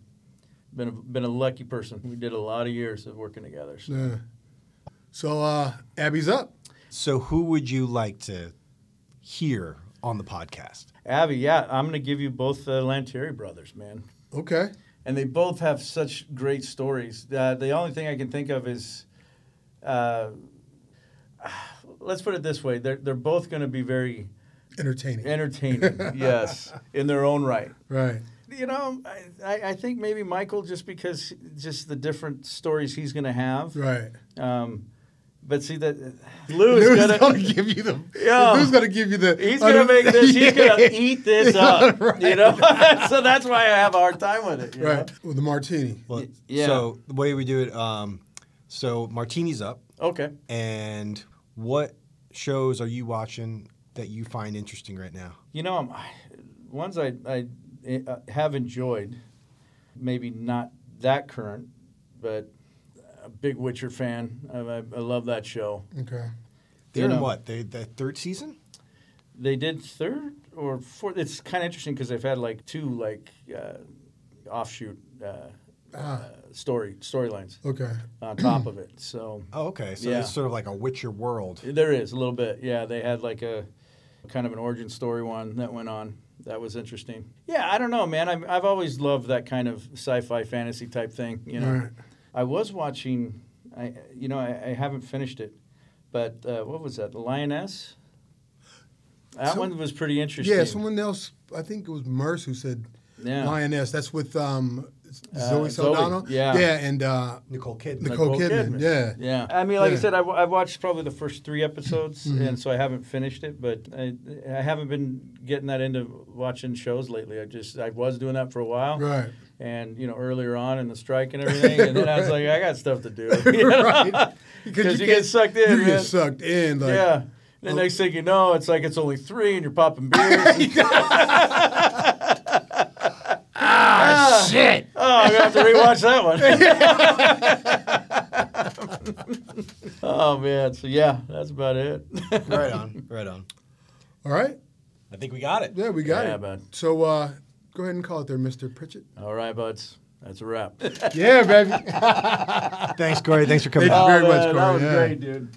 been 0.75 0.89
a, 0.89 0.93
been 0.93 1.25
a 1.25 1.29
lucky 1.29 1.65
person. 1.65 2.01
We 2.05 2.17
did 2.17 2.33
a 2.33 2.39
lot 2.39 2.67
of 2.67 2.73
years 2.73 3.07
of 3.07 3.17
working 3.17 3.43
together. 3.43 3.79
So. 3.79 3.93
Yeah. 3.93 4.17
So 5.11 5.43
uh, 5.43 5.73
Abby's 5.97 6.29
up. 6.29 6.55
So, 6.91 7.19
who 7.19 7.45
would 7.47 7.69
you 7.69 7.87
like 7.87 8.21
to 8.21 8.53
hear 9.21 9.79
on 10.03 10.17
the 10.19 10.25
podcast? 10.25 10.87
Abby, 11.07 11.37
yeah, 11.37 11.67
I'm 11.69 11.85
going 11.85 11.93
to 11.95 11.99
give 11.99 12.21
you 12.21 12.31
both 12.31 12.65
the 12.65 12.81
Lantieri 12.83 13.37
brothers, 13.37 13.75
man. 13.75 14.05
Okay. 14.33 14.69
and 15.05 15.17
they 15.17 15.25
both 15.25 15.61
have 15.61 15.83
such 15.83 16.33
great 16.35 16.65
stories. 16.65 17.27
Uh, 17.33 17.55
the 17.55 17.71
only 17.71 17.91
thing 17.93 18.07
I 18.09 18.17
can 18.17 18.31
think 18.31 18.49
of 18.49 18.67
is, 18.67 19.07
uh, 19.83 20.31
let's 22.05 22.23
put 22.23 22.35
it 22.35 22.43
this 22.43 22.63
way: 22.63 22.79
they're 22.79 22.97
they're 22.97 23.15
both 23.15 23.51
going 23.51 23.63
to 23.63 23.69
be 23.69 23.83
very 23.83 24.29
Entertaining. 24.79 25.27
entertaining. 25.27 25.99
yes, 26.17 26.73
in 26.93 27.07
their 27.07 27.25
own 27.25 27.45
right. 27.45 27.71
right. 27.89 28.21
You 28.51 28.67
know, 28.67 29.01
I, 29.05 29.23
I 29.45 29.69
I 29.71 29.75
think 29.75 29.99
maybe 29.99 30.23
Michael 30.23 30.63
just 30.63 30.87
because 30.87 31.33
just 31.57 31.89
the 31.89 31.97
different 31.97 32.47
stories 32.47 32.95
he's 32.95 33.13
going 33.13 33.25
to 33.25 33.33
have. 33.33 33.75
Right. 33.75 34.11
Um, 34.39 34.87
but 35.47 35.63
see 35.63 35.77
that 35.77 35.97
Lou 36.49 36.77
is 36.77 36.89
Lou's 36.89 37.07
going 37.07 37.19
gonna 37.21 37.39
give 37.53 37.69
you 37.69 37.83
the. 37.83 38.01
Yeah. 38.19 38.53
Lou's 38.53 38.71
gonna 38.71 38.89
give 38.89 39.11
you 39.11 39.19
the. 39.19 39.37
He's 39.37 39.61
gonna 39.61 39.85
make 39.85 40.07
this. 40.07 40.35
He's 40.35 40.53
gonna 40.53 40.89
eat 40.93 41.25
this 41.25 41.55
up. 41.55 42.01
You 42.21 42.35
know, 42.37 42.57
so 43.09 43.21
that's 43.21 43.45
why 43.45 43.65
I 43.65 43.77
have 43.77 43.95
a 43.95 43.99
hard 43.99 44.19
time 44.19 44.47
with 44.47 44.61
it. 44.63 44.77
you 44.77 44.83
know? 44.83 44.95
Right. 44.95 45.13
With 45.23 45.37
the 45.37 45.43
martini. 45.43 46.03
Well, 46.09 46.25
yeah. 46.49 46.67
So 46.67 47.01
the 47.09 47.15
way 47.15 47.35
we 47.35 47.45
do 47.45 47.61
it, 47.63 47.75
um, 47.75 48.21
so 48.69 49.07
Martini's 49.09 49.61
up, 49.61 49.81
Okay. 50.01 50.31
and 50.49 51.23
what 51.55 51.95
shows 52.33 52.81
are 52.81 52.87
you 52.87 53.07
watching 53.07 53.69
that 53.95 54.09
you 54.09 54.25
find 54.25 54.57
interesting 54.57 54.99
right 54.99 55.15
now? 55.15 55.33
You 55.53 55.63
know, 55.63 55.79
I'm, 55.79 55.93
ones 56.71 56.99
I, 56.99 57.13
I 57.27 57.47
uh, 58.07 58.17
have 58.29 58.55
enjoyed, 58.55 59.17
maybe 59.97 60.31
not 60.31 60.71
that 61.01 61.29
current, 61.29 61.69
but 62.21 62.51
a 63.23 63.29
big 63.29 63.57
Witcher 63.57 63.91
fan. 63.91 64.41
I, 64.53 64.59
I, 64.59 64.77
I 64.79 65.01
love 65.01 65.27
that 65.27 65.47
show. 65.47 65.85
Okay. 66.01 66.31
They're 66.93 67.09
You 67.09 67.15
in 67.15 67.21
what? 67.21 67.47
They 67.47 67.63
the 67.63 67.85
third 67.85 68.19
season? 68.19 68.59
They 69.37 69.57
did 69.57 69.83
third 69.83 70.35
or 70.57 70.79
fourth. 70.79 71.17
It's 71.17 71.41
kind 71.41 71.63
of 71.63 71.67
interesting 71.67 71.95
because 71.95 72.09
they've 72.09 72.23
had 72.23 72.39
like 72.39 72.65
two 72.67 72.89
like 72.89 73.31
uh, 73.55 73.79
offshoot 74.49 74.99
uh, 75.25 75.49
Ah. 75.97 76.25
Story 76.57 76.95
storylines 77.01 77.59
Okay. 77.65 77.91
on 78.23 78.37
top 78.37 78.67
of 78.67 78.79
it. 78.79 78.93
So 78.97 79.43
Oh, 79.53 79.67
okay. 79.69 79.95
So 79.95 80.11
Yeah. 80.11 80.21
it's 80.21 80.31
sort 80.33 80.47
of 80.47 80.53
like 80.53 80.67
a 80.67 80.73
Witcher 80.73 81.11
world. 81.11 81.61
There 81.65 81.93
is 81.93 82.13
a 82.13 82.17
little 82.17 82.33
bit. 82.33 82.61
Yeah, 82.63 82.85
they 82.87 83.01
had 83.03 83.23
like 83.23 83.43
a 83.43 83.67
kind 84.29 84.47
of 84.47 84.53
an 84.53 84.59
origin 84.59 84.89
story 84.89 85.23
one 85.23 85.57
that 85.57 85.73
went 85.73 85.89
on. 85.89 86.17
That 86.47 86.61
was 86.61 86.77
interesting. 86.77 87.31
Yeah, 87.47 87.69
I 87.71 87.79
don't 87.79 87.91
know, 87.91 88.07
man. 88.07 88.29
I've, 88.29 88.45
I've 88.49 88.65
always 88.65 89.01
loved 89.01 89.29
that 89.29 89.47
kind 89.47 89.69
of 89.69 89.89
sci-fi 89.95 90.43
fantasy 90.45 90.87
type 90.87 91.13
thing. 91.13 91.41
You 91.47 91.61
know, 91.61 91.73
Right. 91.73 91.91
I 92.35 92.43
was 92.45 92.73
watching. 92.73 93.41
I 93.77 93.95
you 94.15 94.29
know 94.29 94.39
I, 94.39 94.71
I 94.71 94.75
haven't 94.75 95.03
finished 95.03 95.41
it, 95.41 95.55
but 96.13 96.45
uh, 96.47 96.63
what 96.65 96.81
was 96.81 96.97
that? 96.97 97.13
The 97.13 97.19
Lioness. 97.19 97.95
That 99.37 99.55
So- 99.55 99.61
one 99.61 99.77
was 99.79 99.93
pretty 99.93 100.21
interesting. 100.21 100.57
Yeah. 100.57 100.65
Someone 100.65 100.99
else. 100.99 101.33
I 101.57 101.63
think 101.63 101.89
it 101.89 101.91
was 101.91 102.05
Merce 102.05 102.45
who 102.45 102.55
said 102.55 102.85
Yeah. 103.23 103.45
lioness. 103.47 103.91
That's 103.93 104.13
with 104.13 104.37
um, 104.37 104.89
Uh, 105.35 105.39
Zoe 105.39 105.71
Zoe, 105.71 105.71
Saldana. 105.71 106.25
yeah. 106.29 106.57
Yeah, 106.57 106.79
and 106.79 107.03
uh, 107.03 107.41
Nicole 107.51 107.77
Kidman. 107.77 108.03
Nicole, 108.03 108.31
Nicole 108.33 108.41
Kidman. 108.41 108.69
Kidman. 108.79 108.81
Yeah. 108.81 109.15
Yeah, 109.19 109.47
I 109.51 109.65
mean, 109.65 109.79
like 109.79 109.91
Yeah. 109.93 109.97
I 109.99 110.01
said, 110.01 110.15
I've, 110.15 110.29
I've 110.29 110.51
watched 110.51 110.81
probably 110.81 111.03
the 111.03 111.11
first 111.11 111.45
three 111.45 111.63
episodes, 111.63 112.27
Mm-hmm. 112.27 112.43
and 112.43 112.59
so 112.59 112.71
I 112.71 112.77
haven't 112.77 113.05
finished 113.05 113.45
it. 113.45 113.61
But 113.61 113.87
I, 113.97 114.15
I 114.49 114.63
haven't 114.63 114.89
been 114.89 115.21
getting 115.45 115.67
that 115.67 115.81
into 115.81 116.27
watching 116.29 116.75
shows 116.75 117.11
lately. 117.11 117.41
I 117.41 117.45
just 117.45 117.79
I 117.79 117.91
was 117.91 118.19
doing 118.19 118.35
that 118.35 118.53
for 118.53 118.61
a 118.61 118.65
while, 118.65 118.99
Right. 118.99 119.31
and 119.61 119.99
you 119.99 120.07
know 120.07 120.15
earlier 120.17 120.57
on 120.57 120.79
in 120.79 120.89
the 120.89 120.97
strike 120.97 121.35
and 121.35 121.43
everything. 121.43 121.81
And 121.81 121.97
then 121.97 122.09
I 122.09 122.19
was 122.21 122.29
like, 122.37 122.47
I 122.47 122.61
got 122.61 122.77
stuff 122.77 123.03
to 123.03 123.11
do. 123.11 123.31
You 123.53 123.69
right. 123.71 124.33
Because 124.65 124.99
you, 124.99 125.05
get 125.07 125.27
sucked 125.27 125.57
in. 125.59 125.71
You 125.71 125.77
man. 125.77 125.87
get 125.87 126.01
sucked 126.03 126.41
in. 126.41 126.79
Like, 126.81 126.95
yeah. 126.95 127.23
The 127.61 127.73
next 127.75 127.97
thing 127.99 128.13
you 128.15 128.23
know, 128.23 128.53
it's 128.55 128.67
like 128.69 128.83
it's 128.83 128.97
only 128.99 129.17
three, 129.19 129.55
and 129.55 129.63
you're 129.63 129.73
popping 129.73 130.09
beers. 130.11 130.57
Ah, 133.97 134.49
shit. 134.51 134.89
oh, 134.97 135.17
I'm 135.23 135.31
gonna 135.33 135.45
have 135.45 135.53
to 135.53 135.63
rewatch 135.63 136.01
that 136.03 136.25
one. 136.25 136.41
oh 140.03 140.39
man, 140.39 140.75
so 140.75 140.87
yeah, 140.87 141.19
that's 141.29 141.51
about 141.51 141.77
it. 141.77 142.05
right 142.49 142.73
on, 142.73 143.07
right 143.09 143.27
on. 143.27 143.45
All 144.25 144.33
right. 144.33 144.59
I 145.13 145.17
think 145.17 145.33
we 145.33 145.39
got 145.41 145.63
it. 145.63 145.73
Yeah, 145.77 145.91
we 145.91 146.03
got 146.03 146.27
Yeah, 146.27 146.35
it. 146.35 146.41
bud. 146.41 146.63
So 146.73 147.03
uh, 147.03 147.31
go 147.75 147.83
ahead 147.85 147.95
and 147.95 148.03
call 148.05 148.21
it 148.21 148.27
there, 148.27 148.39
Mr. 148.39 148.75
Pritchett. 148.75 149.05
All 149.21 149.35
right, 149.35 149.55
buds, 149.55 149.99
that's 150.23 150.41
a 150.41 150.47
wrap. 150.47 150.75
Yeah, 151.15 151.43
baby. 151.45 151.71
Thanks, 152.99 153.21
Corey. 153.21 153.47
Thanks 153.47 153.65
for 153.65 153.71
coming. 153.71 153.91
Thank 153.91 154.01
you 154.01 154.13
very 154.13 154.23
much, 154.27 154.47
Oh, 154.49 154.53
man, 154.55 154.55
Corey. 154.55 154.55
That 154.55 154.73
was 154.75 154.83
Yeah. 154.83 154.95
great, 155.07 155.21
dude. 155.21 155.55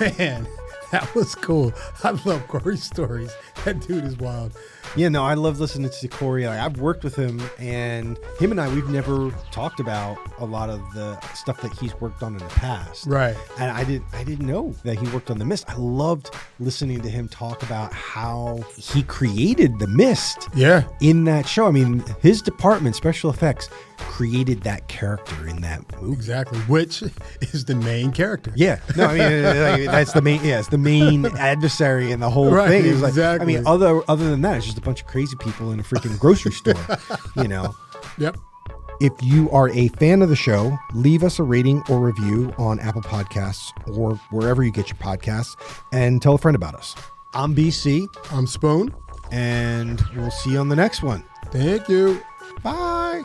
Man, 0.00 0.46
that 0.92 1.12
was 1.14 1.34
cool. 1.34 1.72
I 2.04 2.10
love 2.24 2.46
Corey's 2.48 2.82
stories. 2.82 3.34
That 3.64 3.80
dude 3.80 4.04
is 4.04 4.16
wild. 4.18 4.56
Yeah, 4.94 5.08
no, 5.08 5.24
I 5.24 5.34
love 5.34 5.58
listening 5.60 5.90
to 5.90 6.08
Corey. 6.08 6.46
Like, 6.46 6.60
I've 6.60 6.78
worked 6.80 7.02
with 7.04 7.16
him, 7.16 7.42
and 7.58 8.18
him 8.38 8.50
and 8.50 8.60
I, 8.60 8.72
we've 8.72 8.88
never 8.88 9.30
talked 9.50 9.80
about 9.80 10.16
a 10.38 10.44
lot 10.44 10.70
of 10.70 10.80
the 10.94 11.18
stuff 11.34 11.60
that 11.62 11.72
he's 11.78 11.94
worked 12.00 12.22
on 12.22 12.32
in 12.34 12.38
the 12.38 12.44
past. 12.46 13.06
Right. 13.06 13.36
And 13.58 13.70
I 13.70 13.84
didn't, 13.84 14.06
I 14.12 14.22
didn't 14.24 14.46
know 14.46 14.74
that 14.84 14.98
he 14.98 15.06
worked 15.08 15.30
on 15.30 15.38
the 15.38 15.44
Mist. 15.44 15.64
I 15.68 15.74
loved 15.76 16.30
listening 16.60 17.00
to 17.02 17.10
him 17.10 17.28
talk 17.28 17.62
about 17.62 17.92
how 17.92 18.60
he 18.76 19.02
created 19.02 19.78
the 19.78 19.88
Mist 19.88 20.48
Yeah. 20.54 20.84
in 21.00 21.24
that 21.24 21.46
show. 21.48 21.66
I 21.66 21.72
mean, 21.72 22.04
his 22.22 22.40
department, 22.40 22.94
special 22.96 23.28
effects, 23.30 23.68
created 23.98 24.62
that 24.62 24.88
character 24.88 25.46
in 25.46 25.60
that 25.62 25.84
movie. 26.00 26.14
Exactly. 26.14 26.58
Which 26.60 27.02
is 27.40 27.64
the 27.64 27.74
main 27.74 28.12
character. 28.12 28.52
Yeah, 28.56 28.80
no, 28.96 29.06
I 29.06 29.18
mean 29.18 29.42
like, 29.44 29.84
that's 29.86 30.12
the 30.12 30.22
main. 30.22 30.44
Yeah, 30.44 30.58
it's 30.58 30.68
the 30.68 30.78
main 30.78 31.26
adversary 31.38 32.12
in 32.12 32.20
the 32.20 32.30
whole 32.30 32.50
Right, 32.50 32.68
thing. 32.82 33.00
Was 33.00 33.16
like, 33.16 33.40
I 33.40 33.44
mean, 33.44 33.66
other 33.66 34.02
other 34.08 34.28
than 34.30 34.42
that, 34.42 34.56
it's 34.58 34.66
just 34.66 34.78
a 34.78 34.82
bunch 34.82 35.00
of 35.02 35.06
crazy 35.06 35.36
people 35.38 35.72
in 35.72 35.80
a 35.80 35.82
freaking 35.82 36.18
grocery 36.18 36.52
store. 36.52 36.74
You 37.36 37.48
know, 37.48 37.74
Yep. 38.18 38.38
if 39.00 39.12
you 39.22 39.50
are 39.50 39.68
a 39.70 39.88
fan 39.88 40.22
of 40.22 40.28
the 40.30 40.36
show, 40.36 40.76
leave 40.94 41.22
us 41.22 41.38
a 41.38 41.42
rating 41.42 41.82
or 41.90 42.00
review 42.00 42.52
on 42.56 42.80
Apple 42.80 43.02
Podcasts 43.02 43.70
or 43.94 44.14
wherever 44.30 44.62
you 44.62 44.70
get 44.70 44.88
your 44.88 44.96
podcasts, 44.96 45.54
and 45.92 46.22
tell 46.22 46.34
a 46.34 46.38
friend 46.38 46.56
about 46.56 46.74
us. 46.74 46.94
I'm 47.34 47.54
BC, 47.54 48.06
I'm 48.32 48.46
Spoon. 48.46 48.94
and 49.30 50.00
we'll 50.16 50.30
see 50.30 50.52
you 50.52 50.58
on 50.58 50.68
the 50.70 50.76
next 50.76 51.02
one. 51.02 51.24
Thank 51.50 51.88
you. 51.88 52.22
Bye. 52.66 53.22